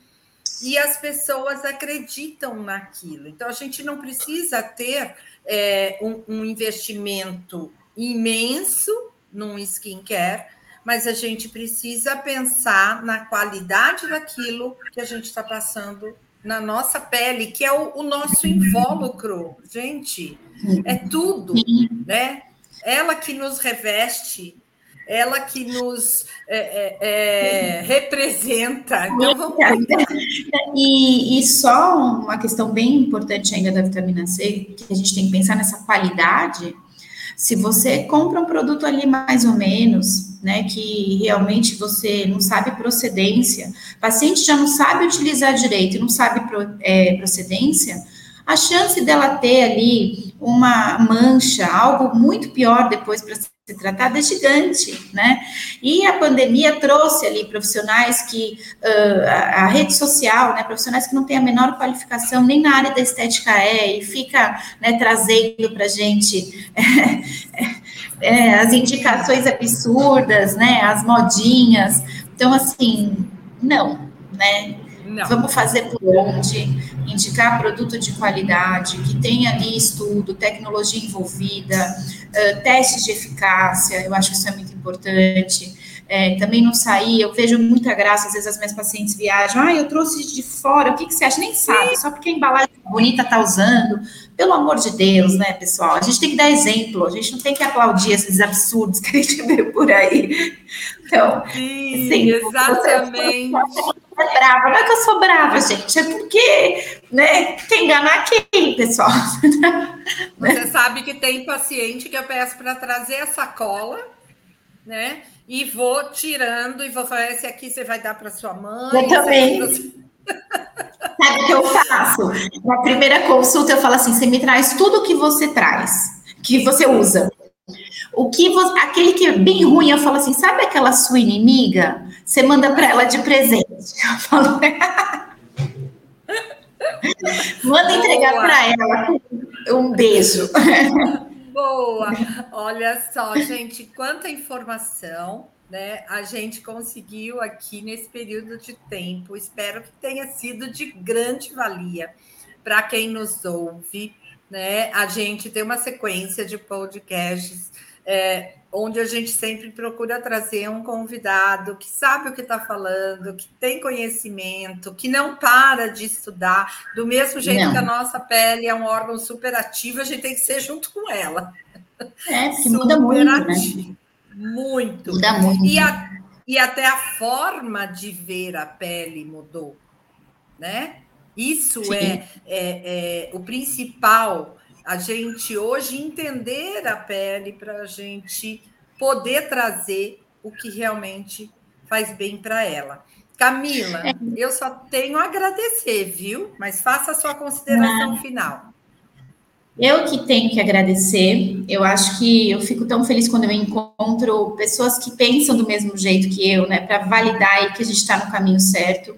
E 0.63 0.79
as 0.79 0.97
pessoas 0.97 1.65
acreditam 1.65 2.63
naquilo. 2.63 3.29
Então, 3.29 3.49
a 3.49 3.53
gente 3.53 3.83
não 3.83 3.99
precisa 3.99 4.63
ter 4.63 5.15
é, 5.45 5.99
um, 6.01 6.23
um 6.29 6.45
investimento 6.45 7.73
imenso 7.97 8.91
num 9.33 9.59
skincare, 9.59 10.47
mas 10.85 11.07
a 11.07 11.13
gente 11.13 11.49
precisa 11.49 12.17
pensar 12.17 13.03
na 13.03 13.25
qualidade 13.27 14.07
daquilo 14.09 14.77
que 14.93 15.01
a 15.01 15.05
gente 15.05 15.25
está 15.25 15.43
passando 15.43 16.15
na 16.43 16.61
nossa 16.61 17.01
pele, 17.01 17.47
que 17.47 17.65
é 17.65 17.73
o, 17.73 17.99
o, 17.99 18.03
nosso 18.03 18.47
invólucro, 18.47 19.57
gente, 19.71 20.39
é 20.85 20.95
tudo, 20.95 21.55
né? 22.07 22.43
Ela 22.83 23.15
que 23.15 23.33
nos 23.33 23.59
reveste, 23.59 24.55
ela 25.07 25.41
que 25.41 25.65
nos 25.65 26.27
é, 26.49 26.59
é, 26.59 26.99
é, 27.01 27.81
representa. 27.83 29.07
Então, 29.09 29.57
e, 30.75 31.39
e 31.39 31.47
só 31.47 31.97
uma 31.97 32.39
questão 32.39 32.73
bem 32.73 32.97
importante 32.97 33.55
ainda 33.55 33.73
da 33.73 33.83
vitamina 33.83 34.27
C, 34.27 34.75
que 34.77 34.93
a 34.93 34.97
gente 34.97 35.15
tem 35.15 35.27
que 35.27 35.33
pensar 35.33 35.57
nessa 35.57 35.79
qualidade 35.85 36.75
se 37.37 37.57
você 37.57 38.05
compra 38.05 38.41
um 38.41 38.47
produto 38.47 38.87
ali 38.87 39.07
mais 39.07 39.45
ou 39.45 39.55
menos, 39.55 40.41
né, 40.43 40.65
que 40.65 41.19
realmente 41.23 41.75
você 41.75 42.27
não 42.27 42.41
sabe 42.41 42.71
procedência, 42.73 43.73
o 43.97 44.01
paciente 44.01 44.45
já 44.45 44.57
não 44.57 44.67
sabe 44.67 45.07
utilizar 45.07 45.55
direito 45.55 45.97
e 45.97 46.01
não 46.01 46.09
sabe 46.09 46.41
é, 46.81 47.17
procedência, 47.17 48.05
a 48.47 48.57
chance 48.57 49.01
dela 49.01 49.37
ter 49.37 49.63
ali 49.65 50.35
uma 50.41 50.99
mancha, 50.99 51.67
algo 51.67 52.15
muito 52.15 52.51
pior 52.51 52.89
depois 52.89 53.23
para 53.23 53.35
ser 53.35 53.75
tratada 53.79 54.19
é 54.19 54.23
gigante, 54.23 55.09
né? 55.15 55.41
E 55.83 56.05
a 56.05 56.19
pandemia 56.19 56.79
trouxe 56.79 57.27
ali 57.27 57.47
profissionais 57.47 58.21
que 58.23 58.59
uh, 58.83 59.27
a, 59.27 59.65
a, 59.65 59.67
rede 59.69 59.95
social, 59.95 60.55
né, 60.55 60.63
profissionais 60.63 61.07
que 61.07 61.15
não 61.15 61.25
têm 61.25 61.39
a 61.39 61.41
menor 61.41 61.79
qualificação 61.79 62.45
nem 62.45 62.61
na 62.61 62.77
área 62.77 62.95
da 62.95 63.01
estética 63.01 63.51
é 63.53 63.97
e 63.97 64.05
fica 64.05 64.63
né, 64.83 64.99
trazendo 64.99 65.71
para 65.73 65.89
gente 65.89 66.71
é, 68.21 68.55
as 68.57 68.75
indicações 68.75 69.47
absurdas, 69.47 70.55
né, 70.57 70.83
as 70.83 71.03
modinhas. 71.03 72.03
Então 72.35 72.53
assim, 72.53 73.17
não, 73.63 74.11
né? 74.31 74.84
Não. 75.05 75.29
Vamos 75.29 75.53
fazer 75.53 75.83
por 75.91 76.17
onde, 76.17 76.63
indicar 77.07 77.59
produto 77.61 77.99
de 77.99 78.13
qualidade, 78.13 78.97
que 78.99 79.17
tenha 79.17 79.51
ali 79.51 79.77
estudo, 79.77 80.35
tecnologia 80.35 81.05
envolvida, 81.05 81.97
uh, 82.31 82.63
testes 82.63 83.05
de 83.05 83.11
eficácia, 83.13 84.03
eu 84.03 84.15
acho 84.15 84.31
que 84.31 84.37
isso 84.37 84.49
é 84.49 84.53
muito 84.53 84.73
importante. 84.73 85.84
É, 86.07 86.37
também 86.37 86.63
não 86.63 86.75
sair, 86.75 87.23
eu 87.23 87.33
vejo 87.33 87.59
muita 87.59 87.95
graça, 87.95 88.27
às 88.27 88.35
vezes 88.35 88.47
as 88.47 88.57
minhas 88.59 88.75
pacientes 88.75 89.15
viajam, 89.15 89.63
ah, 89.63 89.75
eu 89.75 89.89
trouxe 89.89 90.35
de 90.35 90.43
fora, 90.43 90.91
o 90.91 90.95
que, 90.97 91.07
que 91.07 91.15
você 91.15 91.25
acha? 91.25 91.41
Nem 91.41 91.55
sabe, 91.55 91.97
só 91.99 92.11
porque 92.11 92.29
a 92.29 92.33
embalagem 92.33 92.69
bonita 92.85 93.23
está 93.23 93.41
usando. 93.41 94.01
Pelo 94.37 94.53
amor 94.53 94.77
de 94.77 94.91
Deus, 94.97 95.35
né, 95.35 95.53
pessoal? 95.55 95.95
A 95.95 96.03
gente 96.03 96.21
tem 96.21 96.31
que 96.31 96.37
dar 96.37 96.51
exemplo, 96.51 97.07
a 97.07 97.11
gente 97.11 97.33
não 97.33 97.39
tem 97.39 97.55
que 97.55 97.63
aplaudir 97.63 98.13
esses 98.13 98.41
absurdos 98.41 98.99
que 99.01 99.17
a 99.17 99.23
gente 99.23 99.43
vê 99.43 99.65
por 99.65 99.91
aí. 99.91 100.59
Então, 101.07 101.43
Sim, 101.53 101.95
assim, 101.95 102.31
exatamente. 102.31 103.51
Você 103.51 104.23
é 104.23 104.39
brava, 104.39 104.69
não 104.71 104.77
é 104.77 104.85
que 104.85 104.93
eu 104.93 104.97
sou 104.99 105.21
brava, 105.21 105.61
gente, 105.61 105.99
é 105.99 106.05
porque, 106.05 107.01
né, 107.11 107.53
quer 107.53 107.83
enganar 107.83 108.25
quem, 108.25 108.77
pessoal? 108.77 109.11
Você 110.39 110.67
sabe 110.69 111.03
que 111.03 111.15
tem 111.15 111.45
paciente 111.45 112.09
que 112.09 112.17
eu 112.17 112.25
peço 112.25 112.57
para 112.57 112.75
trazer 112.75 113.17
a 113.17 113.27
sacola, 113.27 113.99
né? 114.87 115.23
E 115.47 115.65
vou 115.65 116.11
tirando 116.11 116.83
e 116.83 116.89
vou 116.89 117.07
falar: 117.07 117.31
esse 117.31 117.47
aqui 117.47 117.71
você 117.71 117.85
vai 117.85 118.01
dar 118.01 118.15
para 118.15 118.31
sua 118.31 118.55
mãe. 118.55 119.03
Eu 119.03 119.09
também. 119.09 119.61
Você... 119.61 119.93
Sabe 121.23 121.43
o 121.43 121.47
que 121.47 121.53
eu 121.53 121.63
faço? 121.63 122.23
Na 122.65 122.79
primeira 122.83 123.21
consulta, 123.23 123.73
eu 123.73 123.81
falo 123.81 123.95
assim: 123.95 124.13
você 124.13 124.27
me 124.27 124.41
traz 124.41 124.75
tudo 124.75 124.99
o 124.99 125.03
que 125.03 125.15
você 125.15 125.49
traz, 125.49 126.23
que 126.43 126.65
você 126.65 126.87
usa. 126.87 127.31
O 128.13 128.31
que 128.31 128.51
você, 128.51 128.79
aquele 128.79 129.13
que 129.13 129.27
é 129.27 129.33
bem 129.33 129.65
ruim, 129.65 129.91
eu 129.91 129.99
falo 129.99 130.17
assim: 130.17 130.33
sabe 130.33 130.63
aquela 130.63 130.93
sua 130.93 131.19
inimiga? 131.19 132.03
Você 132.25 132.43
manda 132.43 132.75
para 132.75 132.89
ela 132.89 133.05
de 133.05 133.19
presente. 133.19 133.67
Eu 134.03 134.19
falo. 134.19 134.61
manda 137.65 137.93
entregar 137.93 138.33
para 138.33 138.67
ela 138.69 139.17
um 139.79 139.93
beijo. 139.93 140.49
Boa! 141.55 142.11
Olha 142.51 143.01
só, 143.13 143.37
gente, 143.37 143.85
quanta 143.85 144.29
informação 144.29 145.47
né, 145.71 146.05
a 146.09 146.23
gente 146.23 146.61
conseguiu 146.61 147.41
aqui 147.41 147.81
nesse 147.81 148.09
período 148.09 148.59
de 148.59 148.75
tempo. 148.91 149.37
Espero 149.37 149.81
que 149.81 149.93
tenha 150.01 150.27
sido 150.33 150.69
de 150.73 150.91
grande 150.91 151.55
valia 151.55 152.13
para 152.65 152.83
quem 152.83 153.09
nos 153.09 153.45
ouve. 153.45 154.17
Né? 154.51 154.91
A 154.93 155.07
gente 155.07 155.49
tem 155.49 155.63
uma 155.63 155.79
sequência 155.79 156.45
de 156.45 156.59
podcasts 156.59 157.71
é, 158.07 158.55
onde 158.73 158.99
a 158.99 159.05
gente 159.05 159.31
sempre 159.31 159.71
procura 159.71 160.21
trazer 160.21 160.69
um 160.69 160.83
convidado 160.83 161.77
que 161.77 161.89
sabe 161.89 162.29
o 162.29 162.33
que 162.33 162.41
está 162.41 162.59
falando, 162.59 163.35
que 163.35 163.47
tem 163.61 163.81
conhecimento, 163.81 164.95
que 164.95 165.09
não 165.09 165.37
para 165.37 165.89
de 165.89 166.05
estudar, 166.05 166.91
do 166.95 167.07
mesmo 167.07 167.41
jeito 167.41 167.65
não. 167.65 167.73
que 167.73 167.79
a 167.79 167.83
nossa 167.83 168.19
pele 168.19 168.67
é 168.67 168.75
um 168.75 168.85
órgão 168.85 169.19
superativo, 169.19 170.01
a 170.01 170.05
gente 170.05 170.23
tem 170.23 170.35
que 170.35 170.41
ser 170.41 170.61
junto 170.61 170.93
com 170.93 171.11
ela. 171.11 171.53
É, 172.29 172.49
porque 172.51 172.69
muda 172.69 172.99
muito, 172.99 173.25
né? 173.25 173.97
Muito. 174.35 175.13
Muda 175.13 175.33
muito. 175.35 175.65
E, 175.65 175.79
a, 175.79 176.11
e 176.47 176.59
até 176.59 176.87
a 176.87 176.97
forma 176.97 177.87
de 177.87 178.11
ver 178.11 178.57
a 178.57 178.67
pele 178.67 179.25
mudou, 179.25 179.77
né? 180.59 180.97
Isso 181.37 181.93
é, 181.93 182.29
é, 182.47 183.29
é, 183.29 183.31
o 183.33 183.41
principal 183.41 184.57
a 184.85 184.97
gente 184.97 185.57
hoje 185.57 185.97
entender 185.97 186.87
a 186.87 186.97
pele 186.97 187.53
para 187.53 187.83
a 187.83 187.87
gente 187.87 188.63
poder 188.99 189.49
trazer 189.49 190.23
o 190.43 190.51
que 190.51 190.69
realmente 190.71 191.51
faz 191.89 192.15
bem 192.17 192.37
para 192.37 192.65
ela. 192.65 193.05
Camila, 193.37 194.07
é. 194.07 194.15
eu 194.37 194.53
só 194.53 194.71
tenho 194.71 195.19
a 195.19 195.25
agradecer, 195.25 196.05
viu? 196.05 196.53
Mas 196.59 196.81
faça 196.81 197.11
a 197.11 197.15
sua 197.15 197.35
consideração 197.35 198.19
final. 198.19 198.75
Eu 199.77 200.05
que 200.05 200.25
tenho 200.25 200.51
que 200.51 200.61
agradecer. 200.61 201.65
Eu 201.69 201.83
acho 201.83 202.19
que 202.19 202.51
eu 202.51 202.61
fico 202.61 202.85
tão 202.85 203.05
feliz 203.05 203.29
quando 203.29 203.45
eu 203.45 203.51
encontro 203.51 204.53
pessoas 204.53 204.99
que 204.99 205.17
pensam 205.17 205.57
do 205.57 205.67
mesmo 205.67 205.97
jeito 205.97 206.29
que 206.29 206.49
eu, 206.49 206.69
né? 206.69 206.81
Para 206.87 206.99
validar 206.99 207.55
aí 207.55 207.73
que 207.73 207.83
a 207.83 207.87
gente 207.87 207.97
está 207.97 208.25
no 208.25 208.31
caminho 208.31 208.61
certo. 208.61 209.17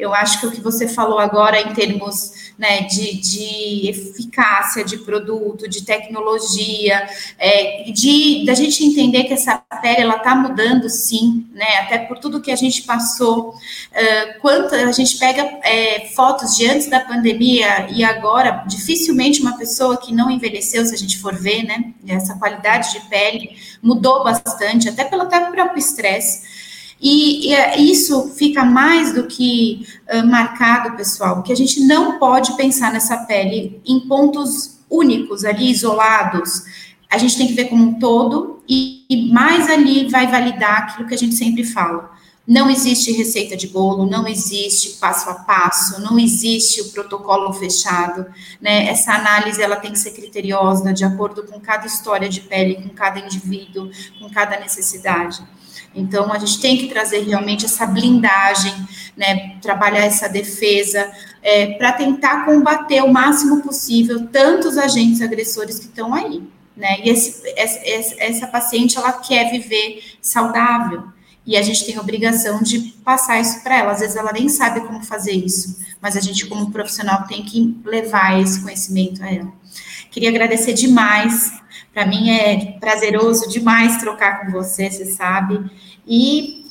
Eu 0.00 0.14
acho 0.14 0.40
que 0.40 0.46
o 0.46 0.50
que 0.50 0.60
você 0.60 0.88
falou 0.88 1.18
agora 1.18 1.60
em 1.60 1.74
termos 1.74 2.50
né, 2.60 2.82
de, 2.82 3.18
de 3.18 3.88
eficácia 3.88 4.84
de 4.84 4.98
produto, 4.98 5.66
de 5.66 5.82
tecnologia, 5.82 7.08
é, 7.38 7.90
de 7.90 8.44
da 8.44 8.52
gente 8.52 8.84
entender 8.84 9.24
que 9.24 9.32
essa 9.32 9.56
pele 9.80 10.02
ela 10.02 10.16
está 10.16 10.34
mudando 10.34 10.86
sim, 10.90 11.46
né, 11.54 11.78
até 11.78 12.00
por 12.00 12.18
tudo 12.18 12.40
que 12.40 12.50
a 12.50 12.56
gente 12.56 12.82
passou. 12.82 13.50
Uh, 13.50 14.40
quanto 14.42 14.74
a 14.74 14.92
gente 14.92 15.16
pega 15.18 15.42
é, 15.62 16.10
fotos 16.14 16.54
de 16.54 16.68
antes 16.68 16.90
da 16.90 17.00
pandemia 17.00 17.88
e 17.90 18.04
agora, 18.04 18.62
dificilmente 18.66 19.40
uma 19.40 19.56
pessoa 19.56 19.96
que 19.96 20.12
não 20.12 20.30
envelheceu, 20.30 20.84
se 20.84 20.94
a 20.94 20.98
gente 20.98 21.18
for 21.18 21.34
ver, 21.34 21.62
né, 21.62 21.92
essa 22.06 22.34
qualidade 22.34 22.92
de 22.92 23.00
pele 23.08 23.56
mudou 23.82 24.22
bastante, 24.22 24.86
até 24.86 25.04
pelo 25.04 25.26
próprio 25.26 25.78
estresse. 25.78 26.59
E, 27.00 27.48
e, 27.48 27.54
é, 27.54 27.78
isso 27.78 28.28
fica 28.36 28.64
mais 28.64 29.14
do 29.14 29.26
que 29.26 29.86
uh, 30.12 30.26
marcado, 30.26 30.96
pessoal, 30.96 31.42
que 31.42 31.52
a 31.52 31.56
gente 31.56 31.80
não 31.80 32.18
pode 32.18 32.54
pensar 32.56 32.92
nessa 32.92 33.16
pele 33.24 33.80
em 33.86 34.00
pontos 34.00 34.78
únicos 34.90 35.44
ali, 35.44 35.70
isolados. 35.70 36.64
a 37.08 37.16
gente 37.16 37.38
tem 37.38 37.46
que 37.46 37.54
ver 37.54 37.66
como 37.66 37.84
um 37.84 37.98
todo 37.98 38.62
e, 38.68 39.04
e 39.08 39.32
mais 39.32 39.70
ali 39.70 40.08
vai 40.08 40.26
validar 40.26 40.82
aquilo 40.82 41.08
que 41.08 41.14
a 41.14 41.18
gente 41.18 41.34
sempre 41.34 41.64
fala. 41.64 42.10
Não 42.46 42.68
existe 42.68 43.12
receita 43.12 43.56
de 43.56 43.68
bolo, 43.68 44.06
não 44.06 44.26
existe 44.26 44.98
passo 44.98 45.30
a 45.30 45.34
passo, 45.34 46.00
não 46.00 46.18
existe 46.18 46.80
o 46.80 46.90
protocolo 46.90 47.52
fechado, 47.52 48.26
né? 48.60 48.88
Essa 48.88 49.12
análise 49.12 49.62
ela 49.62 49.76
tem 49.76 49.92
que 49.92 49.98
ser 49.98 50.10
criteriosa, 50.10 50.92
de 50.92 51.04
acordo 51.04 51.44
com 51.44 51.60
cada 51.60 51.86
história 51.86 52.28
de 52.28 52.40
pele, 52.40 52.76
com 52.76 52.88
cada 52.88 53.20
indivíduo, 53.20 53.90
com 54.18 54.28
cada 54.30 54.58
necessidade. 54.58 55.40
Então, 55.94 56.32
a 56.32 56.38
gente 56.38 56.60
tem 56.60 56.76
que 56.76 56.88
trazer 56.88 57.20
realmente 57.20 57.64
essa 57.64 57.86
blindagem, 57.86 58.74
né, 59.16 59.56
trabalhar 59.60 60.04
essa 60.04 60.28
defesa, 60.28 61.10
é, 61.42 61.74
para 61.74 61.92
tentar 61.92 62.44
combater 62.44 63.02
o 63.02 63.12
máximo 63.12 63.60
possível 63.62 64.26
tantos 64.28 64.78
agentes 64.78 65.20
agressores 65.20 65.78
que 65.78 65.86
estão 65.86 66.14
aí 66.14 66.42
né? 66.80 67.00
E 67.04 67.10
esse, 67.10 67.42
essa, 67.56 68.14
essa 68.18 68.46
paciente 68.46 68.96
ela 68.96 69.12
quer 69.12 69.50
viver 69.50 70.02
saudável 70.20 71.04
e 71.46 71.56
a 71.56 71.62
gente 71.62 71.84
tem 71.84 71.96
a 71.96 72.00
obrigação 72.00 72.62
de 72.62 72.78
passar 73.04 73.38
isso 73.38 73.62
para 73.62 73.78
ela. 73.78 73.92
Às 73.92 74.00
vezes 74.00 74.16
ela 74.16 74.32
nem 74.32 74.48
sabe 74.48 74.80
como 74.80 75.04
fazer 75.04 75.32
isso, 75.32 75.78
mas 76.00 76.16
a 76.16 76.20
gente 76.20 76.46
como 76.46 76.70
profissional 76.72 77.26
tem 77.26 77.44
que 77.44 77.78
levar 77.84 78.40
esse 78.40 78.62
conhecimento 78.62 79.22
a 79.22 79.30
ela. 79.30 79.52
Queria 80.10 80.30
agradecer 80.30 80.72
demais. 80.72 81.59
Para 81.92 82.06
mim 82.06 82.30
é 82.30 82.78
prazeroso 82.78 83.48
demais 83.48 83.98
trocar 83.98 84.40
com 84.40 84.52
você, 84.52 84.90
você 84.90 85.06
sabe. 85.06 85.70
E 86.06 86.64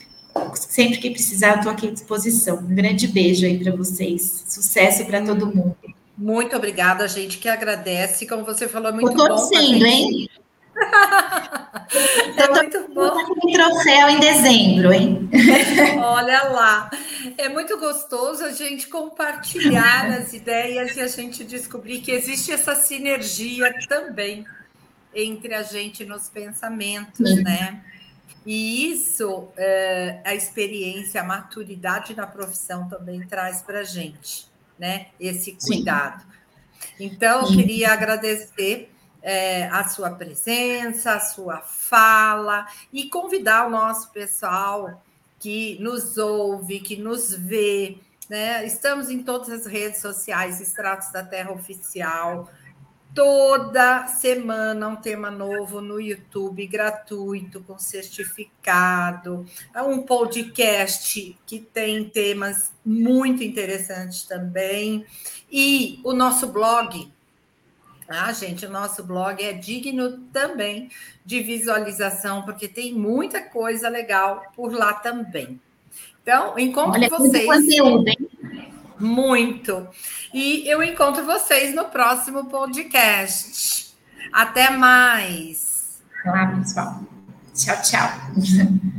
sempre 0.56 0.98
que 0.98 1.12
precisar, 1.12 1.50
eu 1.50 1.56
estou 1.58 1.72
aqui 1.72 1.88
à 1.88 1.92
disposição. 1.92 2.58
Um 2.58 2.76
grande 2.76 3.08
beijo 3.08 3.46
aí 3.46 3.62
para 3.62 3.76
vocês. 3.76 4.46
Sucesso 4.48 5.06
para 5.06 5.22
todo 5.22 5.48
mundo. 5.48 5.76
Muito 6.18 6.56
obrigada, 6.56 7.08
gente, 7.08 7.38
que 7.38 7.50
agradece. 7.50 8.26
Como 8.26 8.44
você 8.44 8.68
falou, 8.68 8.90
é 8.90 8.92
muito 8.92 9.08
bom. 9.08 9.24
Estou 9.24 9.28
torcendo, 9.28 9.86
hein? 9.86 10.30
é 12.38 12.50
muito 12.50 12.94
bom. 12.94 13.12
Um 13.46 13.52
troféu 13.54 14.10
em 14.10 14.20
dezembro, 14.20 14.94
hein? 14.94 15.30
Olha 16.02 16.44
lá. 16.44 16.90
É 17.38 17.50
muito 17.50 17.78
gostoso 17.78 18.44
a 18.44 18.52
gente 18.52 18.88
compartilhar 18.88 20.06
as 20.18 20.34
ideias 20.34 20.96
e 20.96 21.02
a 21.02 21.08
gente 21.08 21.44
descobrir 21.44 22.00
que 22.00 22.12
existe 22.12 22.52
essa 22.52 22.76
sinergia 22.76 23.74
também 23.88 24.46
entre 25.14 25.54
a 25.54 25.64
gente 25.64 26.06
nos 26.06 26.30
pensamentos, 26.30 27.18
Sim. 27.18 27.44
né? 27.44 27.84
E 28.46 28.92
isso, 28.92 29.50
é, 29.58 30.22
a 30.24 30.34
experiência, 30.34 31.22
a 31.22 31.24
maturidade 31.24 32.16
na 32.16 32.26
profissão 32.26 32.88
também 32.88 33.22
traz 33.28 33.62
para 33.62 33.80
a 33.80 33.84
gente 33.84 34.50
né? 34.80 35.08
Esse 35.20 35.58
cuidado. 35.62 36.22
Sim. 36.22 37.06
Então, 37.06 37.46
Sim. 37.46 37.58
queria 37.58 37.92
agradecer 37.92 38.90
é, 39.22 39.68
a 39.68 39.88
sua 39.90 40.12
presença, 40.12 41.14
a 41.14 41.20
sua 41.20 41.58
fala 41.60 42.66
e 42.92 43.10
convidar 43.10 43.68
o 43.68 43.70
nosso 43.70 44.10
pessoal 44.12 45.04
que 45.38 45.78
nos 45.82 46.18
ouve, 46.18 46.80
que 46.80 46.96
nos 46.96 47.34
vê. 47.34 47.98
Né? 48.30 48.66
Estamos 48.66 49.10
em 49.10 49.22
todas 49.22 49.50
as 49.50 49.66
redes 49.66 50.02
sociais, 50.02 50.62
Extratos 50.62 51.12
da 51.12 51.24
Terra 51.24 51.52
Oficial. 51.52 52.50
Toda 53.20 54.08
semana 54.08 54.88
um 54.88 54.96
tema 54.96 55.30
novo 55.30 55.82
no 55.82 56.00
YouTube, 56.00 56.66
gratuito, 56.66 57.60
com 57.60 57.78
certificado. 57.78 59.46
É 59.76 59.82
um 59.82 60.04
podcast 60.04 61.38
que 61.46 61.60
tem 61.60 62.06
temas 62.06 62.72
muito 62.86 63.44
interessantes 63.44 64.24
também. 64.24 65.06
E 65.52 66.00
o 66.06 66.14
nosso 66.14 66.48
blog. 66.48 67.12
Ah, 68.08 68.32
gente, 68.32 68.66
o 68.66 68.70
nosso 68.70 69.04
blog 69.04 69.44
é 69.44 69.52
digno 69.52 70.20
também 70.32 70.90
de 71.26 71.42
visualização, 71.42 72.44
porque 72.44 72.70
tem 72.70 72.94
muita 72.94 73.42
coisa 73.42 73.90
legal 73.90 74.50
por 74.56 74.72
lá 74.72 74.94
também. 74.94 75.60
Então, 76.24 76.58
encontro 76.58 76.94
Olha, 76.94 77.10
vocês. 77.10 77.46
Muito 77.46 77.66
conteúdo, 77.66 78.08
hein? 78.08 78.29
Muito. 79.00 79.88
E 80.34 80.68
eu 80.70 80.84
encontro 80.84 81.26
vocês 81.26 81.74
no 81.74 81.86
próximo 81.86 82.46
podcast. 82.46 83.96
Até 84.32 84.70
mais. 84.72 86.02
Olá, 86.26 86.48
pessoal. 86.48 87.02
Tchau, 87.56 87.82
tchau. 87.82 88.90